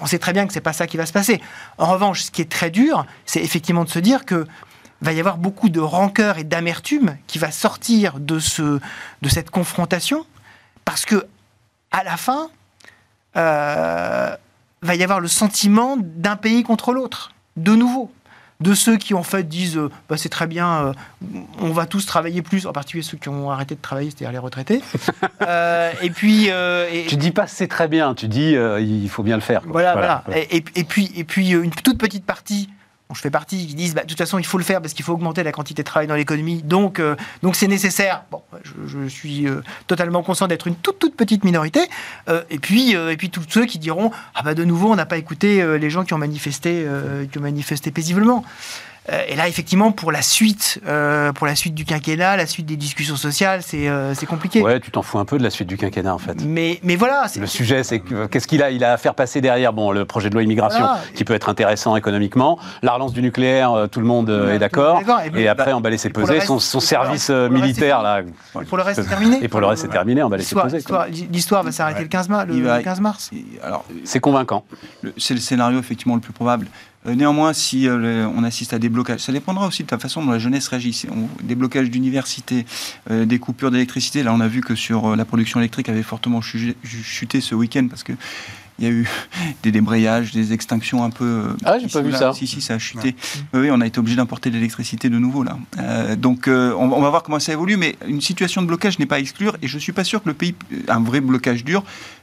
on, 0.00 0.06
sait 0.06 0.18
très 0.18 0.32
bien 0.32 0.46
que 0.46 0.54
c'est 0.54 0.62
pas 0.62 0.72
ça 0.72 0.86
qui 0.86 0.96
va 0.96 1.04
se 1.04 1.12
passer. 1.12 1.42
En 1.76 1.86
revanche, 1.86 2.22
ce 2.22 2.30
qui 2.30 2.40
est 2.40 2.50
très 2.50 2.70
dur, 2.70 3.04
c'est 3.26 3.42
effectivement 3.42 3.84
de 3.84 3.90
se 3.90 3.98
dire 3.98 4.24
que 4.24 4.46
va 5.02 5.12
y 5.12 5.20
avoir 5.20 5.36
beaucoup 5.36 5.68
de 5.68 5.80
rancœur 5.80 6.38
et 6.38 6.44
d'amertume 6.44 7.16
qui 7.26 7.38
va 7.38 7.50
sortir 7.50 8.20
de, 8.20 8.38
ce, 8.38 8.80
de 9.20 9.28
cette 9.28 9.50
confrontation 9.50 10.24
parce 10.84 11.04
que 11.04 11.26
à 11.92 12.02
la 12.04 12.16
fin, 12.16 12.48
euh, 13.36 14.34
va 14.82 14.94
y 14.94 15.02
avoir 15.02 15.20
le 15.20 15.28
sentiment 15.28 15.96
d'un 15.98 16.36
pays 16.36 16.64
contre 16.64 16.92
l'autre, 16.92 17.32
de 17.56 17.74
nouveau. 17.74 18.10
De 18.60 18.74
ceux 18.74 18.96
qui 18.96 19.12
en 19.12 19.24
fait 19.24 19.48
disent 19.48 19.76
euh, 19.76 19.90
bah, 20.08 20.16
c'est 20.16 20.28
très 20.28 20.46
bien, 20.46 20.86
euh, 20.86 20.92
on 21.58 21.72
va 21.72 21.86
tous 21.86 22.06
travailler 22.06 22.42
plus, 22.42 22.66
en 22.66 22.72
particulier 22.72 23.02
ceux 23.02 23.18
qui 23.18 23.28
ont 23.28 23.50
arrêté 23.50 23.74
de 23.74 23.80
travailler, 23.80 24.10
c'est-à-dire 24.10 24.30
les 24.30 24.38
retraités. 24.38 24.82
et 26.02 26.10
puis, 26.10 26.46
et... 26.46 27.06
tu 27.08 27.16
dis 27.16 27.32
pas 27.32 27.48
c'est 27.48 27.66
très 27.66 27.88
bien, 27.88 28.14
tu 28.14 28.28
dis 28.28 28.52
il 28.54 29.08
faut 29.08 29.24
bien 29.24 29.36
le 29.36 29.42
faire. 29.42 29.62
Voilà, 29.66 29.94
voilà. 29.94 30.24
Et, 30.36 30.62
et, 30.76 30.84
puis, 30.84 31.10
et 31.16 31.24
puis 31.24 31.50
une 31.50 31.70
toute 31.70 31.98
petite 31.98 32.24
partie 32.24 32.68
je 33.14 33.20
fais 33.20 33.30
partie, 33.30 33.66
qui 33.66 33.74
disent 33.74 33.94
bah, 33.94 34.02
de 34.02 34.06
toute 34.06 34.18
façon 34.18 34.38
il 34.38 34.46
faut 34.46 34.58
le 34.58 34.64
faire 34.64 34.80
parce 34.80 34.94
qu'il 34.94 35.04
faut 35.04 35.12
augmenter 35.12 35.42
la 35.42 35.52
quantité 35.52 35.82
de 35.82 35.86
travail 35.86 36.06
dans 36.06 36.14
l'économie, 36.14 36.62
donc 36.62 36.98
euh, 36.98 37.16
donc 37.42 37.56
c'est 37.56 37.68
nécessaire. 37.68 38.24
Bon, 38.30 38.42
je, 38.64 39.08
suis 39.08 39.46
euh, 39.46 39.62
totalement 39.86 40.22
conscient 40.22 40.48
d'être 40.48 40.66
une 40.66 40.76
toute 40.76 40.98
toute 40.98 41.16
petite 41.16 41.44
minorité. 41.44 41.80
Euh, 42.28 42.42
et 42.50 42.58
puis 42.58 42.92
et 42.92 43.16
puis 43.16 43.30
tous 43.30 43.44
ceux 43.48 43.66
qui 43.66 43.78
diront 43.78 44.10
ah 44.34 44.42
bah 44.42 44.54
de 44.54 44.64
nouveau 44.64 44.92
on 44.92 44.96
n'a 44.96 45.06
pas 45.06 45.18
écouté 45.18 45.78
les 45.78 45.90
gens 45.90 46.04
qui 46.04 46.14
ont 46.14 46.18
manifesté 46.18 46.86
qui 47.30 47.38
ont 47.38 47.42
manifesté 47.42 47.90
paisiblement. 47.90 48.44
Euh, 49.10 49.22
et 49.26 49.34
là, 49.34 49.48
effectivement, 49.48 49.90
pour 49.90 50.12
la 50.12 50.22
suite, 50.22 50.80
euh, 50.86 51.32
pour 51.32 51.46
la 51.46 51.56
suite 51.56 51.74
du 51.74 51.84
quinquennat, 51.84 52.36
la 52.36 52.46
suite 52.46 52.66
des 52.66 52.76
discussions 52.76 53.16
sociales, 53.16 53.60
c'est 53.62 53.88
euh, 53.88 54.14
compliqué. 54.28 54.62
Ouais, 54.62 54.78
tu 54.78 54.92
t'en 54.92 55.02
fous 55.02 55.18
un 55.18 55.24
peu 55.24 55.38
de 55.38 55.42
la 55.42 55.50
suite 55.50 55.68
du 55.68 55.76
quinquennat, 55.76 56.14
en 56.14 56.18
fait. 56.18 56.44
Mais, 56.44 56.78
mais 56.84 56.94
voilà. 56.94 57.26
Le 57.36 57.46
sujet, 57.46 57.82
c'est 57.82 58.00
qu'est-ce 58.30 58.46
qu'il 58.46 58.62
a 58.62 58.70
Il 58.70 58.84
a 58.84 58.92
à 58.92 58.96
faire 58.96 59.14
passer 59.14 59.40
derrière? 59.40 59.72
Bon, 59.72 59.90
le 59.90 60.04
projet 60.04 60.28
de 60.28 60.34
loi 60.34 60.42
immigration, 60.42 60.86
qui 61.14 61.24
peut 61.24 61.34
être 61.34 61.48
intéressant 61.48 61.96
économiquement. 61.96 62.58
La 62.82 62.92
relance 62.92 63.12
du 63.12 63.22
nucléaire, 63.22 63.88
tout 63.90 64.00
le 64.00 64.06
monde 64.06 64.30
est 64.30 64.58
d'accord. 64.58 65.02
Et, 65.34 65.48
après, 65.48 65.72
emballer 65.72 65.98
ses 65.98 66.10
pesées. 66.10 66.40
Son, 66.40 66.58
son 66.58 66.80
service 66.80 67.30
militaire, 67.30 68.02
là. 68.02 68.22
pour 68.68 68.76
le 68.76 68.82
reste, 68.82 69.02
c'est 69.02 69.08
terminé. 69.08 69.38
Et 69.42 69.48
pour 69.48 69.60
le 69.60 69.66
reste, 69.66 69.82
c'est 69.82 69.88
terminé, 69.88 70.22
emballer 70.22 70.44
ses 70.44 70.54
pesées. 70.54 70.78
L'histoire 71.30 71.64
va 71.64 71.72
s'arrêter 71.72 72.02
le 72.02 72.08
15 72.08 72.28
mars. 72.28 72.46
Le 72.48 72.82
15 72.82 73.00
mars. 73.00 73.30
C'est 74.04 74.20
convaincant. 74.20 74.64
C'est 75.18 75.34
le 75.34 75.40
scénario, 75.40 75.80
effectivement, 75.80 76.14
le 76.14 76.20
plus 76.20 76.32
probable. 76.32 76.66
Euh, 77.06 77.14
néanmoins, 77.16 77.52
si 77.52 77.88
euh, 77.88 78.28
on 78.36 78.44
assiste 78.44 78.72
à 78.74 78.78
des 78.78 78.88
blocages, 78.88 79.20
ça 79.20 79.32
dépendra 79.32 79.66
aussi 79.66 79.82
de 79.82 79.88
la 79.90 79.98
façon 79.98 80.24
dont 80.24 80.30
la 80.30 80.38
jeunesse 80.38 80.68
réagit. 80.68 80.92
Si 80.92 81.08
on- 81.10 81.28
des 81.44 81.54
blocages 81.56 81.90
d'université, 81.90 82.64
euh, 83.10 83.24
des 83.24 83.38
coupures 83.40 83.70
d'électricité. 83.72 84.22
Là, 84.22 84.32
on 84.32 84.40
a 84.40 84.46
vu 84.48 84.60
que 84.60 84.74
sur 84.76 85.06
euh, 85.12 85.16
la 85.16 85.24
production 85.24 85.58
électrique 85.60 85.88
avait 85.88 86.02
fortement 86.04 86.40
chu- 86.40 86.76
chuté 86.84 87.40
ce 87.40 87.54
week-end 87.56 87.86
parce 87.88 88.04
que 88.04 88.12
il 88.78 88.84
y 88.86 88.88
a 88.88 88.90
eu 88.90 89.06
des 89.64 89.70
débrayages, 89.72 90.32
des 90.32 90.52
extinctions 90.52 91.02
un 91.02 91.10
peu. 91.10 91.54
Ah, 91.64 91.78
j'ai 91.80 91.88
pas 91.88 92.02
vu 92.02 92.10
là. 92.10 92.18
ça. 92.18 92.32
Si, 92.34 92.46
si, 92.46 92.60
ça 92.60 92.74
a 92.74 92.78
chuté. 92.78 93.16
Oui, 93.52 93.60
oui, 93.62 93.68
on 93.72 93.80
a 93.80 93.86
été 93.86 93.98
obligé 93.98 94.16
d'importer 94.16 94.50
de 94.50 94.54
l'électricité 94.54 95.08
de 95.10 95.18
nouveau 95.18 95.42
là. 95.42 95.58
Euh, 95.78 96.14
donc, 96.16 96.46
euh, 96.46 96.72
on, 96.78 96.90
on 96.92 97.00
va 97.00 97.10
voir 97.10 97.22
comment 97.24 97.40
ça 97.40 97.52
évolue, 97.52 97.76
mais 97.76 97.96
une 98.06 98.20
situation 98.20 98.62
de 98.62 98.66
blocage 98.68 98.98
n'est 99.00 99.06
pas 99.06 99.16
à 99.16 99.20
exclure, 99.20 99.56
et 99.60 99.66
je 99.66 99.76
suis 99.78 99.92
pas 99.92 100.04
sûr 100.04 100.22
que 100.22 100.28
le 100.28 100.34
pays, 100.34 100.54
un 100.88 101.00
vrai 101.00 101.20
blocage 101.20 101.64
dur, 101.64 101.82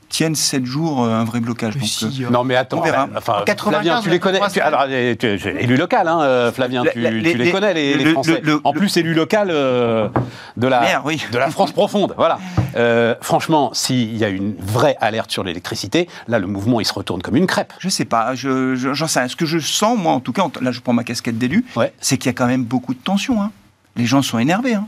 tienne 0.10 0.36
7 0.36 0.66
jours 0.66 1.04
euh, 1.04 1.10
un 1.14 1.24
vrai 1.24 1.40
blocage. 1.40 1.76
Donc, 1.78 1.84
Si, 1.88 2.06
euh, 2.24 2.28
euh, 2.28 2.30
Non 2.32 2.44
mais 2.44 2.56
attends, 2.56 2.80
On 2.80 2.82
verra. 2.82 3.08
enfin, 3.16 3.44
95, 3.46 3.82
Flavien, 3.84 4.02
tu 4.02 4.10
les 4.10 4.20
connais. 4.20 4.40
Tu, 4.52 4.60
alors, 4.60 4.86
tu- 4.88 5.28
élu 5.60 5.78
local, 5.78 6.08
hein, 6.08 6.52
Flavien, 6.54 6.84
La- 6.84 6.92
tu, 6.92 7.00
la- 7.00 7.10
tu 7.12 7.20
les- 7.20 7.52
connais 7.52 7.74
les, 7.74 7.96
les 7.96 8.04
le- 8.04 8.12
Français. 8.14 8.42
le- 8.44 8.54
le- 8.54 8.62
en 8.64 8.74
plus, 8.74 8.98
élu 8.98 9.14
local 9.14 9.50
euh, 9.52 10.10
de 10.58 10.68
la 10.68 10.82
Maire, 10.82 11.02
oui. 11.06 11.22
de 11.32 11.38
la 11.38 11.50
France 11.50 11.72
profonde. 11.72 12.14
Voilà. 12.18 12.40
Euh, 12.76 13.16
franchement, 13.22 13.70
s'il 13.74 14.18
y 14.18 14.26
a 14.26 14.30
une 14.30 14.56
vraie 14.60 14.98
alerte 15.00 15.32
sur 15.32 15.44
l'électricité, 15.44 16.10
là, 16.28 16.40
le 16.40 16.48
mouvement 16.48 16.80
il 16.82 16.86
se 16.86 16.94
retourne 16.94 17.22
comme 17.22 17.36
une 17.36 17.48
crêpe. 17.48 17.74
Je 17.80 17.90
sais 17.90 18.06
pas, 18.06 18.36
je, 18.36 18.76
je- 18.76 18.94
j'en 18.94 19.08
sais 19.08 19.20
rien. 19.20 19.28
Ce 19.30 19.36
que 19.36 19.46
je 19.46 19.60
sens, 19.60 19.98
moi, 19.98 20.14
en 20.14 20.20
tout 20.20 20.34
cas, 20.34 20.44
là, 20.62 20.72
je 20.72 20.80
prends 20.80 20.94
ma 20.94 21.04
casquette 21.04 21.38
d'élu, 21.38 21.66
Ouais. 21.76 21.94
c'est 22.02 22.18
qu'il 22.18 22.28
y 22.28 22.34
a 22.34 22.34
quand 22.34 22.48
même 22.48 22.64
beaucoup 22.64 22.94
de 22.94 23.00
tension. 23.00 23.42
hein. 23.42 23.52
Les 23.96 24.06
gens 24.06 24.22
sont 24.22 24.40
énervés. 24.40 24.74
hein. 24.76 24.88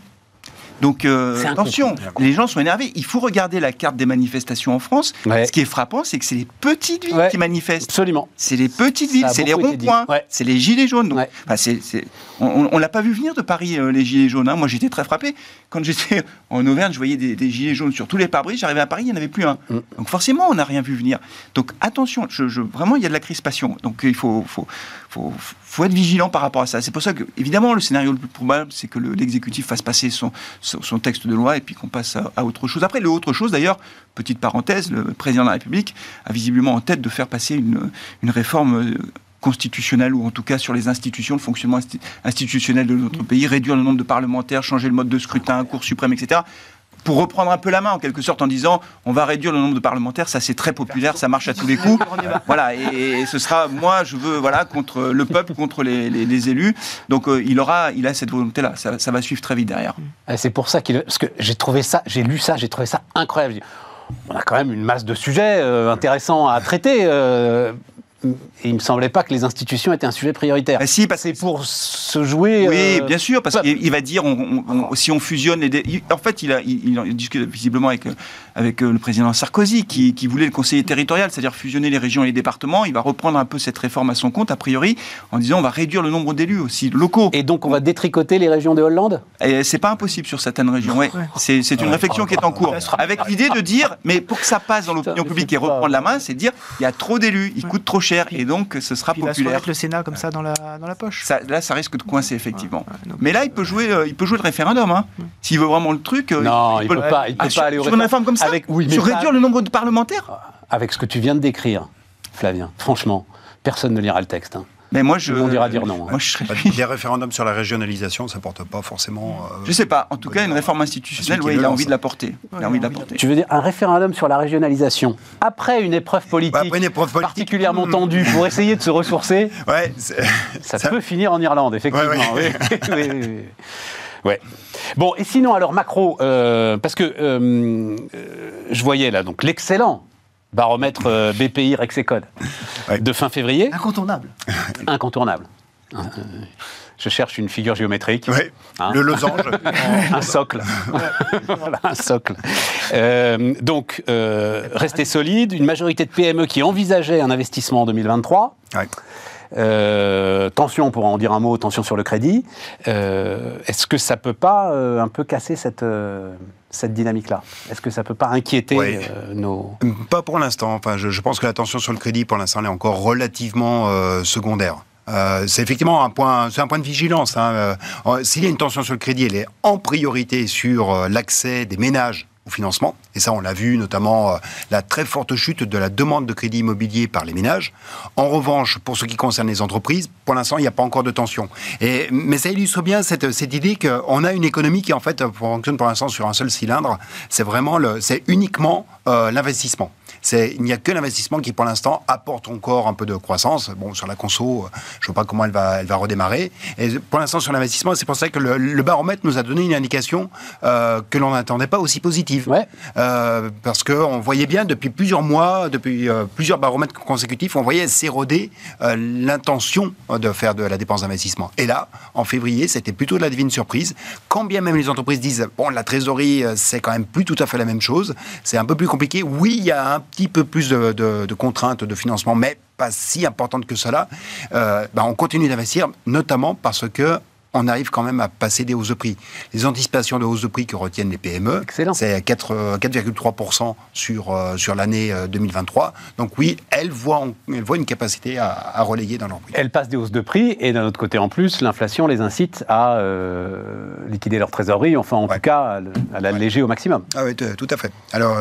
Donc, 0.82 1.06
euh, 1.06 1.44
attention, 1.46 1.96
les 2.20 2.34
gens 2.34 2.48
sont 2.48 2.60
énervés. 2.60 2.92
Il 2.96 3.06
faut 3.06 3.20
regarder 3.20 3.60
la 3.60 3.72
carte 3.72 3.96
des 3.96 4.06
manifestations 4.06 4.74
en 4.76 4.80
France. 4.80 5.14
Ouais. 5.26 5.46
Ce 5.46 5.52
qui 5.52 5.62
est 5.62 5.66
frappant, 5.66 6.04
c'est 6.04 6.18
que 6.20 6.26
c'est 6.26 6.36
les 6.36 6.48
petites 6.60 7.06
villes 7.06 7.16
Ouais. 7.16 7.30
qui 7.30 7.38
manifestent. 7.38 7.90
Absolument. 7.90 8.28
C'est 8.36 8.56
les 8.56 8.68
petites 8.70 9.12
villes, 9.12 9.26
a 9.26 9.30
c'est 9.30 9.44
les 9.44 9.54
ronds-points, 9.54 10.06
Ouais. 10.10 10.26
c'est 10.30 10.44
les 10.44 10.60
gilets 10.60 10.88
jaunes. 10.88 11.10
Donc, 11.10 11.20
on 12.40 12.46
on- 12.48 12.70
on 12.72 12.78
l'a 12.80 12.90
pas 12.90 13.02
vu 13.02 13.14
venir 13.14 13.34
de 13.34 13.42
Paris, 13.42 13.78
euh, 13.78 13.92
les 13.92 14.04
gilets 14.04 14.30
jaunes. 14.30 14.50
hein. 14.50 14.56
Moi, 14.56 14.68
j'étais 14.68 14.90
très 14.90 15.04
frappé. 15.04 15.36
Quand 15.70 15.84
j'étais 15.84 16.24
en 16.50 16.66
Auvergne, 16.66 16.92
je 16.92 16.98
voyais 16.98 17.18
des, 17.18 17.36
des 17.36 17.50
gilets 17.50 17.76
jaunes 17.76 17.92
sur 17.92 18.08
tous 18.08 18.18
les 18.18 18.28
pare-brises. 18.28 18.60
J'arrivais 18.60 18.80
à 18.82 18.88
Paris, 18.88 19.04
il 19.04 19.06
n'y 19.06 19.12
en 19.12 19.16
avait 19.16 19.28
plus 19.28 19.46
un. 19.46 19.58
Mm. 19.70 19.80
Donc 19.98 20.10
forcément, 20.10 20.48
on 20.50 20.56
n'a 20.56 20.64
rien 20.64 20.82
vu 20.82 20.96
venir. 20.96 21.20
Donc 21.56 21.72
attention, 21.82 22.26
je, 22.30 22.48
je- 22.48 22.62
vraiment, 22.62 22.96
il 22.96 23.04
y 23.04 23.06
a 23.06 23.10
de 23.10 23.14
la 23.14 23.20
crispation. 23.20 23.78
Donc 23.84 24.00
il 24.04 24.16
faut, 24.16 24.44
faut, 24.48 24.68
faut, 25.10 25.34
faut 25.64 25.84
être 25.86 25.94
vigilant 25.94 26.30
par 26.30 26.42
rapport 26.42 26.64
à 26.64 26.66
ça. 26.66 26.82
C'est 26.82 26.92
pour 26.92 27.02
ça 27.02 27.14
que, 27.14 27.24
évidemment, 27.38 27.74
le 27.74 27.82
scénario 27.82 28.12
le 28.12 28.18
plus 28.18 28.28
probable, 28.28 28.72
c'est 28.72 28.88
que 28.88 29.00
le- 29.00 29.14
l'exécutif 29.14 29.66
fasse 29.68 29.82
passer 29.82 30.10
son, 30.10 30.32
son, 30.62 30.71
son 30.82 31.00
texte 31.00 31.28
de 31.28 31.36
loi 31.36 31.58
et 31.58 31.62
puis 31.62 31.76
qu'on 31.76 31.88
passe 31.88 32.16
à, 32.16 32.32
à 32.36 32.44
autre 32.46 32.68
chose. 32.68 32.84
Après, 32.84 33.00
le 33.00 33.10
autre 33.10 33.34
chose, 33.34 33.52
d'ailleurs, 33.52 33.80
petite 34.16 34.40
parenthèse, 34.40 34.92
le 34.92 35.04
président 35.04 35.44
de 35.44 35.48
la 35.48 35.54
République 35.54 35.94
a 36.26 36.34
visiblement 36.34 36.74
en 36.74 36.82
tête 36.82 37.02
de 37.02 37.10
faire 37.10 37.28
passer 37.28 37.56
une, 37.56 37.92
une 38.24 38.30
réforme 38.30 38.76
euh, 38.76 38.98
constitutionnelle 39.42 40.14
ou 40.14 40.26
en 40.26 40.32
tout 40.32 40.44
cas 40.44 40.58
sur 40.58 40.74
les 40.74 40.88
institutions, 40.88 41.36
le 41.36 41.42
fonctionnement 41.42 41.80
insti- 41.80 42.00
institutionnel 42.24 42.86
de 42.86 42.96
notre 42.96 43.24
pays, 43.24 43.48
réduire 43.48 43.76
le 43.76 43.82
nombre 43.84 43.98
de 43.98 44.04
parlementaires, 44.04 44.64
changer 44.64 44.88
le 44.88 44.94
mode 44.94 45.10
de 45.10 45.18
scrutin, 45.18 45.66
Cour 45.66 45.84
suprême, 45.84 46.14
etc. 46.14 46.42
Pour 47.04 47.18
reprendre 47.18 47.50
un 47.52 47.58
peu 47.58 47.70
la 47.72 47.82
main 47.82 47.92
en 47.92 48.00
quelque 48.00 48.22
sorte 48.22 48.42
en 48.44 48.48
disant 48.48 48.80
on 49.06 49.12
va 49.12 49.26
réduire 49.26 49.52
le 49.52 49.58
nombre 49.60 49.74
de 49.74 49.80
parlementaires, 49.80 50.30
ça 50.30 50.40
c'est 50.40 50.54
très 50.54 50.72
populaire, 50.72 51.18
ça 51.18 51.28
marche 51.28 51.48
à 51.48 51.54
tous 51.56 51.66
les 51.66 51.78
coups. 51.78 52.04
Voilà, 52.46 52.76
et, 52.76 53.22
et 53.22 53.26
ce 53.26 53.40
sera 53.40 53.68
moi 53.68 54.04
je 54.04 54.18
veux 54.18 54.38
voilà 54.38 54.66
contre 54.66 55.02
le 55.02 55.26
peuple, 55.26 55.56
contre 55.56 55.82
les, 55.84 56.10
les- 56.12 56.26
les 56.26 56.50
élus. 56.50 56.76
Donc 57.10 57.28
euh, 57.28 57.42
il 57.46 57.60
aura, 57.60 57.92
il 57.92 58.06
a 58.06 58.14
cette 58.14 58.30
volonté 58.32 58.62
là, 58.62 58.74
ça, 58.76 59.00
ça 59.00 59.10
va 59.12 59.22
suivre 59.22 59.42
très 59.42 59.56
vite 59.56 59.68
derrière. 59.68 59.96
Ah, 60.28 60.38
C'est 60.38 60.52
pour 60.52 60.70
ça 60.70 60.82
qu'il. 60.82 61.02
Parce 61.02 61.18
que 61.18 61.26
j'ai 61.40 61.56
trouvé 61.56 61.82
ça, 61.82 62.04
j'ai 62.06 62.22
lu 62.24 62.38
ça, 62.38 62.56
j'ai 62.56 62.70
trouvé 62.70 62.86
ça 62.86 63.02
incroyable. 63.16 63.62
On 64.30 64.36
a 64.36 64.42
quand 64.42 64.56
même 64.56 64.74
une 64.74 64.84
masse 64.84 65.06
de 65.06 65.14
sujets 65.16 65.60
euh, 65.62 65.92
intéressants 65.92 66.48
à 66.48 66.60
traiter. 66.62 67.00
euh, 67.06 67.72
et 68.24 68.68
il 68.70 68.74
me 68.76 68.80
semblait 68.80 69.10
pas 69.10 69.24
que 69.24 69.34
les 69.34 69.44
institutions 69.44 69.92
étaient 69.94 70.06
un 70.06 70.12
sujet 70.12 70.34
prioritaire. 70.34 70.80
Bah, 70.80 70.88
si, 70.88 71.08
parce 71.08 71.22
C'est 71.22 71.34
pour 71.34 71.66
se 71.66 72.24
jouer. 72.24 72.68
Oui, 72.70 73.00
euh, 73.02 73.06
bien 73.06 73.18
sûr, 73.18 73.42
parce 73.42 73.60
qu'il 73.62 73.78
il 73.82 73.92
va 73.92 74.02
dire, 74.02 74.24
on- 74.26 74.64
on- 74.68 74.88
on- 74.92 74.96
si 74.96 75.12
on 75.12 75.20
fusionne 75.20 75.62
les... 75.62 75.70
dé- 75.70 76.04
en 76.12 76.18
fait, 76.18 76.44
il, 76.44 76.52
a, 76.52 76.62
il, 76.62 77.16
discute 77.16 77.50
visiblement 77.50 77.88
avec, 77.90 78.06
euh, 78.06 78.14
avec 78.56 78.82
le 78.82 78.98
président 79.00 79.32
Sarkozy, 79.34 79.86
qui, 79.86 80.14
qui 80.14 80.28
voulait 80.28 80.46
le 80.46 80.52
conseiller 80.52 80.84
territorial, 80.84 81.32
c'est-à-dire 81.32 81.56
fusionner 81.56 81.90
les 81.90 81.98
régions 81.98 82.24
et 82.24 82.28
les 82.28 82.32
départements. 82.32 82.86
Il 82.86 82.94
va 82.94 83.02
reprendre 83.02 83.40
un 83.40 83.46
peu 83.46 83.58
cette 83.60 83.78
réforme 83.78 84.10
à 84.12 84.16
son 84.16 84.30
compte, 84.32 84.52
a 84.52 84.56
priori, 84.56 84.98
en 85.32 85.40
disant 85.40 85.60
on 85.60 85.64
va 85.64 85.70
réduire 85.70 86.02
le 86.02 86.10
nombre 86.10 86.34
d'élus 86.34 86.60
aussi 86.60 86.90
locaux. 86.90 87.30
Et 87.34 87.44
donc 87.44 87.66
on 87.66 87.70
va 87.70 87.80
détricoter 87.80 88.38
les 88.40 88.50
régions 88.50 88.76
de 88.76 88.82
Hollande? 88.82 89.22
C'est 89.64 89.80
pas 89.80 89.92
impossible 89.92 90.28
sur 90.28 90.42
certaines 90.42 90.70
régions. 90.70 90.96
Ouais. 90.98 91.10
C'est 91.38 91.64
c'est 91.64 91.82
une 91.82 91.90
réflexion 91.90 92.26
qui 92.26 92.34
est 92.36 92.44
en 92.44 92.52
cours. 92.52 92.76
Avec 92.98 93.28
l'idée 93.28 93.50
de 93.50 93.62
dire, 93.62 93.96
mais 94.04 94.22
pour 94.22 94.40
que 94.40 94.46
ça 94.46 94.60
passe 94.60 94.86
dans 94.86 94.94
l'opinion 94.94 95.24
publique 95.24 95.52
et 95.54 95.58
reprendre 95.58 95.88
la 95.90 96.02
main, 96.02 96.20
c'est 96.20 96.34
de 96.34 96.40
dire 96.40 96.52
il 96.80 96.84
y 96.84 96.86
a 96.86 96.92
trop 96.92 97.18
d'élus, 97.20 97.54
ils 97.56 97.66
coûtent 97.66 97.86
trop 97.86 98.00
cher, 98.00 98.11
et 98.32 98.46
donc 98.46 98.78
ce 98.80 98.96
sera 98.96 99.14
Puis 99.14 99.22
il 99.22 99.26
va 99.26 99.34
se 99.34 99.40
populaire. 99.42 99.62
le 99.66 99.74
Sénat 99.74 100.04
comme 100.04 100.16
ça 100.16 100.30
dans 100.32 100.42
la, 100.42 100.54
dans 100.80 100.88
la 100.88 100.96
poche. 100.96 101.24
Ça- 101.26 101.40
là, 101.48 101.62
ça 101.62 101.74
risque 101.74 101.98
de 101.98 102.04
coincer, 102.04 102.36
effectivement. 102.36 102.86
Ouais, 102.88 103.10
donc- 103.10 103.18
Mais 103.22 103.32
là, 103.32 103.44
il 103.46 103.52
peut 103.52 103.64
jouer, 103.64 103.92
euh, 103.92 104.08
il 104.08 104.16
peut 104.16 104.26
jouer 104.26 104.38
le 104.38 104.44
référendum. 104.44 104.92
Hein. 104.92 105.06
S'il 105.42 105.60
veut 105.60 105.66
vraiment 105.66 105.92
le 105.92 106.02
truc. 106.02 106.32
euh, 106.32 106.42
Non, 106.42 106.82
il 106.82 106.88
peut 106.88 106.96
le- 106.96 107.02
pas, 107.02 107.30
il 107.30 107.36
peut 107.38 107.46
Ah, 107.46 107.50
sur, 107.50 107.62
pas 107.62 107.68
aller 107.68 107.78
au 107.78 107.84
sur 107.84 107.94
une 107.94 108.02
réforme 108.02 108.24
comme 108.24 108.38
ça 108.38 108.46
Avec- 108.46 108.66
oui, 108.68 108.86
mais 108.88 108.94
Sur 108.94 109.04
pas- 109.08 109.14
réduire 109.16 109.32
le 109.32 109.40
nombre 109.40 109.62
de 109.62 109.70
parlementaires? 109.70 110.30
Avec 110.70 110.92
ce 110.94 110.98
que 110.98 111.06
tu 111.06 111.20
viens 111.20 111.36
de 111.36 111.40
décrire, 111.40 111.88
Flavien, 112.34 112.72
franchement, 112.78 113.26
personne 113.64 113.94
ne 113.94 114.02
lira 114.02 114.20
le 114.20 114.28
texte. 114.28 114.56
hein. 114.56 114.66
Mais 114.94 115.04
moi, 115.04 115.18
je. 115.18 115.28
Tout 115.32 115.36
le 115.38 115.44
monde 115.44 115.54
ira 115.54 115.70
dire 115.70 115.86
non, 115.86 116.04
hein. 116.04 116.08
Moi, 116.10 116.20
je 116.20 116.32
serais. 116.32 116.46
Bah, 116.46 116.56
Des 116.76 116.84
référendums 116.86 117.32
sur 117.32 117.46
la 117.46 117.54
régionalisation, 117.54 118.28
ça 118.28 118.40
porte 118.40 118.64
pas 118.64 118.82
forcément. 118.82 119.48
euh, 119.52 119.56
Je 119.66 119.72
sais 119.72 119.86
pas. 119.86 120.08
En 120.10 120.18
tout 120.18 120.30
cas, 120.30 120.44
une 120.46 120.52
réforme 120.54 120.82
institutionnelle, 120.82 121.42
ouais, 121.42 121.56
il 121.56 121.64
a 121.64 121.72
envie 121.72 121.86
de 121.86 121.90
la 121.90 121.98
porter. 121.98 122.36
Il 122.58 122.64
a 122.64 122.68
envie 122.68 122.80
de 122.80 122.84
la 122.84 122.90
porter. 122.90 123.16
Tu 123.16 123.28
veux 123.28 123.36
dire 123.36 123.46
un 123.50 123.62
référendum 123.62 124.14
sur 124.14 124.28
la 124.28 124.38
régionalisation 124.38 125.16
après 125.40 125.82
une 125.82 125.94
épreuve 125.94 126.26
politique, 126.28 126.54
Bah, 126.54 126.64
après 126.66 126.78
une 126.80 126.84
épreuve 126.84 127.12
politique. 127.12 127.36
particulièrement 127.36 127.88
tendue 127.88 128.24
pour 128.34 128.46
essayer 128.48 128.76
de 128.76 128.82
se 128.82 128.90
ressourcer 128.90 129.50
Ouais, 129.68 129.94
Ça, 130.62 130.78
Ça- 130.78 130.90
peut 130.90 131.02
finir 131.02 131.32
en 131.32 131.42
Irlande, 131.42 131.74
effectivement. 131.76 132.10
Ouais, 132.10 132.18
Oui, 132.36 132.42
oui, 132.92 133.04
oui, 133.12 133.20
oui. 133.28 133.40
Ouais. 134.26 134.40
Bon, 134.98 135.14
et 135.18 135.24
sinon, 135.24 135.54
alors, 135.54 135.74
macro, 135.74 136.18
euh, 136.22 136.78
parce 136.78 136.94
que 136.96 137.04
euh, 137.04 137.96
euh, 138.14 138.50
je 138.70 138.84
voyais 138.84 139.10
là, 139.10 139.24
donc, 139.24 139.42
l'excellent 139.44 140.04
baromètre 140.54 141.04
euh, 141.08 141.34
BPI 141.34 141.76
Rexecode 141.76 142.24
Ouais. 142.90 143.00
de 143.00 143.14
fin 143.14 143.30
février, 143.30 143.70
Incontournable. 143.74 144.30
incontournable. 144.88 145.46
Euh, 145.94 146.00
Je 146.98 147.10
cherche 147.10 147.38
une 147.38 147.50
figure 147.50 147.76
géométrique. 147.76 148.28
ouais. 148.30 148.52
Hein 148.80 148.92
Le 148.94 149.02
losange. 149.02 149.42
un 150.14 150.22
socle. 150.22 150.62
voilà, 151.48 151.80
un 151.84 151.96
socle. 151.96 152.36
Euh, 152.94 153.54
donc, 153.62 154.04
euh, 154.10 154.68
rester 154.74 155.06
solide, 155.06 155.52
une 155.54 155.66
majorité 155.66 156.06
de 156.06 156.12
PME 156.12 156.46
qui 156.46 156.64
envisageait 156.64 157.22
un 157.22 157.30
investissement 157.32 157.82
en 157.84 157.86
2023. 157.86 158.56
Ouais. 158.76 158.88
Euh, 159.58 160.50
tension, 160.50 160.86
on 160.88 160.92
pourra 160.92 161.10
en 161.10 161.18
dire 161.18 161.34
un 161.34 161.42
mot, 161.42 161.58
tension 161.58 161.84
sur 161.84 161.98
le 161.98 162.04
crédit. 162.04 162.46
Euh, 162.88 163.58
Est-ce 163.68 163.86
que 163.86 163.98
ça 163.98 164.16
peut 164.16 164.32
pas 164.34 164.72
euh, 164.72 165.02
un 165.02 165.10
peu 165.10 165.24
casser 165.26 165.58
cette, 165.58 165.84
euh, 165.84 166.34
cette 166.72 166.94
dynamique-là 166.94 167.44
Est-ce 167.70 167.82
que 167.82 167.90
ça 167.90 168.04
peut 168.04 168.16
pas 168.16 168.28
inquiéter 168.30 168.78
euh, 168.80 169.34
nos... 169.34 169.78
Pas 170.10 170.22
pour 170.22 170.40
l'instant. 170.40 170.74
Enfin, 170.74 170.98
je, 170.98 171.10
je 171.10 171.22
pense 171.22 171.40
que 171.40 171.46
la 171.46 171.54
tension 171.54 171.80
sur 171.80 171.94
le 171.94 172.00
crédit, 172.00 172.26
pour 172.26 172.38
l'instant, 172.38 172.60
elle 172.62 172.66
est 172.66 172.70
encore 172.70 173.02
relativement 173.02 173.90
euh, 173.90 174.24
secondaire. 174.24 174.78
Euh, 175.10 175.46
c'est 175.48 175.62
effectivement 175.62 176.04
un 176.04 176.10
point, 176.10 176.50
c'est 176.52 176.62
un 176.62 176.68
point 176.68 176.80
de 176.80 176.84
vigilance. 176.84 177.36
hein. 177.38 177.76
S'il 178.24 178.44
y 178.44 178.46
a 178.46 178.50
une 178.50 178.58
tension 178.58 178.84
sur 178.84 178.94
le 178.94 179.00
crédit, 179.00 179.26
elle 179.26 179.36
est 179.36 179.48
en 179.64 179.78
priorité 179.78 180.48
sur 180.48 181.10
l'accès 181.10 181.66
des 181.66 181.78
ménages 181.78 182.28
financement. 182.52 182.96
Et 183.16 183.20
ça, 183.20 183.34
on 183.34 183.40
l'a 183.40 183.54
vu, 183.54 183.78
notamment 183.78 184.32
euh, 184.34 184.38
la 184.70 184.82
très 184.82 185.06
forte 185.06 185.36
chute 185.36 185.64
de 185.64 185.78
la 185.78 185.90
demande 185.90 186.26
de 186.26 186.34
crédit 186.34 186.60
immobilier 186.60 187.08
par 187.08 187.26
les 187.26 187.34
ménages. 187.34 187.74
En 188.16 188.30
revanche, 188.30 188.78
pour 188.80 188.98
ce 188.98 189.06
qui 189.06 189.16
concerne 189.16 189.48
les 189.48 189.62
entreprises, 189.62 190.10
pour 190.26 190.36
l'instant, 190.36 190.58
il 190.58 190.62
n'y 190.62 190.68
a 190.68 190.72
pas 190.72 190.84
encore 190.84 191.04
de 191.04 191.12
tension. 191.12 191.50
Et, 191.80 192.08
mais 192.12 192.38
ça 192.38 192.50
illustre 192.50 192.82
bien 192.82 193.02
cette, 193.04 193.42
idée 193.42 193.76
qu'on 193.76 194.24
a 194.24 194.34
une 194.34 194.44
économie 194.44 194.82
qui, 194.82 194.94
en 194.94 195.00
fait, 195.00 195.24
fonctionne 195.34 195.78
pour 195.78 195.88
l'instant 195.88 196.08
sur 196.08 196.28
un 196.28 196.34
seul 196.34 196.52
cylindre. 196.52 196.98
C'est 197.30 197.44
vraiment, 197.44 197.80
c'est 198.00 198.24
uniquement 198.28 198.86
euh, 199.08 199.32
l'investissement. 199.32 199.92
C'est, 200.22 200.54
il 200.56 200.64
n'y 200.64 200.74
a 200.74 200.78
que 200.78 200.92
l'investissement 200.92 201.40
qui, 201.40 201.52
pour 201.52 201.66
l'instant, 201.66 202.04
apporte 202.08 202.48
encore 202.48 202.88
un 202.88 202.94
peu 202.94 203.06
de 203.06 203.16
croissance. 203.16 203.70
Bon, 203.78 203.94
sur 203.94 204.08
la 204.08 204.16
conso, 204.16 204.66
euh, 204.66 204.78
je 205.00 205.10
ne 205.10 205.14
vois 205.14 205.24
pas 205.24 205.28
comment 205.28 205.46
elle 205.46 205.52
va, 205.52 205.82
elle 205.82 205.88
va 205.88 205.96
redémarrer. 205.96 206.52
Et 206.78 207.00
pour 207.00 207.20
l'instant, 207.20 207.40
sur 207.40 207.52
l'investissement, 207.52 207.96
c'est 207.96 208.06
pour 208.06 208.16
ça 208.16 208.30
que 208.30 208.40
le, 208.40 208.58
le 208.58 208.84
baromètre 208.84 209.22
nous 209.24 209.38
a 209.38 209.44
donné 209.44 209.64
une 209.64 209.74
indication 209.74 210.30
euh, 210.64 211.02
que 211.10 211.18
l'on 211.18 211.32
n'attendait 211.32 211.68
pas 211.68 211.80
aussi 211.80 212.00
positive. 212.00 212.48
Ouais. 212.48 212.68
Euh, 212.98 213.50
parce 213.64 213.84
qu'on 213.84 214.20
voyait 214.20 214.46
bien 214.46 214.66
depuis 214.66 214.90
plusieurs 214.90 215.22
mois, 215.22 215.70
depuis 215.70 216.10
euh, 216.10 216.26
plusieurs 216.26 216.58
baromètres 216.58 216.94
consécutifs, 216.94 217.56
on 217.56 217.62
voyait 217.62 217.88
s'éroder 217.88 218.52
l'intention 218.80 219.94
de 220.10 220.32
faire 220.32 220.56
de 220.56 220.64
la 220.64 220.78
dépense 220.78 221.02
d'investissement. 221.02 221.52
Et 221.58 221.66
là, 221.66 221.88
en 222.14 222.24
février, 222.24 222.68
c'était 222.68 222.92
plutôt 222.92 223.18
de 223.18 223.22
la 223.22 223.30
divine 223.30 223.50
surprise. 223.50 223.96
Quand 224.28 224.44
bien 224.44 224.62
même 224.62 224.76
les 224.76 224.90
entreprises 224.90 225.20
disent, 225.20 225.48
bon, 225.58 225.70
la 225.70 225.84
trésorerie, 225.84 226.44
c'est 226.56 226.80
quand 226.80 226.92
même 226.92 227.06
plus 227.06 227.26
tout 227.26 227.36
à 227.40 227.46
fait 227.46 227.58
la 227.58 227.66
même 227.66 227.82
chose, 227.82 228.16
c'est 228.44 228.58
un 228.58 228.66
peu 228.66 228.76
plus 228.76 228.88
compliqué. 228.88 229.24
Oui, 229.24 229.56
il 229.58 229.64
y 229.64 229.72
a 229.72 229.96
un 229.96 230.00
petit 230.12 230.28
peu 230.28 230.44
plus 230.44 230.70
de, 230.70 231.34
contraintes 231.38 231.84
de 231.84 231.96
financement, 231.96 232.36
mais 232.36 232.58
pas 232.78 232.92
si 232.92 233.26
importantes 233.26 233.66
que 233.66 233.76
cela. 233.76 234.08
Euh, 234.54 234.88
ben, 234.94 235.04
on 235.04 235.14
continue 235.14 235.48
d'investir, 235.48 235.88
notamment 236.06 236.56
parce 236.56 236.88
que 236.90 237.20
on 237.54 237.68
arrive 237.68 237.90
quand 237.90 238.04
même 238.04 238.20
à 238.20 238.30
passer 238.30 238.66
des 238.66 238.74
hausses 238.74 238.90
de 238.90 238.94
prix. 238.94 239.18
Les 239.54 239.66
anticipations 239.66 240.20
de 240.20 240.26
hausse 240.26 240.42
de 240.42 240.48
prix 240.48 240.66
que 240.66 240.76
retiennent 240.76 241.10
les 241.10 241.18
PME, 241.18 241.64
c'est 241.94 242.20
4,3% 242.26 243.76
sur, 243.94 244.32
euh, 244.32 244.58
sur 244.58 244.76
l'année 244.76 245.14
2023. 245.30 245.88
Euh, 245.88 245.90
Donc 246.18 246.38
oui, 246.38 246.58
elles 246.70 246.92
voient, 246.92 247.28
elles 247.50 247.64
voient 247.64 247.78
une 247.78 247.86
capacité 247.86 248.38
à, 248.38 248.82
relayer 248.82 249.18
dans 249.18 249.28
leur 249.28 249.40
prix. 249.40 249.54
Elles 249.56 249.70
passent 249.70 249.90
des 249.90 249.98
hausses 249.98 250.12
de 250.12 250.22
prix 250.22 250.56
et 250.60 250.74
d'un 250.74 250.86
autre 250.86 251.00
côté 251.00 251.18
en 251.18 251.30
plus, 251.30 251.62
l'inflation 251.62 252.08
les 252.08 252.22
incite 252.22 252.64
à 252.68 252.96
euh, 252.96 253.62
liquider 254.10 254.40
leur 254.40 254.50
trésorerie, 254.50 254.98
enfin 254.98 255.18
en 255.18 255.28
tout 255.28 255.40
cas 255.40 255.82
à 256.14 256.20
l'alléger 256.20 256.62
au 256.62 256.68
maximum. 256.68 257.04
Ah 257.16 257.24
oui, 257.26 257.36
tout 257.36 257.68
à 257.70 257.78
fait. 257.78 257.92
Alors 258.14 258.38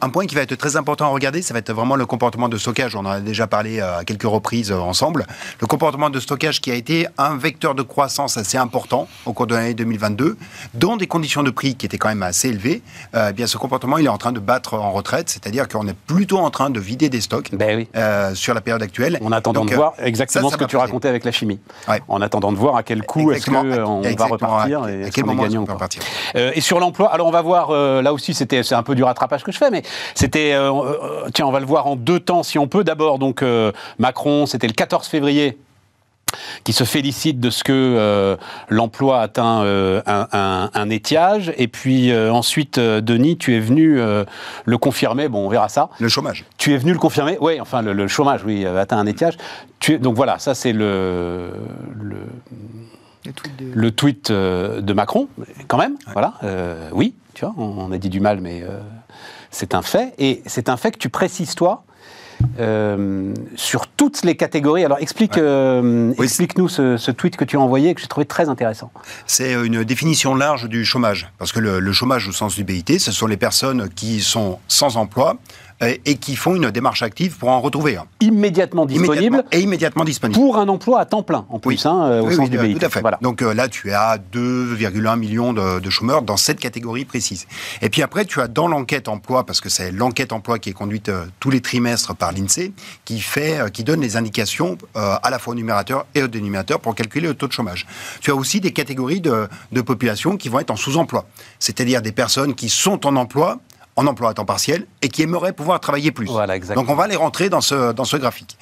un 0.00 0.08
point 0.10 0.26
qui 0.26 0.34
va 0.34 0.42
être 0.42 0.54
très 0.54 0.76
important 0.76 1.06
à 1.06 1.08
regarder, 1.08 1.42
ça 1.42 1.52
va 1.52 1.58
être 1.58 1.72
vraiment 1.72 1.96
le 1.96 2.06
comportement 2.06 2.48
de 2.48 2.56
stockage. 2.56 2.94
On 2.94 3.00
en 3.00 3.06
a 3.06 3.20
déjà 3.20 3.46
parlé 3.46 3.80
à 3.80 4.02
quelques 4.04 4.22
reprises 4.22 4.72
ensemble. 4.72 5.26
Le 5.60 5.66
comportement 5.66 6.10
de 6.10 6.20
stockage 6.20 6.60
qui 6.60 6.70
a 6.70 6.74
été 6.74 7.06
un 7.18 7.36
vecteur 7.36 7.74
de 7.74 7.82
croissance 7.82 8.19
assez 8.24 8.58
important 8.58 9.08
au 9.26 9.32
cours 9.32 9.46
de 9.46 9.54
l'année 9.54 9.74
2022, 9.74 10.36
dans 10.74 10.96
des 10.96 11.06
conditions 11.06 11.42
de 11.42 11.50
prix 11.50 11.74
qui 11.74 11.86
étaient 11.86 11.98
quand 11.98 12.08
même 12.08 12.22
assez 12.22 12.48
élevées, 12.48 12.82
euh, 13.14 13.28
eh 13.30 13.32
bien 13.32 13.46
ce 13.46 13.56
comportement 13.56 13.98
il 13.98 14.06
est 14.06 14.10
en 14.10 14.18
train 14.18 14.32
de 14.32 14.40
battre 14.40 14.74
en 14.74 14.90
retraite, 14.92 15.28
c'est-à-dire 15.28 15.68
qu'on 15.68 15.86
est 15.86 15.96
plutôt 15.96 16.38
en 16.38 16.50
train 16.50 16.70
de 16.70 16.80
vider 16.80 17.08
des 17.08 17.20
stocks 17.20 17.54
ben 17.54 17.86
euh, 17.96 18.34
sur 18.34 18.54
la 18.54 18.60
période 18.60 18.82
actuelle. 18.82 19.18
En 19.22 19.32
attendant 19.32 19.64
de 19.64 19.74
voir 19.74 19.94
exactement 19.98 20.50
ce 20.50 20.56
que 20.56 20.64
tu 20.64 20.76
racontais 20.76 21.08
avec 21.08 21.24
la 21.24 21.32
chimie. 21.32 21.60
En 22.08 22.20
attendant 22.20 22.52
de 22.52 22.56
voir 22.56 22.76
à 22.76 22.82
quel 22.82 23.02
coût 23.02 23.32
est-ce 23.32 23.46
qu'on 23.46 24.02
va 24.02 24.26
repartir 24.26 24.88
et 24.88 25.04
à 25.04 25.10
quel 25.10 25.24
moment 25.24 25.44
on 25.44 25.64
va 25.64 25.74
repartir. 25.74 26.02
Euh, 26.36 26.52
et 26.54 26.60
sur 26.60 26.80
l'emploi, 26.80 27.12
alors 27.12 27.26
on 27.26 27.32
va 27.32 27.42
voir, 27.42 27.72
là 27.72 28.12
aussi 28.12 28.34
c'était 28.34 28.62
c'est 28.62 28.74
un 28.74 28.82
peu 28.82 28.94
du 28.94 29.02
rattrapage 29.02 29.42
que 29.42 29.52
je 29.52 29.58
fais, 29.58 29.70
mais 29.70 29.82
c'était 30.14 30.56
tiens 31.34 31.46
on 31.46 31.52
va 31.52 31.60
le 31.60 31.66
voir 31.66 31.86
en 31.86 31.96
deux 31.96 32.20
temps 32.20 32.42
si 32.42 32.58
on 32.58 32.68
peut. 32.68 32.84
D'abord 32.84 33.18
donc 33.18 33.44
Macron, 33.98 34.46
c'était 34.46 34.66
le 34.66 34.72
14 34.72 35.06
février 35.06 35.58
qui 36.64 36.72
se 36.72 36.84
félicite 36.84 37.40
de 37.40 37.50
ce 37.50 37.64
que 37.64 37.72
euh, 37.72 38.36
l'emploi 38.68 39.20
atteint 39.20 39.62
euh, 39.62 40.02
un, 40.06 40.90
étiage. 40.90 41.52
Et 41.56 41.68
puis 41.68 42.10
euh, 42.10 42.32
ensuite, 42.32 42.78
Denis, 42.78 43.36
tu 43.36 43.54
es 43.54 43.60
venu 43.60 44.00
le 44.64 44.78
confirmer. 44.78 45.28
Bon, 45.28 45.46
on 45.46 45.48
verra 45.48 45.68
ça. 45.68 45.90
Le 45.98 46.08
chômage. 46.08 46.44
Tu 46.58 46.74
es 46.74 46.78
venu 46.78 46.92
le 46.92 46.98
confirmer. 46.98 47.38
Oui, 47.40 47.60
enfin, 47.60 47.82
le, 47.82 48.08
chômage, 48.08 48.42
oui, 48.44 48.66
atteint 48.66 48.98
un 48.98 49.06
étiage. 49.06 49.36
Tu 49.78 49.98
donc 49.98 50.16
voilà, 50.16 50.38
ça 50.38 50.54
c'est 50.54 50.72
le, 50.72 51.52
le, 53.74 53.90
tweet 53.90 54.30
de... 54.30 54.92
Macron, 54.92 55.28
quand 55.68 55.78
même. 55.78 55.96
Voilà. 56.12 56.34
oui, 56.92 57.14
tu 57.34 57.44
vois, 57.44 57.54
on 57.56 57.90
a 57.92 57.98
dit 57.98 58.10
du 58.10 58.20
mal, 58.20 58.40
mais 58.40 58.64
c'est 59.50 59.74
un 59.74 59.82
fait. 59.82 60.14
Et 60.18 60.42
c'est 60.46 60.68
un 60.68 60.76
fait 60.76 60.92
que 60.92 60.98
tu 60.98 61.08
précises, 61.08 61.54
toi, 61.54 61.84
euh, 62.58 63.32
sur 63.56 63.86
toutes 63.86 64.24
les 64.24 64.36
catégories. 64.36 64.84
Alors 64.84 64.98
explique, 64.98 65.38
euh, 65.38 66.12
explique-nous 66.22 66.68
ce, 66.68 67.10
tweet 67.10 67.36
que 67.36 67.44
tu 67.44 67.56
as 67.56 67.60
envoyé 67.60 67.94
que 67.94 68.00
j'ai 68.00 68.06
trouvé 68.06 68.26
très 68.26 68.48
intéressant. 68.48 68.90
C'est 69.26 69.52
une 69.52 69.84
définition 69.84 70.34
large 70.34 70.68
du 70.68 70.84
chômage, 70.84 71.30
parce 71.38 71.52
que 71.52 71.60
le, 71.60 71.80
le 71.80 71.92
chômage 71.92 72.28
au 72.28 72.32
sens 72.32 72.54
du 72.54 72.64
BIT, 72.64 72.98
ce 72.98 73.12
sont 73.12 73.26
les 73.26 73.36
personnes 73.36 73.88
qui 73.88 74.20
sont 74.20 74.58
sans 74.68 74.96
emploi, 74.96 75.36
euh, 75.36 75.69
et 75.80 76.16
qui 76.16 76.36
font 76.36 76.54
une 76.56 76.70
démarche 76.70 77.02
active 77.02 77.36
pour 77.38 77.48
en 77.48 77.60
retrouver 77.60 77.96
un. 77.96 78.04
Immédiatement 78.20 78.84
disponible. 78.84 79.44
et 79.50 79.60
immédiatement 79.60 80.04
disponible. 80.04 80.38
Pour 80.38 80.58
un 80.58 80.68
emploi 80.68 81.00
à 81.00 81.06
temps 81.06 81.22
plein, 81.22 81.46
en 81.48 81.58
plus, 81.58 81.86
hein, 81.86 82.04
euh, 82.04 82.22
au 82.22 82.30
sens 82.30 82.50
du 82.50 82.58
Tout 82.58 82.84
à 82.84 82.90
fait. 82.90 83.02
Donc 83.22 83.42
euh, 83.42 83.54
là, 83.54 83.68
tu 83.68 83.92
as 83.92 84.18
2,1 84.32 85.18
millions 85.18 85.52
de, 85.52 85.80
de, 85.80 85.90
chômeurs 85.90 86.22
dans 86.22 86.36
cette 86.36 86.60
catégorie 86.60 87.04
précise. 87.04 87.46
Et 87.80 87.88
puis 87.88 88.02
après, 88.02 88.24
tu 88.26 88.40
as 88.40 88.48
dans 88.48 88.68
l'enquête 88.68 89.08
emploi, 89.08 89.44
parce 89.44 89.60
que 89.60 89.68
c'est 89.68 89.90
l'enquête 89.90 90.32
emploi 90.32 90.58
qui 90.58 90.70
est 90.70 90.74
conduite 90.74 91.10
tous 91.40 91.50
les 91.50 91.60
trimestres 91.60 92.14
par 92.14 92.32
l'INSEE, 92.32 92.72
qui 93.04 93.20
fait, 93.20 93.70
qui 93.72 93.84
donne 93.84 94.00
les 94.00 94.16
indications 94.16 94.76
à 94.94 95.30
la 95.30 95.38
fois 95.38 95.52
au 95.52 95.56
numérateur 95.56 96.06
et 96.14 96.22
au 96.22 96.28
dénominateur 96.28 96.80
pour 96.80 96.94
calculer 96.94 97.28
le 97.28 97.34
taux 97.34 97.48
de 97.48 97.52
chômage. 97.52 97.86
Tu 98.20 98.30
as 98.30 98.34
aussi 98.34 98.60
des 98.60 98.72
catégories 98.72 99.20
de, 99.20 99.48
de 99.72 99.80
population 99.80 100.36
qui 100.36 100.48
vont 100.48 100.60
être 100.60 100.70
en 100.70 100.76
sous-emploi, 100.76 101.26
c'est-à-dire 101.58 102.02
des 102.02 102.12
personnes 102.12 102.54
qui 102.54 102.68
sont 102.68 103.06
en 103.06 103.16
emploi 103.16 103.58
en 104.00 104.06
emploi 104.06 104.30
à 104.30 104.34
temps 104.34 104.46
partiel 104.46 104.86
et 105.02 105.08
qui 105.08 105.22
aimeraient 105.22 105.52
pouvoir 105.52 105.78
travailler 105.78 106.10
plus. 106.10 106.26
Donc 106.74 106.88
on 106.88 106.94
va 106.94 107.06
les 107.06 107.16
rentrer 107.16 107.50
dans 107.50 107.60
ce, 107.60 107.92
dans 107.92 108.06
ce 108.06 108.16
graphique. 108.16 108.56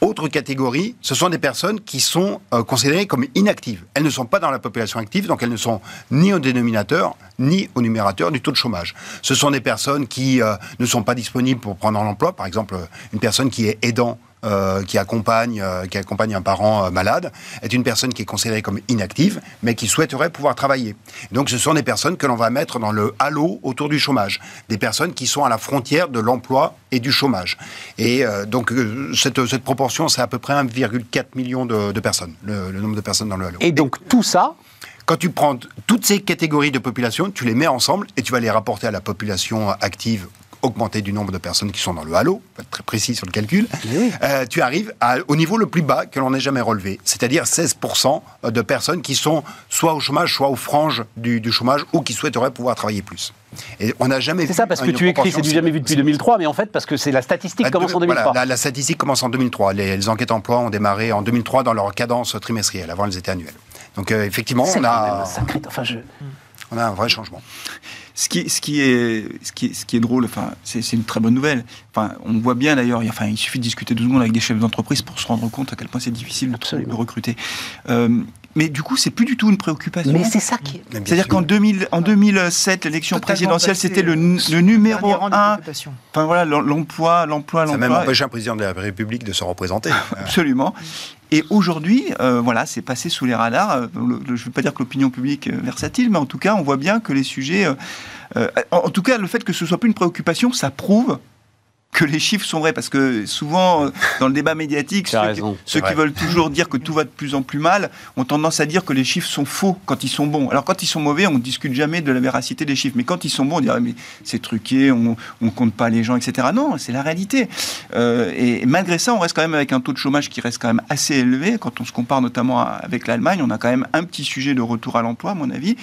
Autre 0.00 0.26
catégorie, 0.26 0.96
ce 1.00 1.14
sont 1.14 1.28
des 1.28 1.38
personnes 1.38 1.80
qui 1.80 2.00
sont 2.00 2.40
euh, 2.52 2.64
considérées 2.64 3.06
comme 3.06 3.24
inactives. 3.36 3.84
Elles 3.94 4.02
ne 4.02 4.10
sont 4.10 4.26
pas 4.26 4.40
dans 4.40 4.50
la 4.50 4.58
population 4.58 4.98
active, 4.98 5.28
donc 5.28 5.42
elles 5.44 5.50
ne 5.50 5.56
sont 5.56 5.80
ni 6.10 6.32
au 6.32 6.40
dénominateur 6.40 7.16
ni 7.38 7.68
au 7.74 7.80
numérateur 7.80 8.32
du 8.32 8.40
taux 8.40 8.50
de 8.50 8.56
chômage. 8.56 8.94
Ce 9.22 9.34
sont 9.34 9.52
des 9.52 9.60
personnes 9.60 10.08
qui 10.08 10.42
euh, 10.42 10.54
ne 10.80 10.86
sont 10.86 11.04
pas 11.04 11.14
disponibles 11.14 11.60
pour 11.60 11.76
prendre 11.76 12.02
l'emploi. 12.02 12.32
Par 12.34 12.46
exemple, 12.46 12.76
une 13.12 13.20
personne 13.20 13.50
qui 13.50 13.68
est 13.68 13.78
aidant 13.82 14.18
euh, 14.44 14.82
qui, 14.82 14.98
accompagne, 14.98 15.60
euh, 15.62 15.86
qui 15.86 15.98
accompagne 15.98 16.34
un 16.34 16.42
parent 16.42 16.86
euh, 16.86 16.90
malade 16.90 17.30
est 17.62 17.72
une 17.72 17.84
personne 17.84 18.12
qui 18.12 18.22
est 18.22 18.24
considérée 18.24 18.60
comme 18.60 18.80
inactive, 18.88 19.40
mais 19.62 19.76
qui 19.76 19.86
souhaiterait 19.86 20.30
pouvoir 20.30 20.56
travailler. 20.56 20.96
Donc 21.30 21.48
ce 21.48 21.58
sont 21.58 21.74
des 21.74 21.84
personnes 21.84 22.16
que 22.16 22.26
l'on 22.26 22.34
va 22.34 22.50
mettre 22.50 22.80
dans 22.80 22.90
le 22.90 23.14
halo 23.20 23.60
autour 23.62 23.88
du 23.88 24.00
chômage, 24.00 24.40
des 24.68 24.78
personnes 24.78 25.14
qui 25.14 25.28
sont 25.28 25.44
à 25.44 25.48
la 25.48 25.58
frontière 25.58 26.08
de 26.08 26.18
l'emploi 26.18 26.74
et 26.90 26.98
du 26.98 27.12
chômage. 27.12 27.56
Et 27.98 28.24
donc 28.48 28.72
cette, 29.14 29.46
cette 29.46 29.62
proportion, 29.62 30.08
c'est 30.08 30.22
à 30.22 30.26
peu 30.26 30.40
près 30.40 30.54
1,4 30.54 31.24
million 31.36 31.64
de, 31.64 32.00
personnes, 32.00 32.34
le, 32.42 32.72
le 32.72 32.80
nombre 32.80 32.96
de 32.96 33.00
personnes 33.00 33.28
dans 33.28 33.36
le 33.36 33.46
halo. 33.46 33.58
Et 33.60 33.70
donc 33.70 33.96
tout 34.08 34.24
ça, 34.24 34.54
quand 35.06 35.16
tu 35.16 35.30
prends 35.30 35.56
toutes 35.86 36.04
ces 36.04 36.20
catégories 36.20 36.72
de 36.72 36.80
population, 36.80 37.30
tu 37.30 37.44
les 37.44 37.54
mets 37.54 37.68
ensemble 37.68 38.08
et 38.16 38.22
tu 38.22 38.32
vas 38.32 38.40
les 38.40 38.50
rapporter 38.50 38.88
à 38.88 38.90
la 38.90 39.00
population 39.00 39.70
active 39.70 40.26
augmenter 40.62 41.02
du 41.02 41.12
nombre 41.12 41.32
de 41.32 41.38
personnes 41.38 41.72
qui 41.72 41.80
sont 41.80 41.94
dans 41.94 42.04
le 42.04 42.14
halo, 42.14 42.40
être 42.58 42.70
très 42.70 42.82
précis 42.82 43.14
sur 43.14 43.26
le 43.26 43.32
calcul, 43.32 43.68
euh, 44.22 44.46
tu 44.46 44.62
arrives 44.62 44.94
au 45.28 45.36
niveau 45.36 45.56
le 45.56 45.66
plus 45.66 45.82
bas 45.82 46.06
que 46.06 46.20
l'on 46.20 46.32
ait 46.34 46.40
jamais 46.40 46.60
relevé, 46.60 47.00
c'est-à-dire 47.04 47.44
16% 47.44 48.22
de 48.44 48.62
personnes 48.62 49.02
qui 49.02 49.14
sont 49.14 49.42
soit 49.68 49.94
au 49.94 50.00
chômage, 50.00 50.34
soit 50.34 50.48
aux 50.48 50.56
franges 50.56 51.04
du, 51.16 51.52
chômage 51.52 51.84
ou 51.92 52.00
qui 52.00 52.12
souhaiteraient 52.12 52.50
pouvoir 52.50 52.76
travailler 52.76 53.02
plus. 53.02 53.32
Et 53.80 53.94
on 54.00 54.08
n'a 54.08 54.20
jamais 54.20 54.46
C'est 54.46 54.54
ça, 54.54 54.66
parce 54.66 54.80
que 54.80 54.90
tu 54.90 55.08
écris, 55.08 55.30
c'est 55.30 55.42
du 55.42 55.50
jamais 55.50 55.70
vu 55.70 55.80
depuis 55.80 55.96
2003, 55.96 56.38
mais 56.38 56.46
en 56.46 56.54
fait, 56.54 56.72
parce 56.72 56.86
que 56.86 56.96
c'est 56.96 57.12
la 57.12 57.20
statistique 57.22 57.70
commence 57.70 57.94
en 57.94 58.00
2003. 58.00 58.44
la, 58.46 58.56
statistique 58.56 58.96
commence 58.96 59.22
en 59.22 59.28
2003. 59.28 59.74
Les, 59.74 60.08
enquêtes 60.08 60.30
emploi 60.30 60.58
ont 60.58 60.70
démarré 60.70 61.12
en 61.12 61.22
2003 61.22 61.62
dans 61.62 61.74
leur 61.74 61.94
cadence 61.94 62.36
trimestrielle. 62.40 62.90
Avant, 62.90 63.04
elles 63.04 63.18
étaient 63.18 63.30
annuelles. 63.30 63.54
Donc, 63.96 64.10
euh, 64.10 64.24
effectivement, 64.24 64.64
on 64.74 64.84
a. 64.84 65.24
Enfin, 65.66 65.84
je... 65.84 65.98
On 66.70 66.78
a 66.78 66.86
un 66.86 66.92
vrai 66.92 67.08
changement. 67.08 67.42
Ce 68.14 68.28
qui, 68.28 68.48
ce 68.48 68.60
qui, 68.60 68.80
est, 68.80 69.26
ce 69.42 69.52
qui, 69.52 69.74
ce 69.74 69.84
qui 69.84 69.96
est 69.96 70.00
drôle, 70.00 70.24
enfin, 70.24 70.50
c'est 70.64 70.92
une 70.92 71.04
très 71.04 71.20
bonne 71.20 71.34
nouvelle. 71.34 71.64
Enfin, 71.94 72.14
on 72.24 72.38
voit 72.38 72.54
bien 72.54 72.76
d'ailleurs, 72.76 73.02
enfin, 73.08 73.26
il 73.26 73.38
suffit 73.38 73.58
de 73.58 73.64
discuter 73.64 73.94
deux 73.94 74.04
secondes 74.04 74.20
avec 74.20 74.32
des 74.32 74.40
chefs 74.40 74.58
d'entreprise 74.58 75.02
pour 75.02 75.18
se 75.18 75.26
rendre 75.26 75.50
compte 75.50 75.72
à 75.72 75.76
quel 75.76 75.88
point 75.88 76.00
c'est 76.00 76.10
difficile 76.10 76.50
de, 76.50 76.94
recruter. 76.94 77.36
Euh, 77.88 78.22
mais 78.54 78.68
du 78.68 78.82
coup, 78.82 78.96
c'est 78.96 79.10
plus 79.10 79.24
du 79.24 79.36
tout 79.36 79.48
une 79.48 79.56
préoccupation. 79.56 80.12
Mais 80.12 80.24
c'est 80.24 80.40
ça 80.40 80.58
qui 80.58 80.76
est. 80.76 80.82
C'est-à-dire 80.92 81.28
qu'en 81.28 81.42
2007, 81.42 82.84
l'élection 82.84 83.18
présidentielle, 83.18 83.76
c'était 83.76 84.02
le, 84.02 84.14
le, 84.14 84.60
numéro 84.60 85.14
un. 85.14 85.58
Enfin 86.14 86.26
voilà, 86.26 86.44
l'emploi, 86.44 87.24
l'emploi, 87.26 87.26
l'emploi. 87.26 87.66
Ça 87.66 87.74
a 87.74 87.76
même 87.78 87.92
empêché 87.92 88.24
un 88.24 88.28
président 88.28 88.56
de 88.56 88.62
la 88.62 88.72
République 88.72 89.24
de 89.24 89.32
se 89.32 89.42
représenter. 89.44 89.90
Absolument. 90.16 90.74
Et 91.32 91.42
aujourd'hui, 91.48 92.04
euh, 92.20 92.42
voilà, 92.42 92.66
c'est 92.66 92.82
passé 92.82 93.08
sous 93.08 93.24
les 93.24 93.34
radars. 93.34 93.72
Euh, 93.72 93.86
je 93.94 94.32
ne 94.32 94.36
veux 94.36 94.50
pas 94.50 94.60
dire 94.60 94.74
que 94.74 94.80
l'opinion 94.80 95.08
publique 95.08 95.46
est 95.46 95.52
versatile, 95.52 96.10
mais 96.10 96.18
en 96.18 96.26
tout 96.26 96.36
cas, 96.36 96.54
on 96.54 96.62
voit 96.62 96.76
bien 96.76 97.00
que 97.00 97.14
les 97.14 97.22
sujets. 97.22 97.66
Euh, 98.36 98.48
en, 98.70 98.90
tout 98.90 99.00
cas, 99.00 99.16
le 99.16 99.26
fait 99.26 99.42
que 99.42 99.54
ce 99.54 99.64
soit 99.64 99.78
plus 99.78 99.88
une 99.88 99.94
préoccupation, 99.94 100.52
ça 100.52 100.70
prouve 100.70 101.18
que 101.92 102.06
les 102.06 102.18
chiffres 102.18 102.46
sont 102.46 102.58
vrais, 102.58 102.72
parce 102.72 102.88
que 102.88 103.26
souvent, 103.26 103.84
euh, 103.84 103.90
dans 104.18 104.26
le 104.26 104.32
débat 104.32 104.54
médiatique, 104.54 105.08
ceux, 105.08 105.80
qui, 105.80 105.94
veulent 105.94 106.14
toujours 106.14 106.48
dire 106.48 106.70
que 106.70 106.78
tout 106.78 106.94
va 106.94 107.04
de 107.04 107.10
plus 107.10 107.34
en 107.34 107.42
plus 107.42 107.58
mal 107.58 107.90
ont 108.16 108.24
tendance 108.24 108.60
à 108.60 108.66
dire 108.66 108.86
que 108.86 108.94
les 108.94 109.04
chiffres 109.04 109.28
sont 109.28 109.44
faux 109.44 109.76
quand 109.84 110.02
ils 110.02 110.08
sont 110.08 110.26
bons. 110.26 110.48
Alors 110.48 110.64
quand 110.64 110.82
ils 110.82 110.86
sont 110.86 111.00
mauvais, 111.00 111.26
on 111.26 111.34
ne 111.34 111.38
discute 111.38 111.74
jamais 111.74 112.00
de 112.00 112.10
la 112.10 112.18
véracité 112.18 112.64
des 112.64 112.76
chiffres, 112.76 112.96
mais 112.96 113.04
quand 113.04 113.26
ils 113.26 113.30
sont 113.30 113.44
bons, 113.44 113.58
on 113.58 113.60
dirait 113.60 113.80
mais 113.80 113.94
c'est 114.24 114.40
truqué, 114.40 114.90
on 114.90 115.16
ne 115.42 115.50
compte 115.50 115.74
pas 115.74 115.90
les 115.90 116.02
gens, 116.02 116.16
etc. 116.16 116.48
Non, 116.54 116.78
c'est 116.78 116.92
la 116.92 117.02
réalité. 117.02 117.48
Euh, 117.94 118.32
et, 118.34 118.64
malgré 118.64 118.98
ça, 118.98 119.12
on 119.12 119.18
reste 119.18 119.36
quand 119.36 119.42
même 119.42 119.54
avec 119.54 119.72
un 119.72 119.80
taux 119.80 119.92
de 119.92 119.98
chômage 119.98 120.30
qui 120.30 120.40
reste 120.40 120.58
quand 120.58 120.68
même 120.68 120.82
assez 120.88 121.16
élevé. 121.16 121.58
Quand 121.60 121.78
on 121.82 121.84
se 121.84 121.92
compare 121.92 122.22
notamment 122.22 122.60
avec 122.60 123.06
l'Allemagne, 123.06 123.40
on 123.42 123.50
a 123.50 123.58
quand 123.58 123.68
même 123.68 123.86
un 123.92 124.04
petit 124.04 124.24
sujet 124.24 124.54
de 124.54 124.62
retour 124.62 124.96
à 124.96 125.02
l'emploi, 125.02 125.32
à 125.32 125.34
mon 125.34 125.50
avis. 125.50 125.76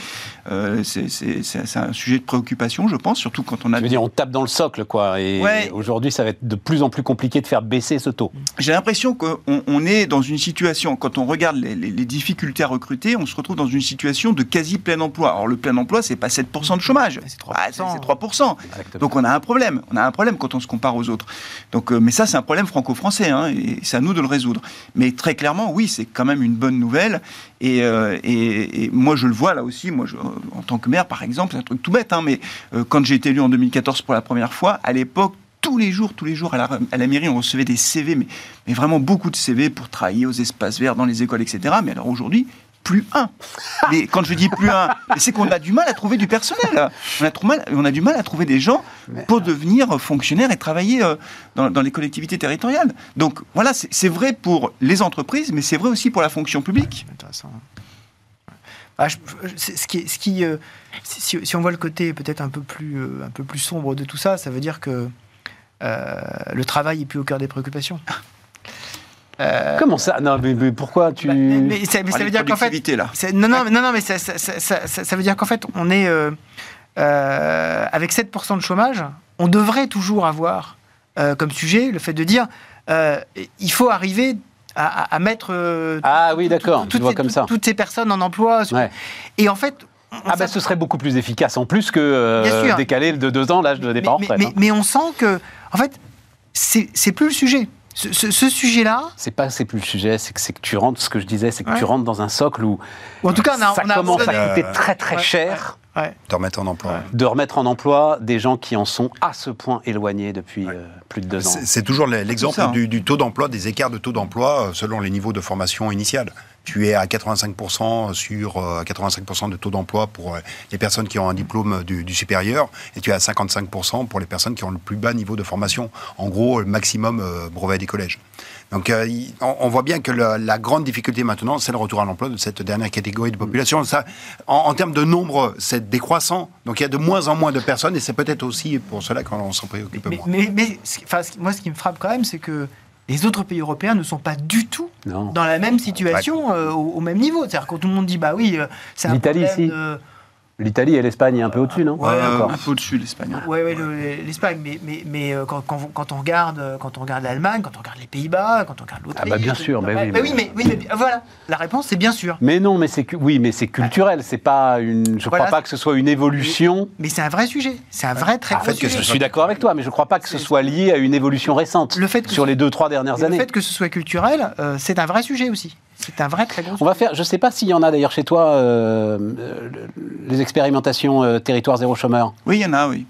Euh, 0.51 0.82
c'est 0.84 1.78
un 1.78 1.93
sujet 1.93 2.18
de 2.18 2.24
préoccupation, 2.24 2.88
je 2.88 2.95
pense, 2.95 3.20
surtout 3.20 3.43
quand 3.43 3.64
on 3.66 3.74
a... 3.74 3.78
Je 3.78 3.84
veux 3.84 3.89
dire, 3.89 4.01
on 4.01 4.10
tape 4.10 4.32
dans 4.32 4.41
le 4.41 4.47
socle, 4.47 4.86
quoi. 4.86 5.22
Et 5.22 5.70
aujourd'hui, 5.72 5.99
aujourd'hui, 6.00 6.12
ça 6.14 6.24
va 6.24 6.30
être 6.30 6.47
de 6.47 6.56
plus 6.56 6.82
en 6.82 6.89
plus 6.89 7.04
compliqué 7.04 7.41
de 7.41 7.47
faire 7.47 7.62
baisser 7.62 8.00
ce 8.00 8.10
taux. 8.10 8.32
J'ai 8.58 8.72
l'impression 8.72 9.14
qu'on 9.14 9.38
on 9.68 9.86
est 9.86 10.08
dans 10.08 10.22
une 10.22 10.38
situation, 10.38 10.95
quand 10.95 11.18
on 11.18 11.26
regarde 11.26 11.58
les, 11.58 12.06
difficultés 12.06 12.64
à 12.64 12.68
recruter, 12.68 13.18
on 13.18 13.26
se 13.26 13.36
retrouve 13.36 13.58
dans 13.58 13.68
une 13.68 13.82
situation 13.82 14.32
de 14.32 14.41
quasi 14.43 14.78
plein 14.78 15.00
emploi. 15.02 15.32
Alors 15.32 15.47
le 15.47 15.58
plein 15.58 15.76
emploi, 15.76 16.02
c'est 16.02 16.16
pas 16.16 16.28
7% 16.28 16.78
de 16.78 16.82
chômage, 16.82 17.20
c'est 17.28 17.39
3%. 17.39 18.56
Ah, 18.72 18.97
Donc 19.00 19.16
on 19.16 19.24
a 19.26 19.32
un 19.32 19.39
problème. 19.41 19.82
On 19.91 19.97
a 19.97 20.04
un 20.04 20.12
problème 20.12 20.38
quand 20.38 20.56
on 20.56 20.62
se 20.62 20.68
compare 20.68 20.95
aux 20.95 21.10
autres. 21.10 21.26
Donc, 21.74 21.91
euh, 21.91 22.00
mais 22.00 22.12
ça, 22.12 22.26
c'est 22.26 22.38
un 22.38 22.41
problème 22.41 22.66
franco-français, 22.66 23.30
hein, 23.30 23.50
et 23.50 23.80
c'est 23.84 23.97
à 23.97 24.02
nous 24.02 24.14
de 24.14 24.22
le 24.22 24.28
résoudre. 24.28 24.62
Mais 24.95 25.12
très 25.12 25.36
clairement, 25.36 25.72
oui, 25.72 25.88
c'est 25.89 26.06
quand 26.06 26.26
même 26.26 26.41
une 26.41 26.56
bonne 26.56 26.80
nouvelle. 26.80 27.22
Et, 27.60 27.84
euh, 27.84 28.18
et, 28.24 28.89
moi, 28.93 29.18
je 29.18 29.28
le 29.28 29.34
vois 29.34 29.54
là 29.54 29.64
aussi. 29.64 29.91
Moi, 29.91 30.06
je, 30.06 30.16
en 30.16 30.62
tant 30.62 30.78
que 30.78 30.89
maire, 30.89 31.06
par 31.06 31.24
exemple, 31.24 31.52
c'est 31.52 31.60
un 31.60 31.64
truc 31.64 31.82
tout 31.82 31.91
bête, 31.91 32.14
hein, 32.14 32.22
mais 32.24 32.39
euh, 32.74 32.86
quand 32.88 33.06
j'ai 33.06 33.16
été 33.16 33.30
élu 33.30 33.41
en 33.41 33.50
2014 33.50 34.02
pour 34.02 34.14
la 34.14 34.22
première 34.22 34.54
fois, 34.54 34.80
à 34.84 34.93
l'époque, 34.93 35.34
tous 35.62 35.78
les 35.78 35.91
jours, 35.91 36.14
tous 36.14 36.26
les 36.26 36.36
jours 36.36 36.53
à 36.53 36.57
la, 36.91 37.07
mairie, 37.07 37.30
on 37.30 37.38
recevait 37.38 37.66
des 37.66 37.76
CV, 37.78 38.16
mais, 38.16 38.28
mais, 38.68 38.74
vraiment 38.74 38.99
beaucoup 38.99 39.30
de 39.30 39.36
CV 39.36 39.70
pour 39.70 39.89
travailler 39.89 40.26
aux 40.26 40.32
espaces 40.32 40.80
verts, 40.80 40.95
dans 40.95 41.05
les 41.05 41.22
écoles, 41.24 41.41
etc. 41.41 41.76
Mais 41.84 41.91
alors 41.91 42.07
aujourd'hui, 42.07 42.47
plus 42.84 43.05
un. 43.14 43.30
Mais 43.91 44.07
quand 44.07 44.24
je 44.24 44.34
dis 44.34 44.47
plus 44.49 44.70
un, 44.70 44.89
c'est 45.18 45.32
qu'on 45.34 45.49
a 45.51 45.60
du 45.60 45.74
mal 45.74 45.88
à 45.89 45.93
trouver 45.93 46.18
du 46.18 46.28
personnel. 46.28 46.89
On 47.22 47.26
a, 47.26 47.32
trop 47.32 47.45
mal, 47.45 47.64
on 47.72 47.84
a 47.84 47.91
du 47.91 48.01
mal 48.01 48.16
à 48.16 48.24
trouver 48.24 48.45
des 48.45 48.60
gens 48.60 48.84
pour 49.28 49.41
devenir 49.41 49.99
fonctionnaires 49.99 50.49
et 50.51 50.57
travailler 50.57 51.03
euh, 51.03 51.16
dans, 51.55 51.70
dans 51.70 51.82
les 51.82 51.91
collectivités 51.91 52.38
territoriales. 52.38 52.93
Donc 53.18 53.39
voilà, 53.53 53.74
c'est 53.74 54.07
vrai 54.10 54.34
pour 54.34 54.72
les 54.80 55.01
entreprises, 55.01 55.51
mais 55.51 55.62
c'est 55.62 55.78
vrai 55.78 55.89
aussi 55.89 56.10
pour 56.10 56.22
la 56.22 56.30
fonction 56.30 56.62
publique. 56.62 57.05
Intéressant. 57.12 57.51
Ah, 58.97 59.07
je- 59.07 59.18
je- 59.43 59.49
c'est- 59.55 59.78
ce 59.78 59.88
qui, 59.88 60.07
ce 60.07 60.18
qui, 60.18 60.43
euh, 60.43 60.57
si, 61.03 61.45
si 61.45 61.55
on 61.55 61.62
voit 61.62 61.72
le 61.72 61.78
côté 61.78 62.14
peut-être 62.14 62.41
un 62.41 62.49
peu 62.49 62.62
plus, 62.62 62.97
euh, 62.97 63.26
un 63.26 63.30
peu 63.30 63.43
plus 63.43 63.60
sombre 63.60 63.93
de 63.95 64.03
tout 64.03 64.18
ça, 64.18 64.38
ça 64.38 64.49
veut 64.49 64.60
dire 64.62 64.80
que 64.80 65.10
le 65.82 66.63
travail 66.65 67.01
est 67.01 67.05
plus 67.05 67.19
au 67.19 67.23
cœur 67.23 67.38
des 67.38 67.47
préoccupations. 67.47 67.99
Euh, 69.39 69.77
Comment 69.80 69.97
ça? 69.97 70.19
Non, 70.21 70.38
mais, 70.41 70.53
mais 70.53 70.71
pourquoi 70.71 71.11
tu. 71.11 71.27
bah, 71.27 71.34
mais, 71.34 71.59
mais 71.59 71.86
ça, 71.86 72.03
mais 72.03 72.11
ça 72.11 72.17
Ah, 72.21 72.23
veut 72.25 72.32
dire 72.32 72.45
qu'en 72.45 72.55
fait, 72.55 72.88
là. 72.95 73.09
c'est- 73.13 73.32
non, 73.32 73.47
non, 73.47 73.63
mais- 73.63 73.71
non, 73.71 73.82
non, 73.82 73.91
mais 73.93 74.01
ça, 74.01 74.17
ça- 74.19 74.38
ça- 74.38 74.59
ça- 74.59 74.88
ça- 74.88 75.03
ça 75.03 75.15
veut 75.15 75.23
dire 75.23 75.36
qu'en 75.36 75.45
fait, 75.45 75.63
on 75.75 75.89
est 75.89 76.07
euh, 76.07 76.32
euh, 76.97 77.86
avec 77.91 78.11
7% 78.11 78.55
de 78.57 78.61
chômage, 78.61 79.03
on 79.38 79.47
devrait 79.47 79.88
toujours 79.88 80.25
avoir 80.25 80.77
euh, 81.17 81.36
comme 81.36 81.51
sujet 81.51 81.91
le 81.91 81.99
fait 81.99 82.13
de 82.13 82.23
dire 82.23 82.47
euh, 82.89 83.19
il 83.59 83.71
faut 83.71 83.89
arriver 83.89 84.38
à, 84.75 85.03
à- 85.03 85.15
à 85.15 85.19
mettre 85.19 85.47
euh, 85.51 85.99
Ah 86.03 86.34
oui, 86.38 86.45
tout- 86.45 86.49
d'accord, 86.49 86.82
tout- 86.84 86.88
tu 86.88 86.91
toutes 86.93 87.01
vois 87.01 87.11
ces- 87.11 87.15
comme 87.15 87.25
toutes- 87.27 87.36
ça. 87.36 87.45
toutes 87.47 87.65
ces 87.65 87.73
personnes 87.73 88.11
en 88.11 88.21
emploi. 88.21 88.63
Ouais. 88.71 88.89
Et 89.38 89.49
en 89.49 89.55
fait, 89.55 89.75
on 90.11 90.17
Ah 90.25 90.36
ben 90.38 90.47
ce 90.47 90.59
serait 90.59 90.75
beaucoup 90.75 90.97
plus 90.97 91.17
efficace 91.17 91.55
en 91.57 91.65
plus 91.65 91.91
que 91.91 91.99
euh, 91.99 92.75
décaler 92.75 93.13
de 93.13 93.30
deux 93.30 93.51
ans 93.51 93.61
l'âge 93.61 93.80
de 93.80 93.91
départ 93.93 94.15
en 94.15 94.19
mais, 94.19 94.25
retraite. 94.27 94.39
mais- 94.39 94.45
hein. 94.47 94.53
mais 94.55 94.71
on 94.71 94.84
sent 94.84 95.13
que, 95.17 95.39
en 95.74 95.78
fait, 95.78 95.99
c'est 96.53 97.11
plus 97.11 97.28
le 97.28 97.32
sujet. 97.34 97.67
Ce, 97.95 98.13
ce- 98.13 98.32
ce 98.32 98.49
sujet-là, 98.49 99.09
C'est 99.17 99.32
pas 99.32 99.49
c'est 99.49 99.65
plus 99.65 99.80
le 99.80 99.86
sujet, 99.86 100.17
c'est 100.17 100.34
que 100.34 100.39
que 100.53 100.59
tu 100.61 100.78
rentres. 100.78 101.01
Ce 101.01 101.09
que 101.09 101.20
je 101.20 101.26
disais, 101.26 101.51
c'est 101.51 101.63
que 101.63 101.72
Ouais. 101.72 101.78
tu 101.78 101.84
rentres 101.84 102.05
dans 102.05 102.22
un 102.22 102.30
socle 102.30 102.63
où 102.63 102.80
ou 103.24 103.30
en 103.30 103.34
tout 103.34 103.41
cas, 103.41 103.55
on 103.57 103.61
a, 103.61 103.74
ça 103.76 103.82
on 103.86 103.89
a 103.89 103.93
commence 103.95 104.22
à 104.28 104.47
coûter 104.49 104.63
très 104.74 104.95
très 104.95 105.15
ouais, 105.17 105.22
cher 105.22 105.78
Ouais. 106.00 106.14
de 106.30 106.36
remettre 106.36 106.60
en 106.60 106.68
emploi. 106.68 107.02
de 107.14 107.26
remettre 107.26 107.58
en 107.58 107.66
emploi 107.66 108.18
des 108.22 108.39
gens 108.39 108.58
qui 108.58 108.76
en 108.76 108.86
sont 108.86 109.10
à 109.22 109.34
ce 109.34 109.50
point 109.50 109.82
éloignés 109.86 110.34
depuis 110.34 110.68
euh, 110.68 110.86
plus 111.10 111.22
de 111.22 111.28
deux 111.28 111.47
ans. 111.47 111.60
C'est 111.64 111.84
toujours 111.84 112.08
l'exemple 112.08 112.62
hein. 112.62 112.72
du, 112.72 112.88
du 112.88 113.04
taux 113.04 113.18
d'emploi, 113.18 113.47
des 113.47 113.68
écarts 113.68 113.89
de 113.89 113.97
taux 113.97 114.12
d'emploi 114.12 114.70
euh, 114.70 114.74
selon 114.74 115.00
les 115.00 115.10
niveaux 115.10 115.34
de 115.34 115.41
formation 115.41 115.91
initiale. 115.91 116.32
Tu 116.66 116.88
es 116.88 116.93
à 116.93 117.06
85% 117.06 118.14
sur 118.14 118.58
euh, 118.58 118.84
85% 118.84 119.50
de 119.50 119.58
taux 119.58 119.72
d'emploi 119.72 120.08
pour 120.08 120.36
euh, 120.36 120.39
les 120.72 120.78
personnes 120.78 121.08
qui 121.08 121.18
ont 121.18 121.28
un 121.28 121.34
diplôme 121.34 121.84
du, 121.84 122.04
du 122.04 122.14
supérieur 122.14 122.70
et 122.95 123.02
tu 123.02 123.10
es 123.10 123.14
à 123.14 123.18
55% 123.18 124.08
pour 124.08 124.20
les 124.20 124.26
personnes 124.26 124.56
qui 124.56 124.64
ont 124.64 124.70
le 124.70 124.78
plus 124.78 124.95
bas 124.95 125.14
niveau 125.14 125.36
de 125.36 125.43
formation. 125.43 125.89
En 126.18 126.30
gros, 126.30 126.60
le 126.60 126.68
maximum 126.68 127.22
euh, 127.22 127.50
brevet 127.50 127.78
des 127.78 127.88
collèges. 127.88 128.20
Donc 128.72 128.89
euh, 128.91 129.07
on, 129.41 129.55
on 129.61 129.70
voit 129.70 129.82
bien 129.82 129.99
que 129.99 130.11
la, 130.11 130.38
la 130.38 130.59
grande 130.59 130.84
difficulté 130.84 131.24
maintenant, 131.24 131.57
c'est 131.57 131.72
le 131.72 131.78
retour 131.80 132.01
à 132.01 132.05
l'emploi 132.05 132.30
de 132.30 132.38
cette 132.38 132.61
dernière 132.61 132.91
catégorie 132.91 133.32
de 133.32 133.38
population. 133.38 133.84
Ça, 133.84 134.05
en, 134.45 134.55
en 134.57 134.74
termes 134.76 134.93
de 134.93 135.03
nombre, 135.03 135.55
c'est 135.57 135.89
décroissant. 135.89 136.49
Donc 136.65 136.80
il 136.80 136.84
y 136.84 136.86
a 136.86 136.89
de 136.89 136.97
moins 136.97 137.28
en 137.28 137.36
moins 137.36 137.51
de 137.51 137.59
personnes 137.59 137.95
et 137.95 137.99
c'est 137.99 138.13
peut-être 138.13 138.43
aussi 138.43 138.78
pour 138.78 139.01
cela 139.01 139.24
qu'on 139.24 139.51
s'en 139.53 139.65
préoccupe 139.67 140.05
Mais, 140.07 140.17
moins. 140.17 140.28
mais, 140.53 140.80
enfin, 141.03 141.22
moi, 141.39 141.51
ce 141.51 141.61
qui 141.61 141.70
me 141.70 141.76
frappe 141.76 141.97
quand 141.99 142.09
même, 142.09 142.24
c'est 142.26 142.38
que 142.39 142.67
les 143.07 143.26
autres 143.26 143.41
pays 143.41 143.59
européens 143.59 143.95
ne 143.95 144.03
sont 144.03 144.20
pas 144.20 144.36
du 144.36 144.67
tout 144.67 144.91
Non. 145.07 145.32
dans 145.34 145.45
la 145.45 145.57
même 145.57 145.80
situation, 145.80 146.51
euh, 146.51 146.70
au, 146.70 146.91
au 146.97 146.99
même 147.01 147.17
niveau. 147.17 147.39
C'est-à-dire 147.41 147.65
quand 147.65 147.80
tout 147.80 147.88
le 147.88 147.95
monde 147.95 148.05
dit, 148.05 148.20
bah 148.20 148.34
oui, 148.36 148.55
euh, 148.59 148.67
c'est 148.95 149.07
un 149.07 149.13
L'Italie, 149.13 149.45
problème 149.45 149.67
si. 149.70 149.74
de- 149.76 149.99
L'Italie 150.60 150.95
et 150.95 151.01
l'Espagne 151.01 151.41
un 151.41 151.49
peu 151.49 151.60
au-dessus, 151.60 151.86
non 151.86 151.93
Ouais, 151.95 152.10
Euh, 152.12 152.43
un 152.49 152.57
peu 152.57 152.72
au-dessus 152.72 152.97
de 152.97 153.01
l'Espagne. 153.03 153.34
Ouais, 153.47 153.74
le- 153.74 154.24
l'Espagne, 154.26 154.60
mais, 154.64 154.80
mais, 154.84 155.03
mais 155.05 155.34
euh, 155.34 155.45
quand, 155.45 155.62
quand, 155.62 155.89
quand 155.93 156.12
on 156.12 156.18
regarde, 156.18 156.60
euh, 156.60 156.78
quand 156.78 156.97
on 156.97 157.01
regarde 157.01 157.24
l'Allemagne, 157.24 157.62
quand 157.62 157.76
on 157.76 157.80
regarde 157.80 157.97
les 157.99 158.07
Pays-Bas, 158.07 158.66
quand 158.68 158.82
on 158.82 158.84
regarde 158.84 159.03
l'Autriche, 159.05 159.24
Ah 159.26 159.30
bah 159.30 159.38
bien 159.38 159.53
sûr, 159.53 159.82
mais 159.82 159.93
bah, 159.95 160.01
oui, 160.03 160.12
bah 160.12 160.20
mais- 160.22 160.30
oui, 160.30 160.34
mais, 160.36 160.51
oui, 160.55 160.64
mais 160.68 160.95
voilà, 160.95 161.24
la 161.47 161.55
réponse 161.57 161.88
c'est 161.88 161.95
bien 161.95 162.12
sûr. 162.12 162.38
Mais 162.41 162.60
non, 162.60 162.78
mais 162.78 162.88
c'est 162.88 163.07
oui, 163.16 163.39
mais 163.39 163.51
c'est 163.53 163.68
culturel. 163.68 164.22
C'est 164.24 164.38
pas 164.38 164.80
une. 164.82 165.20
Je 165.20 165.30
Voilà. 165.30 165.45
crois 165.45 165.57
pas 165.60 165.62
que 165.64 165.70
ce 165.70 165.78
soit 165.78 165.95
une 165.97 166.07
évolution. 166.07 166.89
Mais 166.99 167.10
c'est 167.10 167.22
un 167.22 167.30
vrai 167.30 167.47
sujet, 167.47 167.78
c'est 167.89 168.07
un 168.07 168.14
vrai 168.14 168.38
très 168.38 168.55
Ah, 168.55 168.60
gros 168.60 168.72
fait 168.74 168.78
que. 168.80 168.89
Je 168.89 169.01
suis 169.01 169.20
d'accord 169.20 169.43
avec 169.45 169.60
toi, 169.60 169.74
mais 169.74 169.84
je 169.84 169.89
crois 169.89 170.07
pas 170.07 170.20
que 170.20 170.28
ce 170.28 170.38
soit 170.38 170.62
lié 170.62 170.91
à 170.91 170.97
une 170.97 171.14
évolution 171.14 171.55
récente 171.55 171.95
Le 171.95 172.07
fait 172.07 172.22
que 172.24 172.32
sur 172.32 172.43
ce- 172.43 172.47
les 172.49 172.55
deux 172.55 172.70
trois 172.70 172.89
dernières 172.89 173.16
Et 173.18 173.22
le 173.22 173.26
années. 173.28 173.38
fait 173.38 173.51
que 173.51 173.62
ce 173.62 173.74
soit 173.74 173.89
culturel, 173.89 174.53
euh, 174.60 174.76
c'est 174.78 174.99
un 174.99 175.05
vrai 175.05 175.24
sujet 175.24 175.49
aussi. 175.49 175.78
C'est 176.02 176.22
un 176.22 176.28
vrai 176.30 176.45
très 176.45 176.62
gros 176.64 176.72
On 176.74 176.78
sujet. 176.78 176.86
va 176.89 176.93
faire, 176.95 177.14
je 177.14 177.24
sais 177.24 177.38
pas 177.38 177.52
s'il 177.52 177.68
y 177.68 177.74
en 177.74 177.84
a 177.84 177.91
d'ailleurs 177.91 178.12
chez 178.12 178.24
toi, 178.24 178.54
euh, 178.54 179.18
euh, 179.38 179.70
les 180.28 180.41
expérimentations 180.41 181.24
euh, 181.24 181.39
territoire 181.39 181.76
zéro 181.78 181.93
chômeur. 181.93 182.34
Oui, 182.45 182.58
il 182.58 182.62
y 182.62 182.66
en 182.66 182.74
a, 182.74 182.88
oui. 182.88 183.06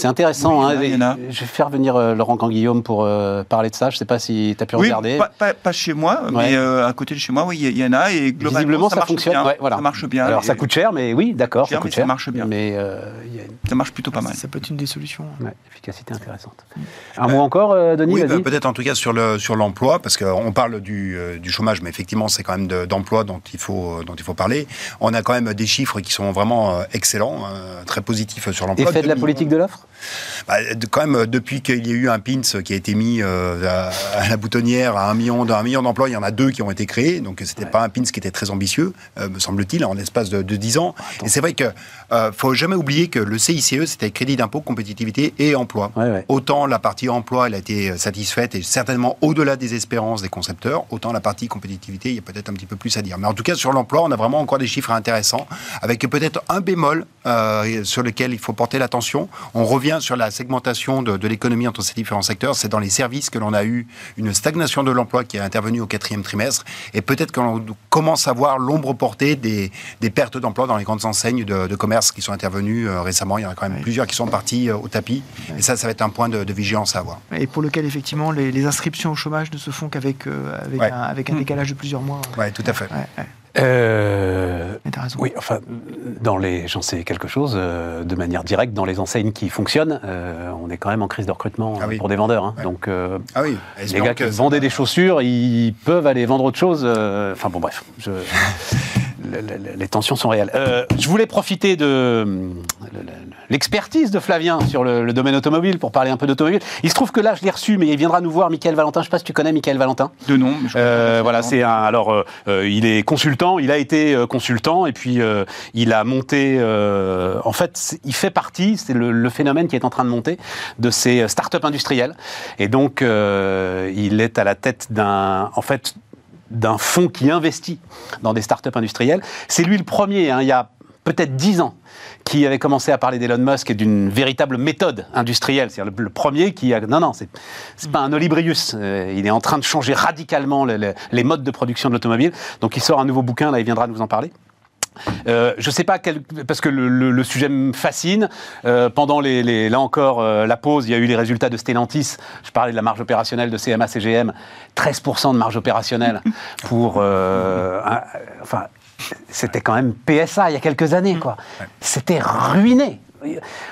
C'est 0.00 0.08
intéressant. 0.08 0.60
Oui, 0.66 0.74
hein, 0.74 0.80
il 0.82 0.90
y 0.92 0.94
en 0.94 1.00
a, 1.02 1.16
il 1.16 1.24
y 1.24 1.24
en 1.26 1.28
a. 1.28 1.30
Je 1.30 1.40
vais 1.40 1.46
faire 1.46 1.68
venir 1.68 1.94
euh, 1.96 2.14
Laurent 2.14 2.36
Canguillaume 2.36 2.82
pour 2.82 3.04
euh, 3.04 3.44
parler 3.44 3.68
de 3.70 3.74
ça. 3.74 3.90
Je 3.90 3.96
sais 3.98 4.04
pas 4.06 4.18
si 4.18 4.54
tu 4.56 4.62
as 4.62 4.66
pu 4.66 4.76
Oui, 4.76 4.86
regarder. 4.86 5.18
pas, 5.18 5.28
pas- 5.38 5.52
pas 5.54 5.72
chez 5.72 5.92
moi, 5.92 6.22
Ouais. 6.24 6.30
mais 6.50 6.56
euh, 6.56 6.86
à 6.86 6.92
côté 6.94 7.14
de 7.14 7.20
chez 7.20 7.32
moi, 7.32 7.44
oui, 7.46 7.58
il 7.60 7.76
y- 7.76 7.84
en 7.84 7.92
a. 7.92 8.10
Et 8.10 8.32
globalement, 8.32 8.58
Visiblement, 8.58 8.88
ça, 8.88 8.96
marche 8.96 9.08
fonctionne. 9.08 9.34
bien. 9.34 9.44
Ouais, 9.44 9.56
voilà. 9.60 9.76
Ça 9.76 9.82
marche 9.82 10.04
bien. 10.06 10.24
Alors, 10.24 10.42
et 10.42 10.46
ça 10.46 10.54
coûte 10.54 10.72
cher, 10.72 10.92
mais 10.92 11.12
oui, 11.12 11.34
d'accord, 11.34 11.66
ça 11.66 11.70
Cher, 11.74 11.80
coûte 11.80 11.90
mais 11.90 11.94
ça 11.94 11.96
cher. 12.00 12.06
marche 12.06 12.30
bien. 12.30 12.46
Mais 12.46 12.72
euh, 12.76 13.00
une 13.34 13.68
Ça 13.68 13.74
marche 13.74 13.92
plutôt 13.92 14.10
pas 14.10 14.22
mal. 14.22 14.32
Ça 14.34 14.48
peut 14.48 14.58
être 14.58 14.70
une 14.70 14.76
des 14.76 14.86
solutions. 14.86 15.24
ouais, 15.40 15.52
efficacité 15.70 16.14
intéressante. 16.14 16.64
Un 17.18 17.28
mot 17.28 17.40
encore, 17.40 17.72
euh, 17.72 17.96
Denis 17.96 18.14
Oui, 18.14 18.24
bah, 18.26 18.36
peut-être 18.42 18.64
en 18.66 18.72
tout 18.72 18.82
cas 18.82 18.94
sur 18.94 19.12
le 19.12 19.38
sur 19.38 19.54
l'emploi, 19.56 19.98
parce 20.00 20.16
qu'on 20.16 20.52
parle 20.52 20.80
du, 20.80 21.16
euh, 21.18 21.38
du 21.38 21.50
chômage, 21.50 21.82
mais 21.82 21.90
effectivement 21.90 22.28
c'est 22.28 22.42
quand 22.42 22.52
même 22.56 22.68
de- 22.68 22.86
d'emploi 22.86 23.24
dont 23.24 23.40
il 23.52 23.58
faut 23.58 24.02
dont 24.06 24.14
il 24.14 24.22
faut 24.24 24.34
parler. 24.34 24.66
On 25.00 25.12
a 25.12 25.20
quand 25.22 25.34
même 25.34 25.52
des 25.52 25.66
chiffres 25.66 26.00
qui 26.00 26.12
sont 26.12 26.32
vraiment 26.32 26.78
excellents, 26.94 27.42
euh, 27.52 27.82
très 27.84 28.00
positifs 28.00 28.50
sur 28.50 28.66
l'emploi. 28.66 28.88
Effet 28.90 29.02
de 29.02 29.08
la 29.08 29.16
politique 29.16 29.48
de 29.48 29.56
l'offre? 29.56 29.86
Bah, 30.48 30.56
quand 30.90 31.00
même, 31.00 31.14
euh, 31.16 31.26
depuis 31.26 31.60
qu'il 31.60 31.86
y 31.86 31.90
a 31.90 31.94
eu 31.94 32.08
un 32.08 32.18
pins 32.18 32.40
qui 32.62 32.72
a 32.72 32.76
été 32.76 32.94
mis 32.94 33.22
euh, 33.22 33.68
à, 33.68 33.90
à 34.18 34.28
la 34.28 34.36
boutonnière 34.36 34.96
à 34.96 35.10
un 35.10 35.14
million, 35.14 35.44
d'un 35.44 35.62
million 35.62 35.82
d'emplois, 35.82 36.08
il 36.08 36.12
y 36.12 36.16
en 36.16 36.22
a 36.22 36.30
deux 36.30 36.50
qui 36.50 36.62
ont 36.62 36.70
été 36.70 36.86
créés. 36.86 37.20
Donc, 37.20 37.42
c'était 37.44 37.66
pas 37.66 37.82
un 37.82 37.88
pins 37.88 38.02
qui 38.02 38.18
était 38.18 38.30
très 38.30 38.50
ambitieux, 38.50 38.92
euh, 39.18 39.28
me 39.28 39.38
semble-t-il, 39.38 39.84
en 39.84 39.94
l'espace 39.94 40.30
de, 40.30 40.42
de 40.42 40.56
10 40.56 40.78
ans. 40.78 40.94
Et 41.24 41.28
c'est 41.28 41.40
vrai 41.40 41.52
que 41.52 41.64
euh, 42.12 42.32
faut 42.32 42.54
jamais 42.54 42.76
oublier 42.76 43.08
que 43.08 43.18
le 43.18 43.38
CICE, 43.38 43.84
c'était 43.86 44.10
crédit 44.10 44.36
d'impôt, 44.36 44.60
compétitivité 44.60 45.34
et 45.38 45.54
emploi. 45.54 45.92
Ouais, 45.96 46.10
ouais. 46.10 46.24
Autant 46.28 46.66
la 46.66 46.78
partie 46.78 47.08
emploi, 47.08 47.46
elle 47.46 47.54
a 47.54 47.58
été 47.58 47.96
satisfaite 47.98 48.54
et 48.54 48.62
certainement 48.62 49.16
au-delà 49.20 49.56
des 49.56 49.74
espérances 49.74 50.22
des 50.22 50.28
concepteurs, 50.28 50.84
autant 50.90 51.12
la 51.12 51.20
partie 51.20 51.48
compétitivité, 51.48 52.10
il 52.10 52.16
y 52.16 52.18
a 52.18 52.22
peut-être 52.22 52.48
un 52.48 52.54
petit 52.54 52.66
peu 52.66 52.76
plus 52.76 52.96
à 52.96 53.02
dire. 53.02 53.18
Mais 53.18 53.26
en 53.26 53.34
tout 53.34 53.42
cas, 53.42 53.54
sur 53.54 53.72
l'emploi, 53.72 54.02
on 54.02 54.10
a 54.10 54.16
vraiment 54.16 54.40
encore 54.40 54.58
des 54.58 54.66
chiffres 54.66 54.90
intéressants, 54.90 55.46
avec 55.82 56.00
peut-être 56.08 56.42
un 56.48 56.60
bémol 56.60 57.06
euh, 57.26 57.84
sur 57.84 58.02
lequel 58.02 58.32
il 58.32 58.38
faut 58.38 58.52
porter 58.52 58.78
l'attention. 58.78 59.28
On 59.54 59.64
revient 59.70 59.98
sur 60.00 60.16
la 60.16 60.30
segmentation 60.30 61.02
de, 61.02 61.16
de 61.16 61.28
l'économie 61.28 61.68
entre 61.68 61.82
ces 61.82 61.94
différents 61.94 62.22
secteurs. 62.22 62.54
C'est 62.56 62.68
dans 62.68 62.78
les 62.78 62.90
services 62.90 63.30
que 63.30 63.38
l'on 63.38 63.52
a 63.54 63.64
eu 63.64 63.86
une 64.16 64.34
stagnation 64.34 64.82
de 64.82 64.90
l'emploi 64.90 65.24
qui 65.24 65.36
est 65.36 65.40
intervenue 65.40 65.80
au 65.80 65.86
quatrième 65.86 66.22
trimestre. 66.22 66.64
Et 66.94 67.00
peut-être 67.02 67.32
qu'on 67.32 67.64
commence 67.88 68.26
à 68.28 68.32
voir 68.32 68.58
l'ombre 68.58 68.92
portée 68.94 69.36
des, 69.36 69.70
des 70.00 70.10
pertes 70.10 70.36
d'emploi 70.38 70.66
dans 70.66 70.76
les 70.76 70.84
grandes 70.84 71.04
enseignes 71.04 71.44
de, 71.44 71.66
de 71.66 71.76
commerce 71.76 72.12
qui 72.12 72.22
sont 72.22 72.32
intervenues 72.32 72.88
euh, 72.88 73.02
récemment. 73.02 73.38
Il 73.38 73.42
y 73.42 73.46
en 73.46 73.50
a 73.50 73.54
quand 73.54 73.66
même 73.68 73.76
Oui. 73.78 73.82
plusieurs 73.82 74.06
qui 74.06 74.16
sont 74.16 74.26
partis 74.26 74.68
euh, 74.68 74.76
au 74.76 74.88
tapis. 74.88 75.22
Et 75.56 75.62
ça, 75.62 75.76
ça 75.76 75.86
va 75.86 75.92
être 75.92 76.02
un 76.02 76.10
point 76.10 76.28
de, 76.28 76.44
de 76.44 76.52
vigilance 76.52 76.96
à 76.96 77.00
avoir. 77.00 77.20
Et 77.36 77.46
pour 77.46 77.62
lequel, 77.62 77.84
effectivement, 77.84 78.30
les, 78.32 78.50
les 78.52 78.64
inscriptions 78.66 79.12
au 79.12 79.16
chômage 79.16 79.50
ne 79.52 79.58
se 79.58 79.70
font 79.70 79.88
qu'avec 79.88 80.26
euh, 80.26 80.58
avec 80.64 80.80
Ouais. 80.80 80.90
un, 80.90 81.02
avec 81.02 81.30
un 81.30 81.34
Mm. 81.34 81.38
décalage 81.38 81.68
de 81.70 81.74
plusieurs 81.74 82.02
mois. 82.02 82.20
Oui, 82.38 82.50
tout 82.52 82.64
à 82.66 82.72
fait. 82.72 82.90
Ouais, 82.90 83.06
ouais. 83.18 83.26
Euh. 83.58 84.76
Oui, 85.18 85.32
enfin, 85.36 85.58
dans 86.20 86.36
les, 86.36 86.68
j'en 86.68 86.82
sais 86.82 87.02
quelque 87.04 87.28
chose, 87.28 87.54
euh, 87.56 88.04
de 88.04 88.14
manière 88.14 88.44
directe, 88.44 88.72
dans 88.72 88.84
les 88.84 89.00
enseignes 89.00 89.32
qui 89.32 89.48
fonctionnent, 89.48 90.00
euh, 90.04 90.50
on 90.62 90.70
est 90.70 90.76
quand 90.76 90.90
même 90.90 91.02
en 91.02 91.08
crise 91.08 91.26
de 91.26 91.32
recrutement 91.32 91.78
Ah 91.80 91.86
oui. 91.88 91.96
pour 91.98 92.08
des 92.08 92.16
vendeurs. 92.16 92.44
hein. 92.44 92.54
Ouais. 92.58 92.62
Donc, 92.64 92.86
euh, 92.88 93.18
Ah 93.34 93.42
oui, 93.42 93.56
les 93.92 94.00
gars 94.00 94.14
qui 94.14 94.24
vendaient 94.24 94.60
des 94.60 94.70
chaussures, 94.70 95.22
ils 95.22 95.74
peuvent 95.84 96.06
aller 96.06 96.26
vendre 96.26 96.44
autre 96.44 96.58
chose. 96.58 96.82
euh, 96.84 97.32
Enfin, 97.32 97.48
bon, 97.50 97.60
bref, 97.60 97.82
je- 97.98 98.10
le- 99.32 99.40
le- 99.40 99.76
les 99.76 99.88
tensions 99.88 100.16
sont 100.16 100.28
réelles. 100.28 100.50
Euh, 100.54 100.84
je 100.98 101.08
voulais 101.08 101.26
profiter 101.26 101.76
de 101.76 102.24
l'expertise 103.50 104.10
de 104.10 104.18
Flavien 104.20 104.60
sur 104.66 104.84
le, 104.84 105.04
le 105.04 105.12
domaine 105.12 105.34
automobile 105.34 105.78
pour 105.78 105.92
parler 105.92 106.10
un 106.10 106.16
peu 106.16 106.26
d'automobile. 106.26 106.60
Il 106.82 106.88
se 106.88 106.94
trouve 106.94 107.12
que 107.12 107.20
là, 107.20 107.34
je 107.34 107.42
l'ai 107.42 107.50
reçu, 107.50 107.76
mais 107.76 107.88
il 107.88 107.96
viendra 107.96 108.20
nous 108.20 108.30
voir, 108.30 108.48
Michael 108.50 108.74
Valentin. 108.74 109.00
Je 109.00 109.02
ne 109.02 109.06
sais 109.06 109.10
pas 109.10 109.18
si 109.18 109.24
tu 109.24 109.32
connais 109.32 109.52
Michael 109.52 109.76
Valentin. 109.76 110.10
De 110.28 110.36
nom. 110.36 110.54
Euh, 110.76 111.20
voilà, 111.22 111.42
c'est 111.42 111.62
un. 111.62 111.70
Alors, 111.70 112.12
euh, 112.12 112.24
euh, 112.48 112.68
il 112.68 112.86
est 112.86 113.02
consultant, 113.02 113.58
il 113.58 113.70
a 113.70 113.76
été 113.76 114.24
consultant, 114.28 114.86
et 114.86 114.92
puis 114.92 115.20
euh, 115.20 115.44
il 115.74 115.92
a 115.92 116.04
monté. 116.04 116.58
en 117.44 117.52
fait, 117.52 117.98
il 118.04 118.14
fait 118.14 118.30
partie, 118.30 118.76
c'est 118.76 118.94
le, 118.94 119.10
le 119.10 119.30
phénomène 119.30 119.68
qui 119.68 119.76
est 119.76 119.84
en 119.84 119.90
train 119.90 120.04
de 120.04 120.10
monter, 120.10 120.38
de 120.78 120.90
ces 120.90 121.26
start-up 121.28 121.64
industrielles. 121.64 122.14
Et 122.58 122.68
donc, 122.68 123.00
il 123.00 124.20
est 124.20 124.38
à 124.38 124.44
la 124.44 124.54
tête 124.54 124.86
d'un. 124.90 125.50
En 125.54 125.62
fait, 125.62 125.94
d'un 126.50 126.78
fonds 126.78 127.08
qui 127.08 127.30
investit 127.30 127.78
dans 128.22 128.34
des 128.34 128.42
start-up 128.42 128.76
industrielles. 128.76 129.22
C'est 129.48 129.62
lui 129.62 129.78
le 129.78 129.84
premier, 129.84 130.30
hein, 130.30 130.42
il 130.42 130.48
y 130.48 130.52
a 130.52 130.70
peut-être 131.12 131.36
dix 131.36 131.60
ans, 131.60 131.74
qui 132.24 132.46
avait 132.46 132.58
commencé 132.58 132.92
à 132.92 132.98
parler 132.98 133.18
d'Elon 133.18 133.38
Musk 133.38 133.70
et 133.70 133.74
d'une 133.74 134.08
véritable 134.08 134.56
méthode 134.56 135.06
industrielle. 135.14 135.70
C'est-à-dire 135.70 135.92
le, 135.96 136.10
premier 136.10 136.54
qui 136.54 136.72
a... 136.74 136.80
Non, 136.80 137.00
non, 137.00 137.12
c'est 137.12 137.28
c'est 137.76 137.90
pas 137.90 138.00
un 138.00 138.12
Olibrius. 138.12 138.74
Euh, 138.78 139.12
il 139.16 139.26
est 139.26 139.30
en 139.30 139.40
train 139.40 139.58
de 139.58 139.64
changer 139.64 139.94
radicalement 139.94 140.64
le- 140.64 140.76
le- 140.76 140.94
les 141.12 141.24
modes 141.24 141.42
de 141.42 141.50
production 141.50 141.88
de 141.88 141.94
l'automobile. 141.94 142.32
Donc 142.60 142.76
il 142.76 142.82
sort 142.82 143.00
un 143.00 143.04
nouveau 143.04 143.22
bouquin, 143.22 143.50
là, 143.50 143.58
il 143.58 143.64
viendra 143.64 143.86
nous 143.86 144.00
en 144.00 144.06
parler. 144.06 144.32
Euh, 145.28 145.54
je 145.56 145.70
sais 145.70 145.84
pas 145.84 145.98
quel, 145.98 146.20
parce 146.22 146.60
que 146.60 146.68
le, 146.68 147.24
sujet 147.24 147.48
me 147.48 147.72
fascine. 147.72 148.28
Euh, 148.64 148.90
pendant 148.90 149.20
les, 149.20 149.68
là 149.68 149.80
encore 149.80 150.22
la 150.22 150.56
pause, 150.56 150.86
il 150.88 150.90
y 150.90 150.94
a 150.94 150.98
eu 150.98 151.06
les 151.06 151.16
résultats 151.16 151.48
de 151.48 151.56
Stellantis. 151.56 152.16
Je 152.42 152.50
parlais 152.50 152.72
de 152.72 152.76
la 152.76 152.82
marge 152.82 153.00
opérationnelle 153.00 153.50
de 153.50 153.56
CMA 153.56 153.86
CGM, 153.86 154.32
13% 154.76 155.32
de 155.32 155.38
marge 155.38 155.56
opérationnelle 155.56 156.20
pour, 156.64 156.96
enfin, 156.96 158.64
c'était 159.28 159.60
quand 159.60 159.74
même 159.74 159.94
PSA 159.94 160.50
il 160.50 160.54
y 160.54 160.56
a 160.56 160.60
quelques 160.60 160.94
années, 160.94 161.18
quoi. 161.18 161.36
C'était 161.80 162.20
ruiné. 162.20 163.00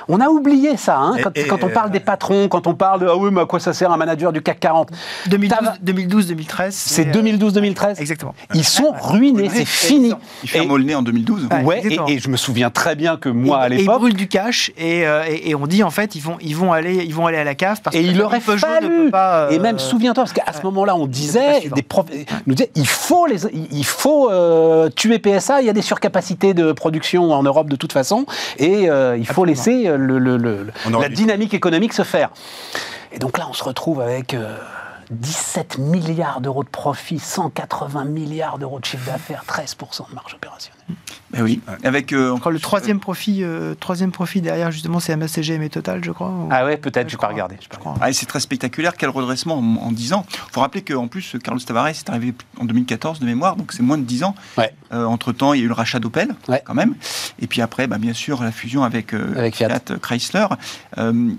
On 0.08 0.20
a 0.20 0.28
oublié 0.28 0.76
ça, 0.76 0.98
hein, 0.98 1.16
quand, 1.22 1.64
on 1.64 1.68
parle 1.68 1.90
des 1.90 2.00
patrons, 2.00 2.48
quand 2.48 2.66
on 2.66 2.74
parle 2.74 3.00
de 3.00 3.06
ah 3.06 3.16
oui, 3.16 3.30
mais 3.32 3.42
à 3.42 3.46
quoi 3.46 3.60
ça 3.60 3.72
sert 3.72 3.90
un 3.90 3.96
manager 3.96 4.32
du 4.32 4.42
CAC 4.42 4.60
40 4.60 4.90
2012-2013. 5.28 6.70
C'est 6.70 7.04
2012-2013 7.04 8.00
Exactement. 8.00 8.34
Ils 8.54 8.64
sont 8.64 8.92
ruinés, 9.00 9.50
c'est 9.52 9.66
fini. 9.66 10.12
Il 10.42 10.48
ferment 10.48 10.76
le 10.76 10.84
nez 10.84 10.94
en 10.94 11.02
2012. 11.02 11.48
Ouais, 11.64 11.82
et, 12.08 12.18
je 12.18 12.28
me 12.28 12.36
souviens 12.36 12.70
très 12.70 12.96
bien 12.96 13.16
que 13.16 13.28
moi, 13.28 13.58
à 13.58 13.68
l'époque. 13.68 13.94
Ils 13.94 13.98
brûlent 13.98 14.16
du 14.16 14.28
cash 14.28 14.72
euh, 14.80 15.24
et, 15.28 15.50
et, 15.50 15.54
on 15.54 15.66
dit 15.66 15.82
en 15.82 15.90
fait, 15.90 16.14
ils 16.14 16.20
vont, 16.20 16.36
ils 16.40 16.56
vont, 16.56 16.72
aller, 16.72 17.04
ils 17.04 17.14
vont 17.14 17.26
aller 17.26 17.38
à 17.38 17.44
la 17.44 17.54
cave 17.54 17.80
parce 17.82 17.96
et 17.96 18.00
il 18.00 18.20
aurait 18.20 18.40
fallu. 18.40 19.10
Pas, 19.10 19.48
Et 19.50 19.58
même, 19.58 19.76
euh, 19.76 19.78
souviens-toi, 19.78 20.24
parce 20.24 20.32
qu'à 20.32 20.52
ce 20.52 20.62
moment-là, 20.64 20.96
on 20.96 21.06
disait, 21.06 21.68
des 21.74 21.82
profs 21.82 22.06
nous 22.46 22.54
disaient, 22.54 22.70
il 22.74 22.86
faut, 22.86 23.26
les, 23.26 23.46
il 23.72 23.84
faut 23.84 24.30
euh, 24.30 24.88
tuer 24.90 25.18
PSA, 25.18 25.60
il 25.60 25.66
y 25.66 25.70
a 25.70 25.72
des 25.72 25.82
surcapacités 25.82 26.54
de 26.54 26.72
production 26.72 27.32
en 27.32 27.42
Europe 27.42 27.68
de 27.68 27.76
toute 27.76 27.92
façon, 27.92 28.26
et 28.58 28.88
il 29.18 29.26
faut 29.26 29.37
faut 29.38 29.44
laisser 29.44 29.86
euh, 29.86 29.96
le, 29.96 30.66
la 30.90 31.08
dynamique 31.08 31.54
économique 31.54 31.92
se 31.92 32.02
faire. 32.02 32.30
Et 33.12 33.20
donc 33.20 33.38
là, 33.38 33.46
on 33.48 33.52
se 33.52 33.62
retrouve 33.62 34.00
avec 34.00 34.34
17 35.12 35.76
euh, 35.78 35.82
milliards 35.82 36.40
d'euros 36.40 36.64
de 36.64 36.68
profit, 36.68 37.20
180 37.20 38.04
milliards 38.04 38.58
d'euros 38.58 38.80
de 38.80 38.84
chiffre 38.84 39.06
d'affaires, 39.06 39.44
13% 39.46 40.10
de 40.10 40.14
marge 40.14 40.34
opérationnelle. 40.34 40.77
Ben 41.30 41.42
oui, 41.42 41.60
avec 41.84 42.14
euh, 42.14 42.30
encore 42.30 42.50
le 42.50 42.58
troisième 42.58 43.00
profit, 43.00 43.44
euh, 43.44 43.74
troisième 43.74 44.12
profit 44.12 44.40
derrière 44.40 44.70
justement, 44.70 44.98
c'est 44.98 45.14
MSCGM 45.14 45.62
et 45.62 45.68
Total, 45.68 46.02
je 46.02 46.10
crois. 46.10 46.32
Ah 46.50 46.64
ouais, 46.64 46.78
peut-être, 46.78 47.10
je 47.10 47.16
ne 47.16 47.20
pas 47.20 47.28
regarder. 47.28 47.56
Je 47.60 47.68
crois. 47.76 47.96
Ah, 48.00 48.10
c'est 48.14 48.24
très 48.24 48.40
spectaculaire, 48.40 48.96
quel 48.96 49.10
redressement 49.10 49.58
en, 49.58 49.92
10 49.92 50.14
ans. 50.14 50.24
Il 50.32 50.52
faut 50.52 50.60
rappeler 50.60 50.80
qu'en 50.80 51.06
plus, 51.06 51.36
Carlos 51.44 51.60
Tavares 51.60 51.88
est 51.88 52.08
arrivé 52.08 52.32
en 52.58 52.64
2014 52.64 53.20
de 53.20 53.26
mémoire, 53.26 53.56
donc 53.56 53.72
c'est 53.72 53.82
moins 53.82 53.98
de 53.98 54.04
10 54.04 54.24
ans. 54.24 54.34
Ouais. 54.56 54.72
Euh, 54.92 55.04
entre 55.04 55.32
temps, 55.32 55.52
il 55.52 55.60
y 55.60 55.62
a 55.62 55.64
eu 55.66 55.68
le 55.68 55.74
rachat 55.74 55.98
d'Opel, 55.98 56.34
quand 56.64 56.74
même, 56.74 56.94
et 57.40 57.46
puis 57.46 57.60
après, 57.60 57.86
bah, 57.86 57.98
bien 57.98 58.14
sûr, 58.14 58.42
la 58.42 58.52
fusion 58.52 58.82
avec, 58.82 59.12
avec 59.12 59.54
Fiat. 59.54 59.80
Chrysler. 60.00 60.46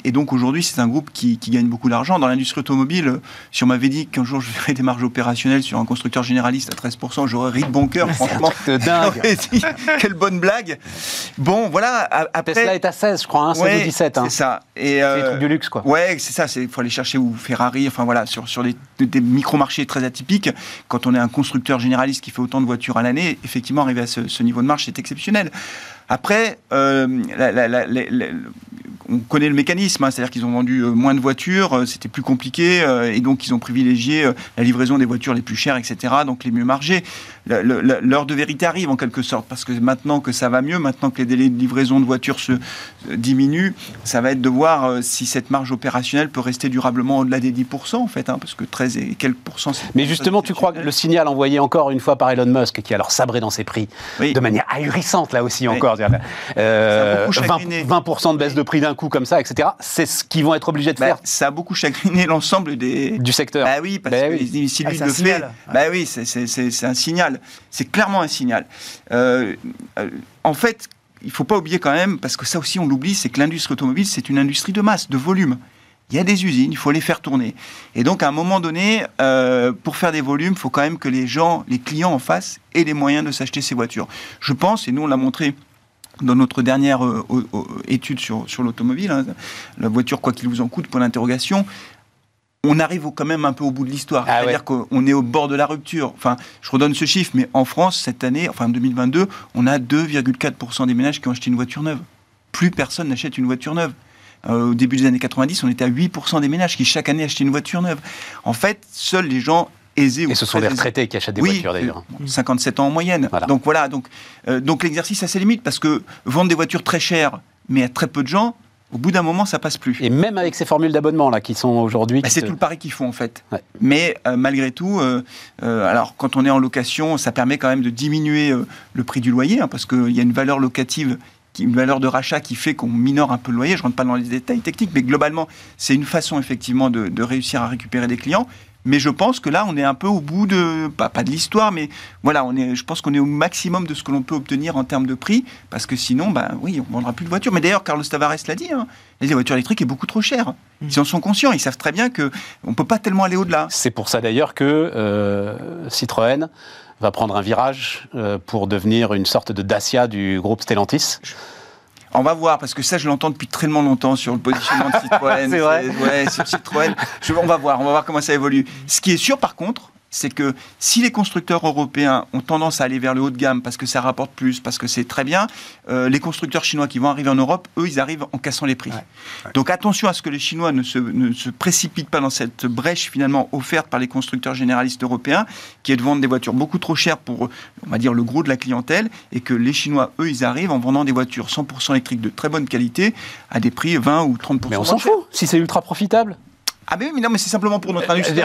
et 0.04 0.12
donc 0.12 0.34
aujourd'hui, 0.34 0.62
c'est 0.62 0.80
un 0.80 0.88
groupe 0.88 1.10
qui, 1.12 1.40
gagne 1.50 1.68
beaucoup 1.68 1.90
d'argent 1.90 2.20
dans 2.20 2.28
l'industrie 2.28 2.60
automobile. 2.60 3.22
Si 3.52 3.64
on 3.64 3.68
m'avait 3.68 3.90
dit 3.90 4.06
qu'un 4.06 4.24
jour 4.24 4.40
je 4.40 4.52
verrais 4.54 4.76
des 4.76 4.84
marges 4.84 5.04
opérationnelles 5.04 5.64
sur 5.64 5.80
un 5.80 5.86
constructeur 5.86 6.22
généraliste 6.22 6.72
à 6.72 6.88
13%, 6.88 7.26
j'aurais 7.26 7.50
ri 7.50 7.64
de 7.64 7.70
bon 7.70 7.88
cœur, 7.88 8.08
franchement. 8.12 8.52
dingue. 8.68 9.20
Quelle 10.00 10.14
bonne 10.14 10.40
blague. 10.40 10.80
Bon, 11.38 11.70
voilà. 11.70 12.08
Après, 12.34 12.54
Tesla 12.54 12.76
est 12.76 12.86
à 12.86 12.92
16, 12.92 13.24
je 13.24 13.28
crois, 13.28 13.50
hein, 13.50 13.54
16 13.54 13.82
ou 13.82 13.84
17. 13.86 14.18
Hein. 14.18 14.24
C'est 14.26 14.38
ça. 14.38 14.60
Et 14.76 15.04
euh, 15.04 15.34
c'est 15.34 15.40
du 15.40 15.48
luxe, 15.48 15.70
quoi. 15.70 15.86
Ouais, 15.86 16.18
c'est 16.20 16.34
ça. 16.34 16.46
Il 16.60 16.70
faut 16.70 16.82
aller 16.82 16.90
chercher 16.90 17.18
ou 17.18 17.34
Ferrari, 17.36 17.88
enfin 17.88 18.04
voilà, 18.04 18.26
sur, 18.26 18.48
sur 18.48 18.64
des, 18.64 18.76
des 19.00 19.22
micro-marchés 19.22 19.86
très 19.86 20.04
atypiques. 20.04 20.50
Quand 20.88 21.08
on 21.08 21.16
est 21.16 21.20
un 21.20 21.28
constructeur 21.28 21.80
généraliste 21.80 22.24
qui 22.24 22.32
fait 22.32 22.42
autant 22.42 22.62
de 22.62 22.66
voitures 22.66 22.98
à 22.98 23.04
l'année, 23.04 23.40
effectivement, 23.44 23.82
arriver 23.84 24.02
à 24.02 24.08
ce, 24.08 24.44
niveau 24.44 24.62
de 24.62 24.68
marche, 24.68 24.86
c'est 24.86 25.00
exceptionnel. 25.00 25.52
Après, 26.12 26.58
euh, 26.74 27.08
on 29.08 29.20
connaît 29.20 29.48
le 29.48 29.54
mécanisme, 29.54 30.04
hein, 30.04 30.12
c'est-à-dire 30.12 30.32
qu'ils 30.32 30.44
ont 30.44 30.52
vendu 30.52 30.80
euh, 30.80 30.90
moins 30.90 31.14
de 31.14 31.20
voitures, 31.20 31.74
euh, 31.74 31.86
c'était 31.86 32.10
plus 32.10 32.24
compliqué, 32.24 32.84
et 33.14 33.22
donc 33.22 33.46
ils 33.46 33.54
ont 33.54 33.60
privilégié 33.60 34.28
la 34.58 34.64
livraison 34.64 34.98
des 34.98 35.06
voitures 35.06 35.36
les 35.36 35.44
plus 35.44 35.56
chères, 35.56 35.78
etc., 35.78 36.14
donc 36.26 36.44
les 36.44 36.52
mieux 36.52 36.66
margées. 36.66 37.04
L'heure 37.46 38.26
de 38.26 38.34
vérité 38.34 38.66
arrive 38.66 38.90
en 38.90 38.96
quelque 38.96 39.22
sorte, 39.22 39.48
parce 39.48 39.66
que 39.66 39.72
maintenant 39.74 40.20
que 40.20 40.32
ça 40.32 40.50
va 40.50 40.64
mieux, 40.64 40.80
maintenant 40.80 41.12
que 41.12 41.20
les 41.20 41.26
délais 41.26 41.50
de 41.50 41.60
livraison 41.60 42.00
de 42.00 42.06
voitures 42.06 42.40
se 42.40 42.54
diminuent, 43.08 43.74
ça 44.04 44.22
va 44.22 44.32
être 44.32 44.42
de 44.42 44.50
voir 44.50 45.02
si 45.02 45.26
cette 45.26 45.50
marge 45.50 45.72
opérationnelle 45.72 46.30
peut 46.30 46.40
rester 46.40 46.70
durablement 46.70 47.20
au-delà 47.20 47.40
des 47.40 47.52
10%, 47.52 47.96
en 47.96 48.08
fait, 48.08 48.30
hein, 48.30 48.38
parce 48.40 48.54
que 48.54 48.64
13 48.64 48.98
et 48.98 49.16
quelques 49.16 49.38
pourcents... 49.38 49.72
Mais 49.96 50.06
justement, 50.06 50.42
tu 50.42 50.54
crois 50.54 50.74
que 50.74 50.80
le 50.80 50.92
signal 50.92 51.28
envoyé 51.28 51.60
encore 51.60 51.92
une 51.92 52.00
fois 52.00 52.18
par 52.18 52.30
Elon 52.32 52.46
Musk, 52.46 52.82
qui 52.82 52.94
a 52.94 53.00
alors 53.00 53.12
sabré 53.12 53.40
dans 53.40 53.50
ses 53.50 53.64
prix, 53.64 53.88
de 54.20 54.40
manière 54.40 54.66
ahurissante 54.70 55.34
là 55.34 55.44
aussi 55.44 55.68
encore, 55.68 55.98
20%, 55.98 56.08
20 56.56 58.34
de 58.34 58.38
baisse 58.38 58.56
de 58.56 58.62
prix 58.62 58.82
d'un 58.82 58.96
coup 58.96 59.10
comme 59.10 59.26
ça, 59.26 59.40
etc. 59.40 59.70
C'est 59.80 60.06
ce 60.06 60.24
qu'ils 60.24 60.44
vont 60.44 60.54
être 60.56 60.70
obligés 60.70 60.94
de 60.94 61.00
bah, 61.00 61.08
faire. 61.08 61.18
Ça 61.24 61.48
a 61.48 61.52
beaucoup 61.52 61.76
chagriné 61.76 62.26
l'ensemble 62.26 62.76
des... 62.76 63.18
du 63.18 63.32
secteur. 63.32 63.66
Bah 63.66 63.78
oui, 63.82 64.00
parce 64.00 64.16
bah 64.16 64.30
que 64.30 64.38
si 64.68 64.84
lui 64.84 64.98
ah, 65.02 65.06
le 65.06 65.12
fait, 65.12 65.44
bah 65.74 65.84
oui, 65.92 66.06
c'est 66.06 66.84
un 66.84 66.94
signal. 66.94 67.40
C'est 67.72 67.86
clairement 67.86 68.22
un 68.22 68.28
signal. 68.28 68.66
Euh, 69.12 69.56
euh, 69.98 70.10
en 70.44 70.54
fait, 70.54 70.90
il 71.24 71.32
faut 71.32 71.44
pas 71.44 71.58
oublier 71.58 71.80
quand 71.80 71.92
même, 71.92 72.20
parce 72.20 72.38
que 72.38 72.46
ça 72.46 72.60
aussi 72.60 72.80
on 72.80 72.88
l'oublie, 72.88 73.16
c'est 73.16 73.30
que 73.30 73.40
l'industrie 73.40 73.74
automobile, 73.74 74.06
c'est 74.06 74.30
une 74.30 74.38
industrie 74.38 74.74
de 74.74 74.82
masse, 74.82 75.10
de 75.10 75.18
volume. 75.18 75.58
Il 76.12 76.16
y 76.16 76.20
a 76.20 76.24
des 76.24 76.44
usines, 76.44 76.72
il 76.72 76.78
faut 76.78 76.92
les 76.92 77.02
faire 77.02 77.22
tourner. 77.22 77.54
Et 77.94 78.04
donc, 78.04 78.24
à 78.24 78.30
un 78.30 78.32
moment 78.32 78.60
donné, 78.60 79.06
euh, 79.22 79.72
pour 79.72 79.96
faire 79.96 80.12
des 80.12 80.22
volumes, 80.22 80.54
il 80.54 80.58
faut 80.60 80.72
quand 80.72 80.82
même 80.82 80.98
que 80.98 81.08
les 81.08 81.28
gens, 81.28 81.64
les 81.68 81.78
clients 81.78 82.12
en 82.12 82.18
face, 82.18 82.60
aient 82.74 82.84
les 82.84 82.96
moyens 82.96 83.24
de 83.24 83.32
s'acheter 83.32 83.62
ces 83.62 83.76
voitures. 83.76 84.08
Je 84.40 84.54
pense, 84.54 84.88
et 84.88 84.92
nous 84.92 85.04
on 85.04 85.08
l'a 85.08 85.18
montré 85.18 85.54
dans 86.22 86.36
notre 86.36 86.62
dernière 86.62 87.06
euh, 87.06 87.24
étude 87.88 88.20
sur, 88.20 88.50
sur 88.50 88.64
l'automobile, 88.64 89.12
hein, 89.12 89.26
la 89.78 89.88
voiture, 89.88 90.20
quoi 90.20 90.34
qu'il 90.34 90.50
vous 90.50 90.62
en 90.62 90.68
coûte, 90.68 90.88
pour 90.88 91.00
l'interrogation, 91.00 91.66
on 92.66 92.80
arrive 92.80 93.08
quand 93.16 93.26
même 93.26 93.46
un 93.46 93.54
peu 93.54 93.64
au 93.64 93.72
bout 93.72 93.86
de 93.86 93.90
l'histoire. 93.90 94.26
Ah 94.28 94.42
C'est-à-dire 94.42 94.64
qu'on 94.66 95.08
est 95.08 95.14
au 95.14 95.22
bord 95.22 95.48
de 95.48 95.56
la 95.56 95.66
rupture. 95.66 96.14
Enfin, 96.16 96.36
je 96.62 96.70
redonne 96.72 96.94
ce 96.94 97.06
chiffre, 97.06 97.32
mais 97.34 97.48
en 97.54 97.64
France, 97.64 98.02
cette 98.04 98.24
année, 98.24 98.50
enfin 98.50 98.68
2022, 98.68 99.28
on 99.56 99.66
a 99.66 99.80
2,4% 99.80 100.88
des 100.88 100.94
ménages 100.94 101.22
qui 101.22 101.28
ont 101.30 101.32
acheté 101.32 101.50
une 101.50 101.56
voiture 101.56 101.82
neuve. 101.84 102.00
Plus 102.52 102.72
personne 102.72 103.08
n'achète 103.08 103.38
une 103.38 103.46
voiture 103.46 103.74
neuve. 103.76 103.94
Euh, 104.50 104.72
au 104.72 104.74
début 104.74 104.98
des 104.98 105.06
années 105.06 105.20
90, 105.20 105.64
on 105.64 105.70
était 105.70 105.86
à 105.86 105.90
8% 105.90 106.42
des 106.42 106.48
ménages 106.48 106.76
qui 106.76 106.86
chaque 106.86 107.08
année 107.08 107.24
achetaient 107.24 107.44
une 107.44 107.50
voiture 107.50 107.82
neuve. 107.82 108.00
En 108.44 108.54
fait, 108.54 108.86
seuls 108.92 109.28
les 109.28 109.40
gens 109.40 109.70
et 109.96 110.10
ce 110.10 110.46
sont 110.46 110.62
des 110.62 110.70
retraités 110.70 111.10
qui 111.10 111.18
achètent 111.18 111.36
des 111.36 111.42
voitures 111.42 111.74
d'ailleurs. 111.74 112.04
57 112.26 112.80
ans 112.80 112.88
en 112.88 112.92
moyenne. 112.92 113.30
Donc 113.50 113.64
voilà, 113.66 113.90
donc, 113.90 114.08
euh, 114.48 114.62
donc 114.62 114.84
l'exercice 114.84 115.24
a 115.24 115.28
ses 115.28 115.40
limites 115.40 115.62
parce 115.62 115.78
que 115.78 116.04
vendre 116.24 116.48
des 116.48 116.56
voitures 116.56 116.84
très 116.84 117.02
chères, 117.02 117.42
mais 117.68 117.84
à 117.84 117.90
très 117.90 118.08
peu 118.08 118.24
de 118.24 118.30
gens, 118.30 118.56
au 118.92 118.98
bout 118.98 119.12
d'un 119.12 119.22
moment, 119.22 119.46
ça 119.46 119.60
passe 119.60 119.78
plus. 119.78 119.98
Et 120.02 120.10
même 120.10 120.38
avec 120.38 120.56
ces 120.56 120.66
formules 120.66 120.92
d'abonnement 120.92 121.30
là 121.30 121.42
qui 121.42 121.54
sont 121.54 121.70
aujourd'hui. 121.70 122.22
Bah, 122.22 122.30
c'est 122.30 122.42
tout 122.42 122.52
le 122.52 122.58
pari 122.58 122.78
qu'ils 122.78 122.92
font 122.92 123.08
en 123.08 123.12
fait. 123.12 123.44
Mais 123.82 124.18
euh, 124.28 124.36
malgré 124.36 124.72
tout, 124.72 125.00
euh, 125.00 125.22
alors 125.62 126.16
quand 126.18 126.36
on 126.36 126.46
est 126.46 126.50
en 126.50 126.60
location, 126.60 127.18
ça 127.18 127.32
permet 127.32 127.58
quand 127.58 127.70
même 127.70 127.82
de 127.82 127.90
diminuer 127.90 128.54
le 128.94 129.04
prix 129.04 129.22
du 129.22 129.32
loyer 129.32 129.62
hein, 129.62 129.68
parce 129.68 129.86
qu'il 129.86 130.12
y 130.12 130.20
a 130.20 130.24
une 130.24 130.34
valeur 130.34 130.60
locative 130.60 131.18
une 131.64 131.76
valeur 131.76 132.00
de 132.00 132.08
rachat 132.08 132.40
qui 132.40 132.56
fait 132.56 132.74
qu'on 132.74 132.88
minore 132.88 133.32
un 133.32 133.38
peu 133.38 133.52
le 133.52 133.58
loyer. 133.58 133.76
Je 133.76 133.82
ne 133.82 133.84
rentre 133.84 133.96
pas 133.96 134.04
dans 134.04 134.16
les 134.16 134.24
détails 134.24 134.60
techniques, 134.60 134.92
mais 134.94 135.02
globalement, 135.02 135.48
c'est 135.78 135.96
une 135.96 136.06
façon 136.06 136.40
effectivement 136.40 136.90
de, 136.90 137.08
de, 137.08 137.24
réussir 137.24 137.62
à 137.62 137.68
récupérer 137.68 138.08
des 138.08 138.18
clients. 138.18 138.48
Mais 138.90 139.00
je 139.00 139.10
pense 139.10 139.40
que 139.40 139.52
là, 139.52 139.66
on 139.68 139.78
est 139.78 139.84
un 139.84 139.94
peu 139.94 140.08
au 140.08 140.20
bout 140.20 140.48
de, 140.48 140.88
pas, 140.88 141.10
pas 141.10 141.24
de 141.24 141.30
l'histoire, 141.30 141.72
mais 141.72 141.90
voilà, 142.24 142.44
on 142.44 142.56
est, 142.56 142.74
je 142.74 142.84
pense 142.84 143.02
qu'on 143.02 143.14
est 143.14 143.20
au 143.20 143.26
maximum 143.26 143.86
de 143.86 143.94
ce 143.94 144.02
que 144.02 144.12
l'on 144.12 144.24
peut 144.24 144.34
obtenir 144.34 144.78
en 144.78 144.84
termes 144.84 145.06
de 145.06 145.14
prix, 145.14 145.46
parce 145.70 145.86
que 145.86 145.96
sinon, 145.96 146.32
ben 146.32 146.58
oui, 146.60 146.82
on 146.82 146.90
ne 146.90 146.94
vendra 146.96 147.14
plus 147.14 147.24
de 147.24 147.30
voitures. 147.30 147.54
Mais 147.54 147.62
d'ailleurs, 147.62 147.84
Carlos 147.84 148.04
Tavares 148.04 148.34
l'a 148.48 148.56
dit, 148.56 148.72
hein, 148.74 148.88
les 149.22 149.32
voitures 149.32 149.54
électriques 149.54 149.84
est 149.84 149.86
beaucoup 149.86 150.08
trop 150.08 150.24
chères. 150.24 150.56
Mmh. 150.82 150.88
Ils 150.90 151.00
en 151.00 151.04
sont 151.04 151.20
conscients, 151.20 151.52
ils 151.52 151.60
savent 151.60 151.78
très 151.78 151.92
bien 151.92 152.10
qu'on 152.10 152.32
ne 152.64 152.74
peut 152.74 152.84
pas 152.84 152.98
tellement 152.98 153.26
aller 153.26 153.36
au-delà. 153.36 153.68
C'est 153.70 153.92
pour 153.92 154.10
ça 154.10 154.22
d'ailleurs 154.22 154.56
que 154.56 154.64
euh, 154.64 155.88
Citroën 155.88 156.50
va 157.00 157.12
prendre 157.12 157.38
un 157.38 157.42
virage 157.42 158.10
euh, 158.16 158.40
pour 158.44 158.66
devenir 158.66 159.14
une 159.14 159.28
sorte 159.28 159.52
de 159.52 159.62
Dacia 159.62 160.08
du 160.08 160.42
groupe 160.42 160.64
Stellantis. 160.64 161.20
On 162.14 162.24
va 162.24 162.34
voir, 162.34 162.58
parce 162.58 162.74
que 162.74 162.82
ça, 162.82 162.98
je 162.98 163.08
l'entends 163.08 163.30
depuis 163.30 163.48
très 163.48 163.68
longtemps 163.82 164.16
sur 164.16 164.34
le 164.34 164.40
positionnement 164.40 164.90
de 164.90 165.00
Citroën. 165.02 165.50
c'est 165.50 165.60
vrai. 165.60 165.88
Ouais, 166.02 166.30
sur 166.30 166.48
Citroën. 166.48 166.96
on 167.42 167.46
va 167.46 167.58
voir, 167.58 167.80
on 167.80 167.84
va 167.86 167.92
voir 167.92 168.06
comment 168.06 168.22
ça 168.22 168.34
évolue. 168.34 168.66
Ce 168.88 169.00
qui 169.00 169.12
est 169.12 169.18
sûr, 169.18 169.38
par 169.38 169.56
contre, 169.56 169.92
c'est 170.10 170.34
que 170.34 170.54
si 170.80 171.02
les 171.02 171.12
constructeurs 171.12 171.66
européens 171.66 172.26
ont 172.34 172.42
tendance 172.42 172.82
à 172.82 172.86
aller 172.86 173.00
vers 173.00 173.14
le 173.14 173.22
haut 173.22 173.30
de 173.30 173.38
gamme 173.38 173.62
parce 173.62 173.78
que 173.78 173.86
ça 173.86 174.02
rapporte 174.02 174.32
plus, 174.32 174.60
parce 174.60 174.78
que 174.78 174.88
c'est 174.88 175.08
très 175.08 175.24
bien, 175.24 175.48
euh, 175.90 176.10
les 176.10 176.20
constructeurs 176.20 176.64
chinois 176.64 176.88
qui 176.88 177.00
vont 177.00 177.10
arriver 177.10 177.30
en 177.30 177.36
Europe, 177.36 177.68
eux, 177.78 177.88
ils 177.88 178.00
arrivent 178.00 178.26
en 178.32 178.38
cassant 178.38 178.66
les 178.66 178.76
prix. 178.76 178.92
Donc 179.54 179.70
attention 179.70 180.08
à 180.08 180.14
ce 180.14 180.22
que 180.22 180.30
les 180.30 180.40
Chinois 180.40 180.72
ne 180.72 180.84
se, 180.84 180.98
ne 181.00 181.32
se, 181.32 181.50
précipitent 181.50 182.10
pas 182.10 182.22
dans 182.22 182.30
cette 182.30 182.66
brèche 182.66 183.10
finalement 183.12 183.50
offerte 183.52 183.88
par 183.88 184.00
les 184.00 184.08
constructeurs 184.08 184.56
généralistes 184.56 185.04
européens, 185.04 185.46
qui 185.84 185.92
est 185.92 185.98
de 185.98 186.04
vendre 186.04 186.22
des 186.22 186.28
voitures 186.28 186.54
beaucoup 186.54 186.80
trop 186.80 186.96
chères 186.96 187.18
pour, 187.18 187.50
on 187.86 187.90
va 187.90 187.98
dire, 187.98 188.14
le 188.14 188.24
gros 188.24 188.44
de 188.44 188.50
la 188.50 188.58
clientèle, 188.58 189.10
et 189.32 189.42
que 189.42 189.54
les 189.54 189.74
Chinois, 189.74 190.12
eux, 190.20 190.30
ils 190.30 190.44
arrivent 190.44 190.72
en 190.72 190.80
vendant 190.80 191.04
des 191.04 191.12
voitures 191.12 191.48
100% 191.48 191.92
électriques 191.92 192.22
de 192.22 192.30
très 192.30 192.50
bonne 192.50 192.68
qualité 192.68 193.14
à 193.50 193.60
des 193.60 193.72
prix 193.72 193.98
20 193.98 194.24
ou 194.24 194.38
30% 194.38 194.70
Mais 194.70 194.78
on 194.78 194.84
s'en 194.84 194.98
fout, 194.98 195.12
si 195.32 195.48
c'est 195.48 195.58
ultra 195.58 195.82
profitable. 195.82 196.38
Ah 196.92 196.96
mais 196.98 197.06
oui, 197.06 197.12
mais 197.16 197.22
non, 197.22 197.30
mais 197.30 197.38
c'est 197.38 197.50
simplement 197.50 197.80
pour 197.80 197.94
notre 197.94 198.10
industrie. 198.10 198.42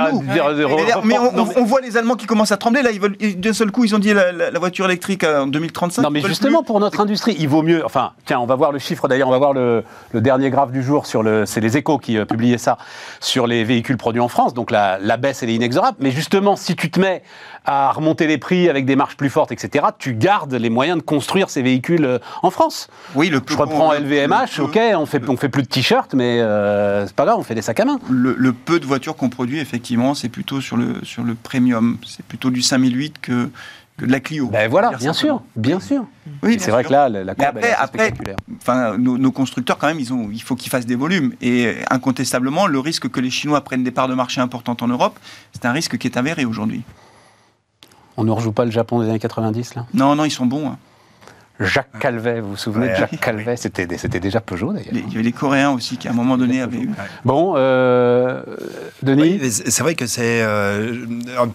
mais 1.04 1.18
on, 1.18 1.64
voit 1.64 1.80
les 1.80 1.96
Allemands 1.96 2.14
qui 2.14 2.26
commencent 2.26 2.52
à 2.52 2.56
trembler. 2.58 2.82
Là, 2.82 2.90
ils 2.90 3.00
veulent 3.00 3.16
d'un 3.16 3.52
seul 3.52 3.70
coup, 3.70 3.84
ils 3.84 3.94
ont 3.94 3.98
dit 3.98 4.12
la, 4.12 4.58
voiture 4.58 4.84
électrique 4.84 5.24
en 5.24 5.46
2035. 5.46 6.02
Non, 6.02 6.10
mais 6.10 6.20
justement 6.20 6.62
pour 6.62 6.78
notre 6.80 7.00
industrie, 7.00 7.36
il 7.38 7.48
vaut 7.48 7.62
mieux. 7.62 7.84
Enfin, 7.84 8.12
tiens, 8.26 8.40
on 8.40 8.46
va 8.46 8.54
voir 8.54 8.72
le 8.72 8.78
chiffre. 8.78 9.08
D'ailleurs, 9.08 9.28
on 9.28 9.32
va 9.32 9.38
voir 9.38 9.54
le, 9.54 9.84
dernier 10.12 10.50
graphe 10.50 10.72
du 10.72 10.82
jour 10.82 11.06
sur 11.06 11.22
le. 11.22 11.46
C'est 11.46 11.60
les 11.60 11.76
Échos 11.76 11.98
qui 11.98 12.18
euh, 12.18 12.24
publiaient 12.24 12.58
ça 12.58 12.76
sur 13.20 13.46
les 13.46 13.64
véhicules 13.64 13.96
produits 13.96 14.20
en 14.20 14.28
France. 14.28 14.52
Donc 14.52 14.70
la, 14.70 14.98
la 14.98 15.16
baisse, 15.16 15.42
elle 15.42 15.50
est 15.50 15.54
inexorable. 15.54 15.96
Mais 16.00 16.10
justement, 16.10 16.56
si 16.56 16.76
tu 16.76 16.90
te 16.90 17.00
mets 17.00 17.22
à 17.64 17.92
remonter 17.92 18.26
les 18.26 18.38
prix 18.38 18.68
avec 18.68 18.84
des 18.84 18.96
marges 18.96 19.16
plus 19.16 19.30
fortes, 19.30 19.52
etc., 19.52 19.86
tu 19.98 20.14
gardes 20.14 20.52
les 20.52 20.70
moyens 20.70 20.98
de 20.98 21.02
construire 21.02 21.48
ces 21.48 21.62
véhicules 21.62 22.04
euh, 22.04 22.18
en 22.42 22.50
France. 22.50 22.88
Oui, 23.14 23.30
le 23.30 23.40
Je 23.46 23.56
reprends 23.56 23.92
LVMH. 23.92 24.60
ok, 24.60 24.78
on 24.96 25.06
fait 25.06 25.22
on 25.28 25.36
fait 25.36 25.48
plus 25.48 25.62
de 25.62 25.68
t-shirts, 25.68 26.14
mais 26.14 26.40
euh, 26.40 27.06
c'est 27.06 27.16
pas 27.16 27.24
grave, 27.24 27.38
on 27.38 27.42
fait 27.42 27.54
des 27.54 27.62
sacs 27.62 27.80
à 27.80 27.84
main. 27.84 27.98
Le, 28.10 28.33
le 28.36 28.52
peu 28.52 28.80
de 28.80 28.86
voitures 28.86 29.16
qu'on 29.16 29.28
produit, 29.30 29.58
effectivement, 29.58 30.14
c'est 30.14 30.28
plutôt 30.28 30.60
sur 30.60 30.76
le, 30.76 31.04
sur 31.04 31.22
le 31.22 31.34
premium. 31.34 31.98
C'est 32.06 32.24
plutôt 32.24 32.50
du 32.50 32.62
5008 32.62 33.18
que, 33.20 33.50
que 33.96 34.04
de 34.06 34.10
la 34.12 34.20
Clio. 34.20 34.48
Ben 34.48 34.68
voilà, 34.70 34.90
bien 34.92 35.12
sûr, 35.12 35.42
bien 35.56 35.80
sûr. 35.80 36.04
Oui, 36.42 36.56
c'est 36.60 36.70
vrai 36.70 36.84
que 36.84 36.90
là, 36.92 37.08
la 37.08 37.34
courbe 37.34 37.58
elle 37.58 37.64
est 37.64 37.70
après, 37.72 37.72
après 37.72 37.98
spectaculaire. 38.06 38.36
enfin, 38.56 38.98
nos, 38.98 39.18
nos 39.18 39.32
constructeurs, 39.32 39.78
quand 39.78 39.86
même, 39.86 40.00
ils 40.00 40.12
ont, 40.12 40.28
il 40.32 40.42
faut 40.42 40.56
qu'ils 40.56 40.70
fassent 40.70 40.86
des 40.86 40.96
volumes. 40.96 41.34
Et 41.40 41.74
incontestablement, 41.90 42.66
le 42.66 42.78
risque 42.80 43.08
que 43.08 43.20
les 43.20 43.30
Chinois 43.30 43.60
prennent 43.62 43.84
des 43.84 43.90
parts 43.92 44.08
de 44.08 44.14
marché 44.14 44.40
importantes 44.40 44.82
en 44.82 44.88
Europe, 44.88 45.18
c'est 45.52 45.64
un 45.66 45.72
risque 45.72 45.96
qui 45.98 46.06
est 46.06 46.16
avéré 46.16 46.44
aujourd'hui. 46.44 46.82
On 48.16 48.24
ne 48.24 48.30
rejoue 48.30 48.52
pas 48.52 48.64
le 48.64 48.70
Japon 48.70 49.00
des 49.00 49.08
années 49.08 49.18
90, 49.18 49.74
là? 49.74 49.86
Non, 49.94 50.14
non, 50.14 50.24
ils 50.24 50.30
sont 50.30 50.46
bons. 50.46 50.68
hein. 50.68 50.78
Jacques 51.60 51.98
Calvet, 52.00 52.40
vous 52.40 52.50
vous 52.50 52.56
souvenez 52.56 52.88
de. 52.88 52.94
Jacques 52.96 53.20
Calvet? 53.20 53.56
C'était 53.56 53.86
déjà 54.20 54.40
Peugeot, 54.40 54.72
d'ailleurs. 54.72 54.92
Les- 54.92 55.00
Il 55.06 55.10
y 55.12 55.14
avait 55.14 55.22
les 55.22 55.32
Coréens 55.32 55.70
aussi 55.70 55.96
qui, 55.96 56.08
à 56.08 56.10
un 56.10 56.14
moment 56.14 56.36
donné, 56.36 56.60
avaient 56.60 56.78
eu. 56.78 56.90
Bon, 57.24 57.54
euh, 57.56 58.42
Denis? 59.02 59.38
Oui, 59.40 59.50
c'est 59.50 59.70
c'est 59.70 59.82
vrai 59.82 59.94
que 59.94 60.06
c'est 60.06 60.42
euh, 60.42 61.06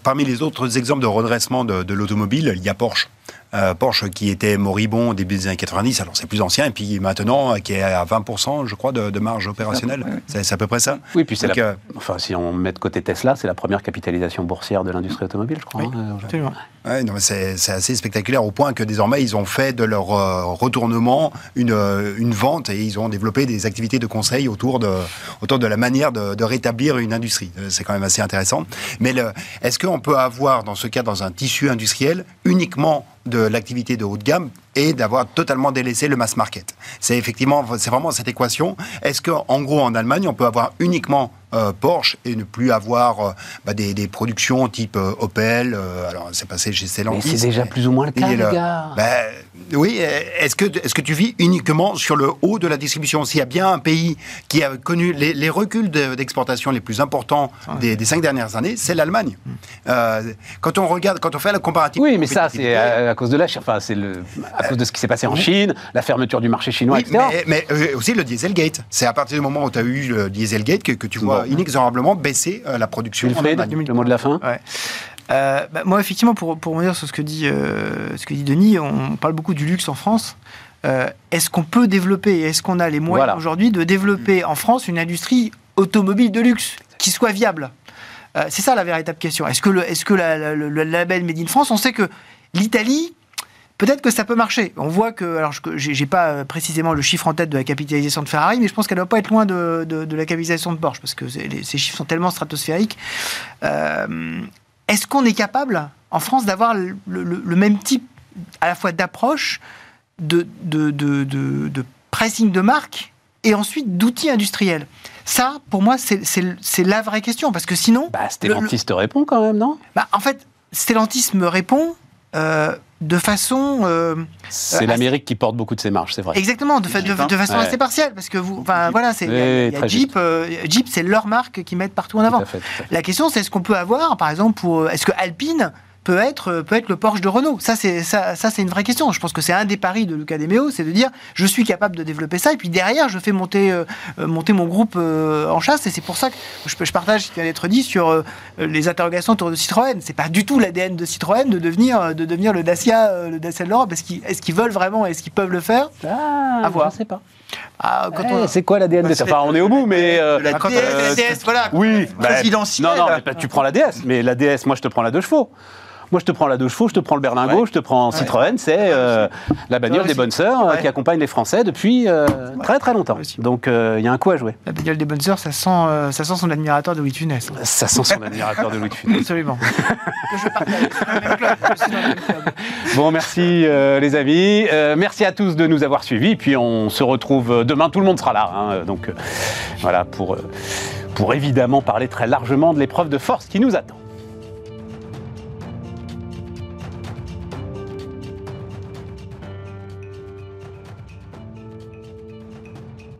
parmi 0.02 0.24
les 0.24 0.42
autres 0.42 0.78
exemples 0.78 1.02
de 1.02 1.06
redressement 1.06 1.64
de, 1.64 1.82
de 1.82 1.94
l'automobile, 1.94 2.52
il 2.56 2.62
y 2.62 2.68
a 2.68 2.74
Porsche. 2.74 3.08
Euh, 3.52 3.74
Porsche 3.74 4.08
qui 4.10 4.30
était 4.30 4.56
moribond 4.56 5.10
au 5.10 5.14
début 5.14 5.36
des 5.36 5.46
années 5.48 5.56
90, 5.56 6.00
alors 6.00 6.16
c'est 6.16 6.26
plus 6.26 6.40
ancien, 6.40 6.66
et 6.66 6.70
puis 6.70 7.00
maintenant 7.00 7.54
euh, 7.54 7.58
qui 7.58 7.72
est 7.72 7.82
à 7.82 8.04
20%, 8.04 8.66
je 8.66 8.74
crois, 8.76 8.92
de, 8.92 9.10
de 9.10 9.18
marge 9.20 9.48
opérationnelle. 9.48 10.04
Ouais. 10.04 10.42
C'est 10.42 10.52
à 10.52 10.56
peu 10.56 10.68
près 10.68 10.78
ça. 10.78 10.98
Oui, 11.16 11.24
puis 11.24 11.36
c'est 11.36 11.48
la... 11.48 11.64
euh, 11.64 11.74
Enfin, 11.96 12.18
si 12.18 12.34
on 12.36 12.52
met 12.52 12.72
de 12.72 12.78
côté 12.78 13.02
Tesla, 13.02 13.34
c'est 13.34 13.48
la 13.48 13.54
première 13.54 13.82
capitalisation 13.82 14.44
boursière 14.44 14.84
de 14.84 14.92
l'industrie 14.92 15.24
automobile, 15.24 15.56
je 15.60 15.64
crois. 15.66 15.82
Oui, 15.82 15.88
hein. 15.94 16.18
Absolument. 16.22 16.52
Ouais, 16.86 17.02
mais 17.02 17.20
c'est 17.20 17.72
assez 17.72 17.94
spectaculaire 17.96 18.42
au 18.42 18.52
point 18.52 18.72
que 18.72 18.82
désormais 18.82 19.20
ils 19.22 19.36
ont 19.36 19.44
fait 19.44 19.74
de 19.74 19.84
leur 19.84 20.12
euh, 20.12 20.44
retournement 20.44 21.30
une, 21.54 21.72
euh, 21.72 22.14
une 22.16 22.32
vente 22.32 22.70
et 22.70 22.82
ils 22.82 22.98
ont 22.98 23.08
développé 23.10 23.44
des 23.44 23.66
activités 23.66 23.98
de 23.98 24.06
conseil 24.06 24.48
autour 24.48 24.78
de, 24.78 24.90
autour 25.42 25.58
de 25.58 25.66
la 25.66 25.76
manière 25.76 26.10
de, 26.12 26.34
de 26.34 26.44
rétablir 26.44 26.96
une 26.98 27.12
industrie. 27.12 27.50
Euh, 27.58 27.66
C'est 27.68 27.84
quand 27.84 27.92
même 27.92 28.02
assez 28.02 28.22
intéressant. 28.22 28.64
Mais 28.98 29.12
est-ce 29.60 29.78
qu'on 29.78 30.00
peut 30.00 30.16
avoir 30.18 30.64
dans 30.64 30.74
ce 30.74 30.86
cas, 30.86 31.02
dans 31.02 31.22
un 31.22 31.30
tissu 31.32 31.68
industriel, 31.68 32.24
uniquement 32.44 33.04
de 33.26 33.38
l'activité 33.38 33.96
de 33.96 34.04
haut 34.04 34.16
de 34.16 34.24
gamme 34.24 34.50
et 34.76 34.92
d'avoir 34.92 35.26
totalement 35.26 35.72
délaissé 35.72 36.06
le 36.08 36.16
mass 36.16 36.36
market 36.36 36.74
C'est 37.00 37.16
effectivement, 37.18 37.64
c'est 37.78 37.90
vraiment 37.90 38.10
cette 38.10 38.28
équation. 38.28 38.76
Est-ce 39.02 39.20
qu'en 39.20 39.62
gros, 39.62 39.80
en 39.82 39.94
Allemagne, 39.94 40.28
on 40.28 40.34
peut 40.34 40.46
avoir 40.46 40.72
uniquement 40.78 41.32
euh, 41.52 41.72
Porsche 41.72 42.16
et 42.24 42.36
ne 42.36 42.44
plus 42.44 42.70
avoir 42.70 43.20
euh, 43.20 43.32
bah, 43.64 43.74
des, 43.74 43.92
des 43.92 44.06
productions 44.06 44.68
type 44.68 44.94
euh, 44.96 45.12
Opel 45.18 45.74
euh, 45.74 46.08
Alors, 46.08 46.28
c'est 46.32 46.46
passé 46.46 46.72
chez 46.72 46.84
Mais 46.84 46.88
Stellantis. 46.88 47.36
c'est 47.38 47.46
déjà 47.48 47.66
plus 47.66 47.88
ou 47.88 47.92
moins 47.92 48.06
le 48.06 48.12
cas, 48.12 48.28
les 48.28 48.36
le- 48.36 48.52
gars. 48.52 48.90
Ben, 48.96 49.24
oui, 49.74 49.98
euh, 50.00 50.20
est-ce 50.38 50.54
que, 50.54 50.66
est 50.66 50.92
que 50.94 51.00
tu 51.00 51.12
vis 51.12 51.34
uniquement 51.40 51.96
sur 51.96 52.14
le 52.14 52.30
haut 52.42 52.60
de 52.60 52.68
la 52.68 52.76
distribution? 52.76 53.24
S'il 53.24 53.38
y 53.38 53.42
a 53.42 53.46
bien 53.46 53.68
un 53.72 53.80
pays 53.80 54.16
qui 54.48 54.62
a 54.62 54.76
connu 54.76 55.12
les, 55.12 55.34
les 55.34 55.50
reculs 55.50 55.90
de- 55.90 56.14
d'exportation 56.14 56.70
les 56.70 56.80
plus 56.80 57.00
importants 57.00 57.50
des, 57.80 57.96
des 57.96 58.04
cinq 58.04 58.20
dernières 58.22 58.54
années, 58.54 58.76
c'est 58.76 58.94
l'Allemagne. 58.94 59.36
Euh, 59.88 60.32
quand 60.60 60.78
on 60.78 60.86
regarde, 60.86 61.18
quand 61.18 61.34
on 61.34 61.40
fait 61.40 61.50
la 61.50 61.58
comparative. 61.58 62.00
Oui, 62.00 62.16
mais 62.16 62.26
ça, 62.28 62.48
c'est 62.48 62.76
à, 62.76 63.10
à 63.10 63.14
cause 63.16 63.30
de 63.30 63.36
la. 63.36 63.46
Enfin, 63.56 63.80
c'est 63.80 63.96
le- 63.96 64.22
à 64.60 64.68
cause 64.68 64.76
de 64.78 64.84
ce 64.84 64.92
qui 64.92 65.00
s'est 65.00 65.08
passé 65.08 65.26
en 65.26 65.34
Chine, 65.36 65.74
la 65.94 66.02
fermeture 66.02 66.40
du 66.40 66.48
marché 66.48 66.70
chinois, 66.72 66.96
Oui, 66.96 67.02
etc. 67.02 67.18
mais, 67.46 67.64
mais, 67.70 67.74
euh, 67.92 67.96
aussi 67.96 68.14
le 68.14 68.24
Dieselgate. 68.24 68.82
C'est 68.90 69.06
à 69.06 69.12
partir 69.12 69.36
du 69.36 69.40
moment 69.42 69.64
où 69.64 69.70
tu 69.70 69.78
as 69.78 69.82
eu 69.82 70.08
le 70.08 70.30
Dieselgate 70.30 70.82
que, 70.82 70.92
que 70.92 71.06
tu 71.06 71.18
vois 71.18 71.42
Bon. 71.44 71.52
inexorablement 71.52 72.14
baisser 72.14 72.62
euh, 72.66 72.78
la 72.78 72.86
production. 72.86 73.28
Wilfried, 73.28 73.58
le 73.88 73.94
mot 73.94 74.04
de 74.04 74.10
la 74.10 74.18
fin 74.18 74.40
Ouais. 74.42 74.60
Euh, 75.30 75.60
bah, 75.72 75.82
moi, 75.84 76.00
effectivement, 76.00 76.34
pour, 76.34 76.58
pour 76.58 76.74
revenir 76.74 76.96
sur 76.96 77.06
ce 77.06 77.12
que, 77.12 77.22
dit, 77.22 77.46
euh, 77.46 78.16
ce 78.16 78.26
que 78.26 78.34
dit 78.34 78.42
Denis, 78.42 78.78
on 78.80 79.16
parle 79.16 79.32
beaucoup 79.34 79.54
du 79.54 79.64
luxe 79.64 79.88
en 79.88 79.94
France. 79.94 80.36
Euh, 80.84 81.08
est-ce 81.30 81.50
qu'on 81.50 81.62
peut 81.62 81.86
développer, 81.86 82.40
est-ce 82.40 82.62
qu'on 82.62 82.80
a 82.80 82.88
les 82.90 83.00
moyens 83.00 83.26
Voilà. 83.26 83.36
aujourd'hui 83.36 83.70
de 83.70 83.84
développer 83.84 84.44
en 84.44 84.54
France 84.56 84.88
une 84.88 84.98
industrie 84.98 85.52
automobile 85.76 86.32
de 86.32 86.40
luxe 86.40 86.76
qui 86.98 87.10
soit 87.10 87.30
viable? 87.32 87.70
Euh, 88.36 88.44
C'est 88.48 88.62
ça 88.62 88.74
la 88.74 88.82
véritable 88.82 89.18
question. 89.18 89.46
Est-ce 89.46 89.60
que, 89.62 89.70
le, 89.70 89.88
est-ce 89.88 90.04
que 90.04 90.14
la- 90.14 90.36
la- 90.38 90.54
le, 90.54 90.68
le 90.68 90.82
label 90.84 91.22
Made 91.24 91.38
in 91.38 91.46
France, 91.46 91.70
on 91.70 91.76
sait 91.76 91.92
que 91.92 92.08
l'Italie, 92.54 93.14
peut-être 93.80 94.02
que 94.02 94.10
ça 94.10 94.24
peut 94.24 94.34
marcher. 94.34 94.72
On 94.76 94.88
voit 94.88 95.10
que, 95.10 95.36
alors 95.38 95.52
je 95.52 95.60
j'ai 95.76 95.94
j'ai 95.94 96.06
pas 96.06 96.26
euh, 96.28 96.44
précisément 96.44 96.92
le 96.92 97.00
chiffre 97.02 97.26
en 97.26 97.34
tête 97.34 97.48
de 97.48 97.56
la 97.56 97.64
capitalisation 97.64 98.22
de 98.22 98.28
Ferrari, 98.28 98.60
mais 98.60 98.68
je 98.68 98.74
pense 98.74 98.86
qu'elle 98.86 98.96
doit 98.96 99.06
pas 99.06 99.18
être 99.18 99.30
loin 99.30 99.46
de, 99.46 99.86
de- 99.88 100.04
de 100.04 100.16
la 100.16 100.24
capitalisation 100.26 100.72
de 100.72 100.76
Porsche, 100.78 101.00
parce 101.00 101.14
que 101.14 101.24
les- 101.24 101.64
ces 101.64 101.78
chiffres 101.78 101.96
sont 101.96 102.04
tellement 102.04 102.30
stratosphériques. 102.30 102.98
Euh, 103.64 104.40
Est-ce 104.88 105.06
qu'on 105.06 105.24
est 105.24 105.32
capable, 105.34 105.88
en 106.10 106.20
France, 106.20 106.44
d'avoir 106.44 106.74
le, 106.74 106.96
le- 107.08 107.22
le 107.44 107.56
même 107.56 107.78
type 107.78 108.06
à 108.60 108.66
la 108.68 108.74
fois 108.74 108.92
d'approche, 108.92 109.60
de, 110.18 110.46
de, 110.62 110.90
de, 110.90 111.24
de- 111.24 111.68
de 111.68 111.84
pricing 112.10 112.50
de 112.52 112.60
marque, 112.60 113.12
et 113.44 113.54
ensuite 113.54 113.96
d'outils 113.96 114.30
industriels? 114.30 114.86
Ça, 115.24 115.58
pour 115.70 115.80
moi, 115.82 115.96
c'est- 115.96 116.82
la 116.84 117.02
vraie 117.02 117.20
question, 117.22 117.52
parce 117.52 117.66
que 117.66 117.76
sinon... 117.76 118.10
Bah, 118.12 118.24
le- 118.24 118.30
Stellantis 118.30 118.84
te 118.84 118.92
répond 118.92 119.24
quand 119.24 119.40
même, 119.42 119.56
non? 119.58 119.78
Bah, 119.94 120.08
en 120.12 120.18
fait, 120.20 120.44
Stellantis 120.72 121.30
me 121.34 121.46
répond 121.46 121.94
euh, 122.36 122.74
de 123.00 123.16
façon... 123.18 123.80
euh, 123.84 124.14
C'est 124.50 124.84
Euh, 124.84 124.86
l'Amérique 124.86 125.24
qui 125.24 125.34
porte 125.34 125.56
beaucoup 125.56 125.74
de 125.74 125.80
ses 125.80 125.90
marges, 125.90 126.14
c'est 126.14 126.22
vrai. 126.22 126.36
Exactement, 126.38 126.80
de, 126.80 126.88
fa- 126.88 127.00
de, 127.00 127.06
Jeep, 127.06 127.20
hein. 127.20 127.26
de 127.26 127.36
façon 127.36 127.54
Ouais. 127.54 127.60
assez 127.66 127.78
partielle, 127.78 128.12
parce 128.14 128.28
que 128.28 128.38
vous, 128.38 128.58
enfin 128.60 128.90
voilà, 128.90 129.12
c'est 129.14 129.26
Oui, 129.28 129.88
Jeep, 129.88 130.12
euh, 130.16 130.46
Jeep, 130.68 130.86
c'est 130.88 131.02
leur 131.02 131.26
marque 131.26 131.64
qu'ils 131.64 131.78
mettent 131.78 131.94
partout 131.94 132.18
en 132.18 132.20
Tout 132.22 132.26
avant. 132.26 132.40
à 132.42 132.44
fait, 132.44 132.58
tout 132.58 132.64
à 132.64 132.84
fait. 132.84 132.94
La 132.94 133.02
question, 133.02 133.28
c'est 133.30 133.40
est-ce 133.40 133.50
qu'on 133.50 133.62
peut 133.62 133.76
avoir, 133.76 134.16
par 134.16 134.28
exemple, 134.30 134.60
pour, 134.60 134.88
est-ce 134.90 135.06
que 135.06 135.12
Alpine 135.18 135.72
peut 136.04 136.16
être, 136.18 136.62
peut 136.62 136.76
être 136.76 136.88
le 136.88 136.96
Porsche 136.96 137.20
de 137.20 137.28
Renault 137.28 137.58
Ça, 137.60 137.76
c'est 137.76 138.02
ça, 138.02 138.34
ça 138.34 138.50
c'est 138.50 138.62
une 138.62 138.68
vraie 138.70 138.84
question. 138.84 139.12
Je 139.12 139.20
pense 139.20 139.32
que 139.32 139.40
c'est 139.42 139.52
un 139.52 139.64
des 139.66 139.76
paris 139.76 140.06
de 140.06 140.14
Luca 140.14 140.38
De 140.38 140.46
Meo, 140.46 140.70
c'est 140.70 140.82
de 140.84 140.90
dire, 140.92 141.10
je 141.34 141.44
suis 141.46 141.64
capable 141.64 141.94
de 141.96 142.02
développer 142.02 142.38
ça, 142.38 142.52
et 142.52 142.56
puis 142.56 142.68
derrière, 142.70 143.08
je 143.08 143.18
fais 143.18 143.32
monter, 143.32 143.70
euh, 143.70 143.84
euh, 144.18 144.26
monter 144.26 144.52
mon 144.52 144.64
groupe 144.66 144.94
euh, 144.96 145.48
en 145.50 145.60
chasse, 145.60 145.86
et 145.86 145.90
c'est 145.90 146.00
pour 146.00 146.16
ça 146.16 146.30
que 146.30 146.36
je, 146.66 146.74
je 146.80 146.92
partage 146.92 147.22
ce 147.24 147.28
qui 147.28 147.34
vient 147.34 147.44
d'être 147.44 147.68
dit 147.68 147.82
sur 147.82 148.08
euh, 148.08 148.22
les 148.58 148.88
interrogations 148.88 149.34
autour 149.34 149.50
de 149.50 149.54
Citroën. 149.56 149.98
C'est 150.00 150.14
pas 150.16 150.28
du 150.28 150.46
tout 150.46 150.58
l'ADN 150.58 150.96
de 150.96 151.04
Citroën 151.04 151.44
de 151.48 151.58
devenir, 151.58 152.14
de 152.14 152.24
devenir 152.24 152.52
le 152.52 152.62
Dacia, 152.62 153.08
euh, 153.10 153.30
le 153.30 153.38
Dacia 153.38 153.64
de 153.66 153.70
l'Europe. 153.70 153.92
Est-ce 153.92 154.02
qu'ils, 154.42 154.54
veulent 154.54 154.72
vraiment, 154.72 155.04
est-ce 155.06 155.22
qu'ils 155.22 155.32
peuvent 155.32 155.52
le 155.52 155.60
faire? 155.60 155.90
Ah, 156.06 156.62
À 156.64 156.68
voir. 156.70 156.90
Je 156.90 156.96
sais 156.96 157.04
pas. 157.04 157.20
Ah, 157.78 158.08
Eh, 158.12 158.32
on- 158.32 158.46
C'est 158.46 158.62
quoi 158.62 158.78
l'ADN 158.78 159.02
de 159.02 159.08
Bah, 159.08 159.14
ça 159.14 159.24
c'est- 159.26 159.32
Enfin, 159.32 159.42
on 159.44 159.54
est 159.54 159.60
au 159.60 159.68
bout, 159.68 159.84
mais. 159.86 160.18
euh, 160.20 160.38
La 160.40 160.52
DS, 160.54 160.70
la 160.70 161.14
DS, 161.14 161.40
voilà. 161.44 161.68
Oui, 161.72 162.06
bah, 162.18 162.28
présidentielle. 162.28 162.86
Non, 162.88 162.96
non, 162.96 163.06
mais 163.10 163.20
bah, 163.24 163.34
tu 163.34 163.48
prends 163.48 163.62
la 163.62 163.72
DS, 163.72 164.02
mais 164.04 164.22
la 164.22 164.34
DS, 164.34 164.66
moi 164.66 164.76
je 164.76 164.82
te 164.82 164.88
prends 164.88 165.02
la 165.02 165.10
deux 165.10 165.20
chevaux. 165.20 165.50
Moi 166.12 166.18
je 166.20 166.24
te 166.24 166.32
prends 166.32 166.46
la 166.48 166.56
deux 166.56 166.66
chevaux, 166.68 166.88
je 166.88 166.94
te 166.94 167.00
prends 167.00 167.14
le 167.14 167.20
berlingot, 167.20 167.60
Ouais. 167.60 167.66
je 167.66 167.72
te 167.72 167.78
prends 167.78 168.10
Citroën, 168.10 168.56
c'est 168.58 168.76
euh, 168.78 169.28
la 169.68 169.78
bagnole 169.78 170.06
des 170.06 170.14
bonnes 170.14 170.30
sœurs 170.32 170.68
euh, 170.68 170.76
qui 170.76 170.88
accompagne 170.88 171.20
les 171.20 171.26
Français 171.28 171.62
depuis 171.62 172.08
euh, 172.08 172.26
très 172.64 172.78
très 172.80 172.92
longtemps. 172.94 173.16
Donc 173.38 173.68
euh, 173.68 173.96
il 173.98 174.04
y 174.04 174.08
a 174.08 174.12
un 174.12 174.18
coup 174.18 174.30
à 174.32 174.36
jouer. 174.36 174.56
La 174.66 174.72
bagnole 174.72 174.96
des 174.96 175.04
bonnes 175.04 175.20
sœurs, 175.20 175.38
ça 175.38 175.52
sent, 175.52 175.70
ça 176.12 176.24
sent 176.24 176.34
son 176.36 176.50
admirateur 176.50 176.94
de 176.94 177.00
Louis 177.00 177.12
de 177.12 177.16
Funès. 177.16 177.50
Ça 177.62 177.86
sent 177.86 178.02
son 178.04 178.22
admirateur 178.22 178.70
de 178.70 178.76
Louis 178.78 178.88
de 178.88 178.94
Funès. 178.94 179.20
Absolument. 179.20 179.56
je 180.42 180.48
partage. 180.48 181.88
Bon, 182.96 183.10
merci 183.12 183.40
les 184.00 184.14
amis. 184.16 184.66
Merci 184.96 185.24
à 185.24 185.30
tous 185.32 185.54
de 185.54 185.66
nous 185.68 185.84
avoir 185.84 186.02
suivis. 186.02 186.34
Puis 186.36 186.56
on 186.56 186.90
se 186.90 187.02
retrouve 187.04 187.64
demain. 187.64 187.88
Tout 187.90 188.00
le 188.00 188.06
monde 188.06 188.18
sera 188.18 188.32
là. 188.32 188.50
hein. 188.54 188.84
donc 188.84 189.10
voilà 189.80 190.04
pour, 190.04 190.36
pour 191.14 191.34
évidemment 191.34 191.82
parler 191.82 192.08
très 192.08 192.26
largement 192.26 192.74
de 192.74 192.78
l'épreuve 192.80 193.08
de 193.08 193.18
force 193.18 193.46
qui 193.46 193.60
nous 193.60 193.76
attend. 193.76 193.94